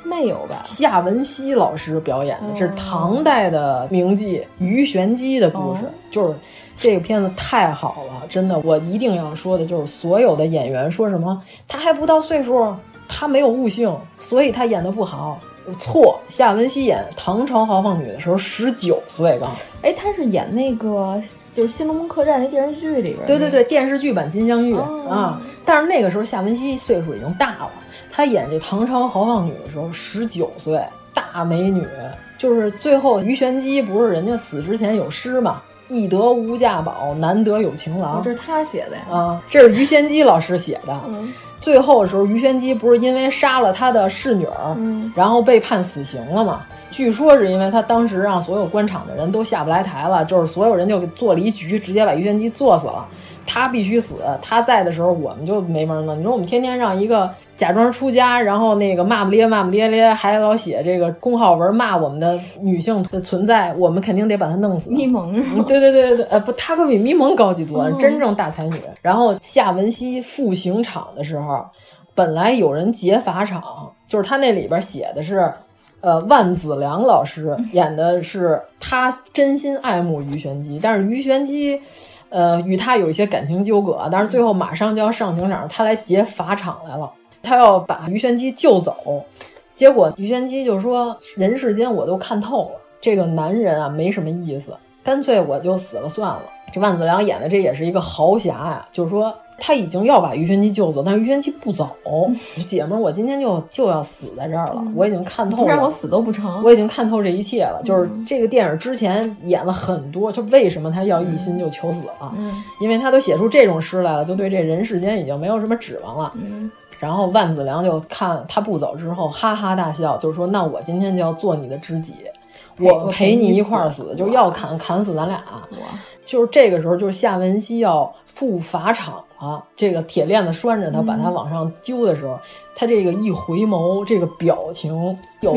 [0.03, 0.61] 没有吧？
[0.65, 6.35] 夏文熙老师表演的是唐代的名妓鱼玄机的故事，哦、就是
[6.77, 12.73] 这个片子太好了，真的，我一定要说的就是所有的演员说什么他还不到岁数。
[13.13, 15.39] 他没有悟性，所以他演的不好。
[15.77, 19.49] 错，夏文熙演《唐朝豪放女》的时候十九岁刚。
[19.81, 21.21] 哎，她是演那个
[21.53, 23.25] 就是《新龙门客栈》那电视剧里边。
[23.25, 25.41] 对对对，电视剧版金镶玉、哦、啊。
[25.63, 27.71] 但是那个时候夏文熙岁数已经大了，
[28.11, 30.83] 她演这《唐朝豪放女》的时候十九岁，
[31.13, 31.87] 大美女。
[32.37, 35.61] 就是最后于玄机不是人家死之前有诗嘛？
[35.87, 38.17] 易得无价宝，难得有情郎。
[38.17, 39.03] 哦、这是他写的呀？
[39.09, 40.99] 啊，这是于仙姬老师写的。
[41.07, 41.31] 嗯
[41.63, 46.65] 最后的时候，于玄机不是因为杀了他的侍女儿，嗯、然后被判死刑了吗？
[46.93, 53.05] 据说是因为他当时让所有官场的人都下不来台了，就是所有人就做了一局，直接把于玄机做死了。
[53.45, 56.15] 他必须死，他在的时候我们就没门了。
[56.15, 64.89] 你说我们天天让一个假装出家，然后那个骂不咧骂不咧咧，还老写这个公号文骂我们的女性的存在，我们肯定得把他弄死。
[64.91, 65.65] 咪蒙是吗？
[65.67, 68.79] 对对对对对，呃不，他可比咪蒙高级多了，真正大才女。
[69.01, 71.65] 然后夏文熙赴刑场的时候，
[72.15, 73.61] 本来有人劫法场，
[74.07, 75.51] 就是他那里边写的是。
[76.03, 81.81] 呃，万梓良老师演的是他真心爱慕于玄机，但是于玄机，
[82.27, 87.09] 呃，与他有一些感情纠葛，但是最后马上就要上刑场，他来劫法场来了，
[87.41, 89.23] 他要把于玄机救走，
[89.71, 96.41] 结果于玄机就说：“人世间我都看透了，这个男人啊没什么意思，干脆我就死了算了。”
[96.73, 99.33] 这万梓良演的这也是一个豪侠呀，就是说。
[99.59, 101.89] 他已经要把于玄机救走，但是于玄机不走。
[102.67, 104.83] 姐们儿，我今天就就要死在这儿了。
[104.95, 106.63] 我已经看透了，让我死都不成。
[106.63, 107.81] 我已经看透这一切了。
[107.83, 112.33] 就是这个电影之前演了很多，就为什么他要一心就求死了？
[112.37, 116.33] 嗯，因为他都写出这种诗来了，就对这人世间已经没有什么指望了。
[116.35, 116.69] 嗯，
[116.99, 122.13] 然后万梓良就看他不走之后，哈哈大笑，就是说：“那我今天就要做你的知己，
[122.79, 125.41] 我陪你一块儿死，就要砍砍死咱俩。”
[126.25, 129.23] 就是这个时候，就是夏文熙要赴法场了。
[129.75, 132.39] 这个铁链子拴着他，把他往上揪的时候，
[132.75, 134.93] 他这个一回眸，这个表情
[135.41, 135.55] 有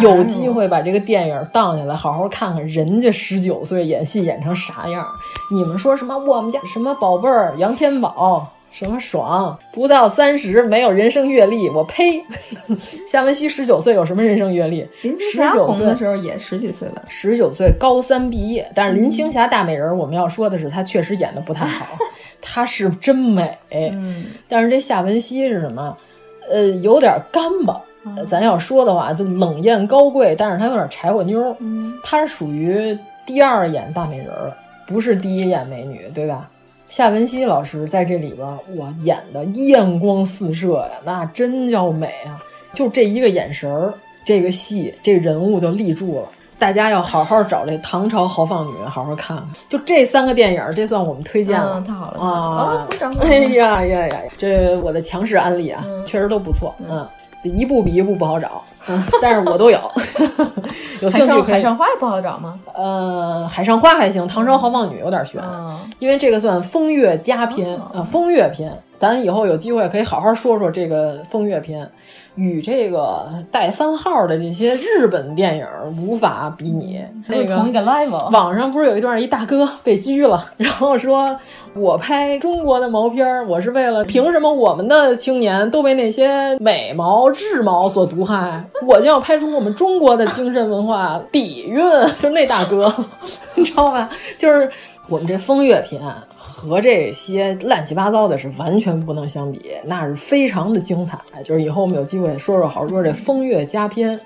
[0.00, 5.06] 有机会把这个电影荡下来，好好看看人家十九岁演戏演成啥样。
[5.50, 6.16] 你们说什么？
[6.18, 8.46] 我们家什么宝贝儿杨天宝？
[8.70, 9.58] 什么爽？
[9.72, 12.22] 不到三十没有人生阅历，我呸！
[13.10, 14.86] 夏文熙十九岁有什么人生阅历？
[15.32, 18.70] 十九岁的时候也十几岁了，十九岁高三毕业。
[18.74, 21.86] 但是林青霞大美人，我们要说的是，她确实演的不太好，
[22.50, 23.56] 她是真美。
[23.70, 25.96] 嗯，但是这夏文熙是什么？
[26.50, 27.78] 呃，有点干巴。
[28.26, 31.54] 咱要说的话，就冷艳高贵，但是她有点柴火妞。
[31.58, 32.96] 嗯，她是属于
[33.26, 34.28] 第二眼大美人，
[34.86, 36.48] 不是第一眼美女，对吧？
[36.86, 38.48] 夏文熙老师在这里边，
[38.78, 42.40] 哇，演的艳光四射呀，那真叫美啊！
[42.72, 43.92] 就这一个眼神儿，
[44.24, 46.28] 这个戏，这人物就立住了。
[46.58, 49.46] 大家要好好找这《唐朝豪放女》，好好看看。
[49.68, 52.86] 就这三个电影，这算我们推荐了，太好了啊！
[52.90, 53.14] 鼓掌！
[53.22, 56.74] 哎呀呀呀，这我的强势安利啊，确实都不错。
[56.88, 57.06] 嗯，
[57.44, 59.78] 一部比一部不好找，嗯， 但是我都有。
[61.00, 61.52] 有兴趣可以。
[61.52, 62.58] 海上花也不好找吗？
[62.74, 65.40] 呃，海上花还行，唐朝豪放女有点悬，
[66.00, 68.76] 因为这个算风月佳篇啊，风月篇。
[68.98, 71.88] 咱以后有机会可以好好说说这个风月篇，
[72.34, 75.66] 与这个带番号的这些日本电影
[75.96, 77.00] 无法比拟。
[77.26, 78.30] 那个同一个 level。
[78.30, 81.38] 网上不是有一段一大哥被拘了，然后说
[81.74, 91.84] 我拍中国的毛片，我是为了凭什么我们的青年都被那些美毛智毛所毒害，我就要拍出我们中国的精神文化底蕴。
[92.18, 92.92] 就那大哥，
[93.54, 94.10] 你知道吧？
[94.36, 94.68] 就是
[95.08, 96.02] 我们这风月篇。
[96.58, 101.16] 和这些乱七八糟的是完全不能相比，那是非常的精彩。
[101.44, 104.18] 就是以后我们有机会说说，好好说这风月佳篇，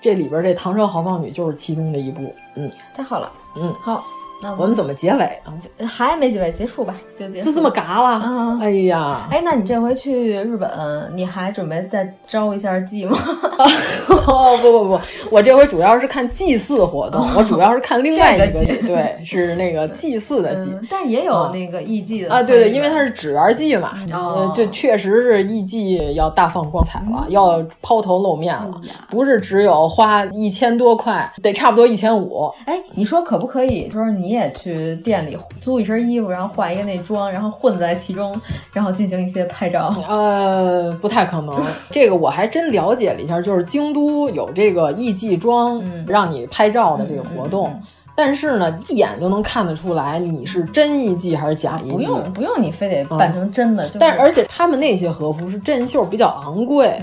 [0.00, 2.34] 这里边这唐朝豪放女就是其中的一部。
[2.54, 3.30] 嗯，太好了。
[3.56, 4.02] 嗯，好，
[4.42, 5.52] 那我们怎么结尾啊？
[5.86, 7.48] 还没结尾，结束吧，就结束。
[7.48, 8.22] 就这么嘎了？
[8.24, 10.70] 嗯，哎呀，哎，那你这回去日本，
[11.14, 13.16] 你还准备再招一下妓吗？
[14.26, 15.00] 哦不不不，
[15.30, 28.80] 我这回主要是看祭祀活动， 我主要是看另外一个祭，对，是那个祭祀的祭，但也有那个艺妓的啊，对对，因为它是纸园祭嘛，呃，就确实是艺妓要大放光彩了，要抛头露面了，
[29.10, 32.52] 不是只有花一千多块，得差不多一千五。
[32.66, 33.88] 哎，你说可不可以？
[33.88, 38.38] 就是你也去店里租一身衣服，然后化一个那妆，然后混在其中，
[38.72, 39.94] 然后进行一些拍照？
[40.08, 44.16] 呃，不太可能， 这个我还真了解了一下，就是京都。
[44.36, 47.80] 有这个艺伎妆让你拍照的这个活动，
[48.16, 51.94] 但是呢，一眼就能看得出来你是真艺妓还是假艺妓。
[51.96, 53.88] 不用不用，你非得扮成真的。
[54.00, 56.98] 但而且他们那些和服是真袖，比较昂贵，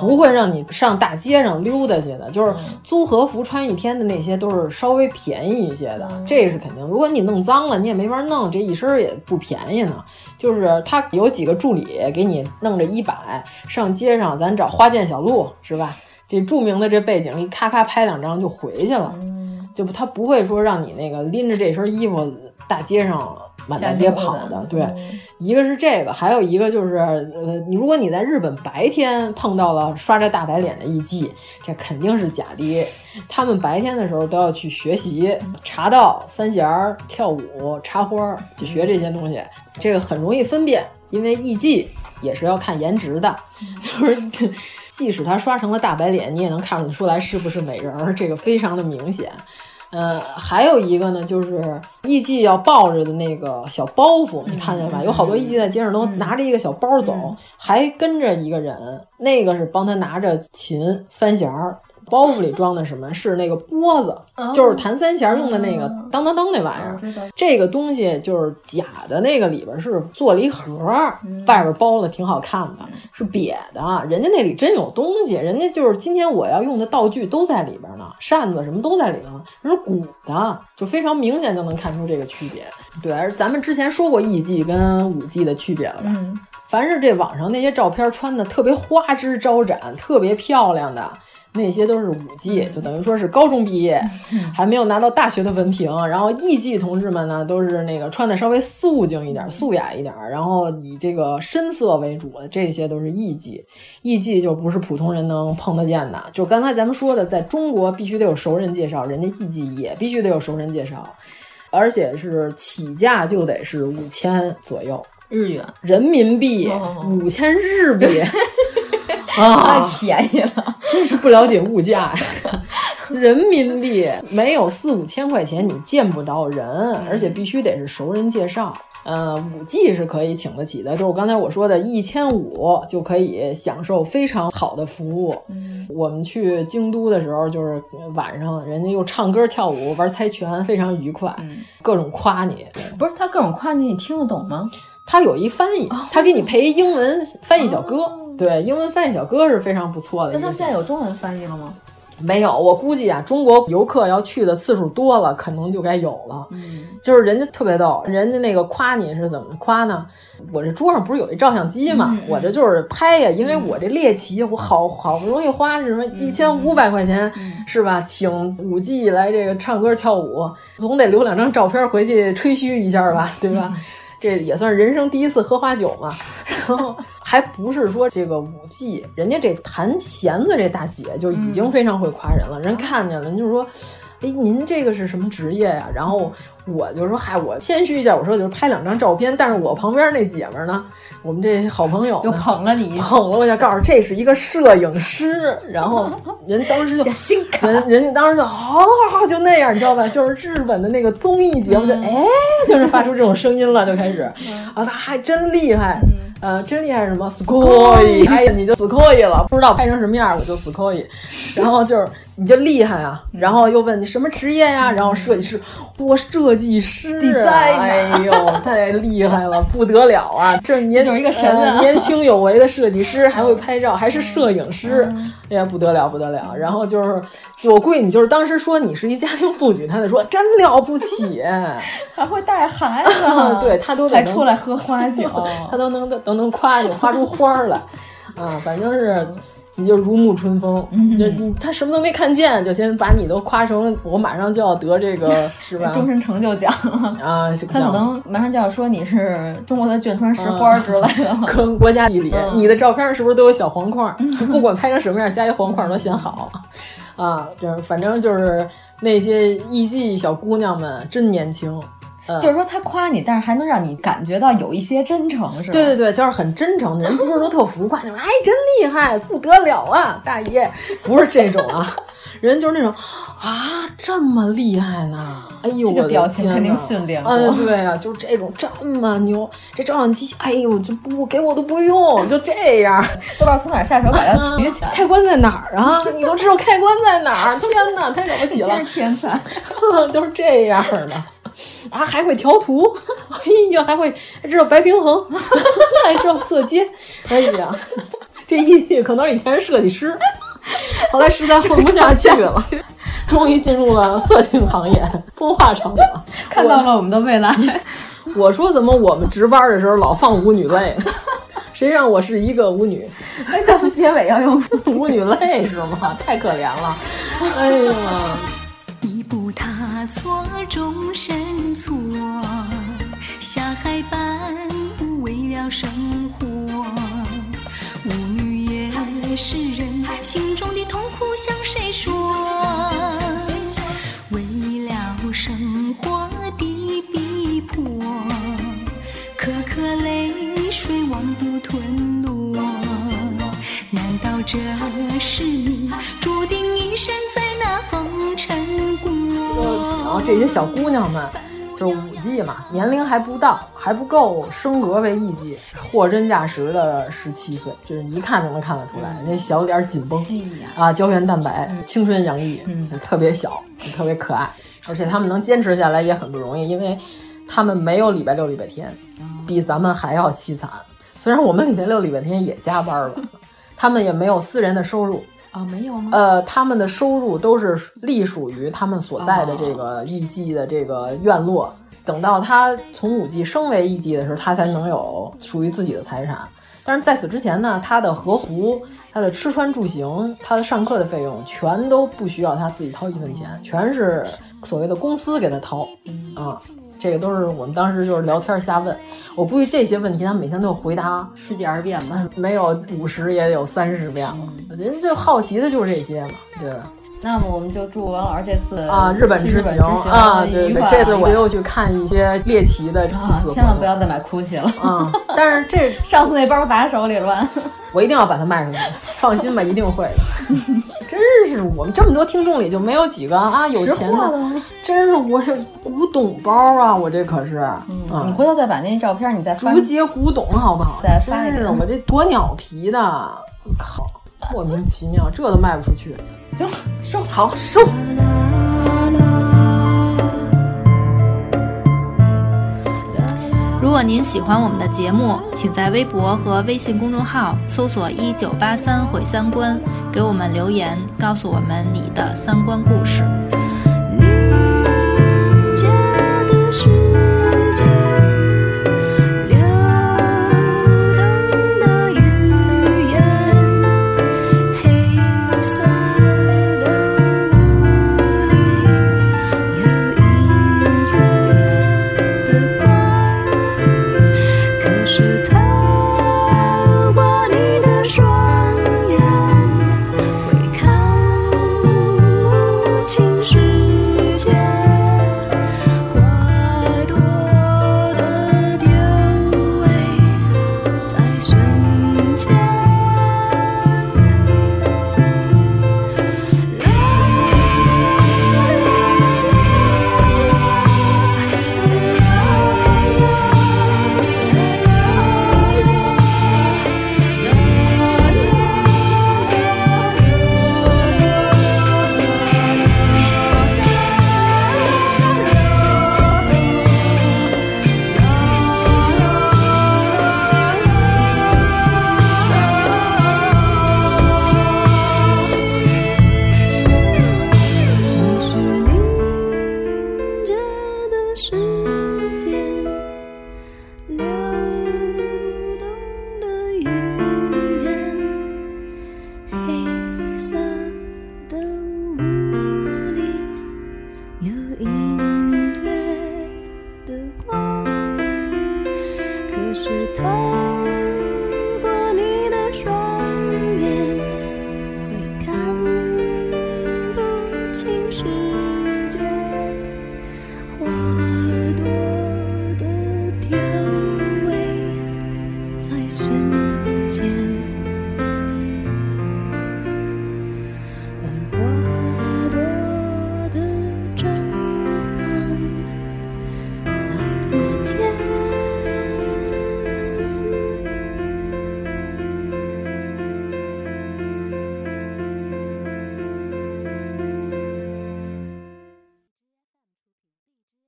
[0.00, 2.30] 不会让你上大街上溜达去的。
[2.30, 2.54] 就是
[2.84, 6.86] 租和服穿一天的那些，都是稍微便宜一些的，这是肯定。
[6.86, 10.04] 如果你弄脏了，你也没法弄，这一身也不便宜呢。
[10.38, 15.96] 就是他有几个助理给你弄着一百，上街上咱找花见小路是吧？
[16.28, 19.14] 这著名的这背景，一咔咔拍两张就回去了，
[19.76, 22.34] 就他不会说让你那个拎着这身衣服
[22.66, 23.36] 大街上
[23.66, 24.64] 满大街跑的。
[24.70, 24.86] 对，
[25.38, 31.28] 一个是这个，还有一个就是呃，你如果你在日本白天碰到了刷着大白脸的艺妓，
[31.62, 32.86] 这肯定是假的。
[33.28, 39.42] 他们白天的时候都要去学习茶道、三弦、跳舞、插花，就学这些东西。
[39.78, 41.86] 这个很容易分辨，因为艺妓
[42.22, 43.36] 也是要看颜值的，
[43.82, 44.16] 就是。
[44.96, 49.30] 即使他刷成了大白脸，你也能看得出来是不是美人儿，这个非常的明显。
[49.90, 55.02] 呃，还有一个呢，就是艺伎要抱着的那个小包袱，你看见吧？
[55.04, 57.14] 有好多艺伎在街上都拿着一个小包走，
[57.56, 58.76] 还跟着一个人，
[59.18, 61.78] 那个是帮他拿着琴三弦儿。
[62.10, 64.16] 包袱里装的什么是那个拨子，
[64.54, 67.00] 就是弹三弦用的那个当当当那玩意儿。
[67.34, 70.76] 这个东西就是假的，那个里边是做了一盒，
[71.46, 74.06] 外边包的挺好看的，是瘪的。
[74.08, 82.62] 人家那里真有东西，人家就是今天我要用的道具都在里边呢，扇子什么都在里头，那是鼓的，就非常明显就能看出这个区别。
[83.02, 86.14] 对，而咱们之前说过艺伎跟舞伎的区别了吧？
[86.68, 91.10] 凡是这网上那些照片穿的特别花枝招展、特别漂亮的。
[91.56, 94.00] 那些都是舞伎，就等于说是高中毕业，
[94.54, 95.90] 还没有拿到大学的文凭。
[96.06, 103.64] 然后艺伎同志们呢，都是那个穿的稍微素净一点、素雅一点，然后以这个深色为主，这些都是艺伎。
[104.02, 106.22] 艺伎就不是普通人能碰得见的。
[106.32, 111.08] 就刚才咱们说的，在中国必须得有熟人介绍，人家艺伎也必须得有熟人介绍，
[111.70, 116.70] 而且是起价就得是五千左右日元，人民币
[117.08, 118.06] 五千日币。
[119.36, 122.14] 啊，太便宜了，真是不了解物价呀！
[123.10, 128.76] 人民币没有四五千块钱，你见不着人，而且必须得是熟人介绍。
[129.04, 135.36] 呃，五 G 是可以请得起的，就是我刚才我说的，一千五就可以享受非常好的服务。
[135.88, 137.80] 我们去京都的时候，就是
[138.16, 141.32] 晚上人家又唱歌跳舞玩猜拳，非常愉快，
[141.80, 142.66] 各种夸你。
[142.98, 144.68] 不是他各种夸你，你听得懂吗？
[145.06, 148.25] 他有一翻译，他给你配一英文翻译小哥。
[148.36, 150.32] 对，英文翻译小哥是非常不错的。
[150.32, 151.74] 那他们现在有中文翻译了吗？
[152.18, 156.46] 没有，我估计啊，中国游客要去的次数多了，可能就该有了。
[156.50, 160.06] 嗯，就是人家特别逗，人家那个夸你是怎么夸呢？
[160.50, 162.18] 我这桌上不是有一照相机吗？
[162.26, 167.30] 我这就是拍呀，因为我这猎奇，我好好不容易花是什么一千五百块钱
[167.66, 168.00] 是吧？
[168.00, 173.74] 请五 G 来这个唱歌跳舞，总得留两张照片回去吹嘘一下吧，对吧？
[174.18, 176.12] 这也算是人生第一次喝花酒嘛，
[176.48, 183.66] 然后还不是说这个舞技，人家这弹弦子这大姐就已经非常会夸人了，人看见了，人就说，
[184.22, 185.88] 哎，您这个是什么职业呀？
[185.94, 186.32] 然后
[186.66, 190.84] 我就说，嗨，我谦虚一下，我说就是拍两张照片，但是我旁边那姐们呢，
[191.26, 196.08] 我们这好朋友又捧了你，捧了我一下，告诉这是一个摄影师，然后
[196.46, 197.04] 人当时就
[197.60, 198.86] 人人家当时就哦，
[199.28, 200.06] 就那样，你知道吧？
[200.08, 202.24] 就是日本的那个综艺节目，就哎，
[202.68, 204.22] 就是发出这种声音了，就开始。
[204.72, 206.00] 啊，他还真厉害，
[206.40, 211.04] 呃，真厉害是什么？S c o y 哎呀，你就 s c o y 了，不知道拍成什么样，我就 s c o y
[211.56, 212.06] 然后就是
[212.38, 214.92] 你就厉害啊，然后又问你什么职业呀？
[214.92, 215.58] 然后设计师，
[215.98, 217.18] 我设计师，
[217.78, 218.32] 哎呦，
[218.62, 220.54] 太厉害了，不得了啊！
[220.62, 225.08] 这年就是一个神啊，年轻有为的设计师，还会拍照，还是摄影师，
[225.48, 226.54] 哎呀，不得了，不得了！
[226.54, 227.22] 然后就是
[227.70, 231.42] 我估计你就是当时说你是一家庭妇女，他得说真了不起，
[232.14, 233.10] 还会带孩子，
[233.60, 235.30] 对他都还出来喝花酒，
[235.70, 237.76] 他都能都能夸你夸出花来，
[238.36, 239.26] 啊，反正是。
[239.78, 240.86] 你就如沐春风，
[241.18, 245.90] 就你他什么都没看见，就先把你都夸成我马上就要得这个 是吧？
[245.92, 246.72] 终身成就奖
[247.22, 247.52] 啊！
[247.70, 254.16] 他可能马上就要说你是中国的卷川石花之类的，跟国家地理，你的照片是不是都有小黄框？
[254.50, 256.50] 不管拍成什么样，加一黄框都显好
[257.16, 257.46] 啊！
[257.60, 258.66] 就是反正就是
[259.00, 261.78] 那些艺妓小姑娘们真年轻。
[262.40, 265.72] 就是说他夸你，但是还能让你感觉到有一些真诚，是吧？
[265.72, 267.04] 对对对，就是很真诚的。
[267.04, 270.70] 人不是说特浮夸，那种哎真厉害，不得了啊，大爷，
[271.02, 271.96] 不是这种啊，
[272.40, 272.92] 人就是那种
[273.40, 277.32] 啊这么厉害呢，哎呦，这个表情肯定训练过。
[277.32, 283.02] 嗯，对啊，就是这种这么牛，这照相机，哎呦，就不给我都不用，就这样，
[283.38, 284.90] 都不知道从哪下手把它举起来。
[284.92, 286.04] 开关在哪儿啊？
[286.14, 287.58] 你都知道开关在哪儿？
[287.60, 289.40] 天哪，太了不起了，真是天才，
[290.12, 291.14] 都是这样的。
[291.90, 292.84] 啊，还会调图，
[293.30, 293.38] 哎
[293.72, 294.12] 呀，还会
[294.42, 295.24] 还知道白平衡，
[296.04, 296.86] 还知道色阶，
[297.28, 297.74] 哎呀，
[298.46, 300.16] 这一可能以前是设计师，
[301.12, 302.52] 后来实在混不下去了，
[303.26, 305.02] 终于进入了色情行业，
[305.34, 306.02] 风化场景，
[306.48, 307.54] 看到了我们的未来。
[308.36, 310.96] 我说怎么我们值班的时候老放舞女泪？
[311.72, 313.08] 谁让我是一个舞女？
[313.48, 316.16] 哎，咱们结尾要用舞女泪是吗？
[316.24, 316.96] 太可怜了，
[317.58, 317.94] 哎呀。
[319.02, 319.66] 一步踏
[320.08, 321.92] 错，终身错。
[323.40, 324.38] 下海伴
[325.00, 325.88] 舞，为了生
[329.36, 332.10] 是人，心中的痛苦向谁说？
[334.30, 334.40] 为
[334.88, 337.84] 了生活的逼迫，
[339.36, 340.32] 颗颗泪
[340.70, 342.56] 水往肚吞落。
[343.90, 344.40] 难道？
[344.46, 344.58] 这
[345.20, 345.90] 是命
[346.20, 349.10] 注定一生在那风尘过。
[350.04, 351.28] 然后这些小姑娘们。
[351.76, 355.58] 就是五 G 嘛，年龄还不到，还不够升格为一 G，。
[355.78, 360.24] 货真价实的十七岁，就是一看就能看得出来，那小脸紧绷，
[360.74, 363.62] 啊，胶原蛋白，青春洋溢，嗯，特别小，
[363.94, 364.50] 特别可爱。
[364.88, 366.96] 而且他们能坚持下来也很不容易，因为
[367.46, 368.96] 他们没有礼拜六、礼拜天，
[369.46, 370.70] 比咱们还要凄惨。
[371.14, 373.14] 虽然我们礼拜六、礼拜天也加班了，
[373.76, 375.22] 他们也没有私人的收入。
[375.56, 376.10] 啊、哦，没有吗？
[376.12, 381.74] 呃，他们的收入都是隶属于他们所在的这个艺伎的这个院落。
[382.04, 386.46] 等到他从舞伎升为艺伎的时候，他才能有属于自己的财产。
[386.84, 388.80] 但是在此之前呢，他的和服、
[389.10, 394.26] 他的吃穿住行、他的上课的费用，全都不需要他自己掏一分钱，全是
[394.62, 395.88] 所谓的公司给他掏。
[396.34, 396.60] 啊，
[396.98, 398.96] 这个都是我们当时就是聊天瞎问。
[399.34, 404.38] 我估计这些问题他每天都有回答十几二十遍吧，没有五十也有三十遍了。
[404.76, 406.70] 人就好奇的就是这些嘛，对。
[407.26, 409.76] 那么我们就祝王老师这次啊日本之行
[410.08, 414.72] 啊，对对，这次我又去看一些猎奇的祭祀、啊，千万不要再买 GUCCI 了。
[414.80, 415.10] 啊！
[415.36, 417.44] 但是这 上次那包打手里了，
[417.92, 418.78] 我一定要把它卖出去，
[419.16, 420.54] 放心吧，一定会的。
[421.08, 424.32] 真是我们这么多听众里就没有几个啊有钱的，
[424.84, 427.68] 真是我这古董包啊，我这可是。
[427.88, 431.00] 嗯，你回头再把那照片你再竹节古董好不好？
[431.02, 432.98] 再发一个，我这鸵鸟皮的，
[433.76, 434.06] 靠，
[434.52, 436.14] 莫名其妙，这都卖不出去。
[436.56, 436.68] 行，
[437.02, 437.80] 收好收。
[443.82, 449.80] 如果您喜欢我们的节目，请在微博和微信公众号搜索“一九八三毁三观”，
[450.12, 453.22] 给我们留言，告诉我们你的三观故事。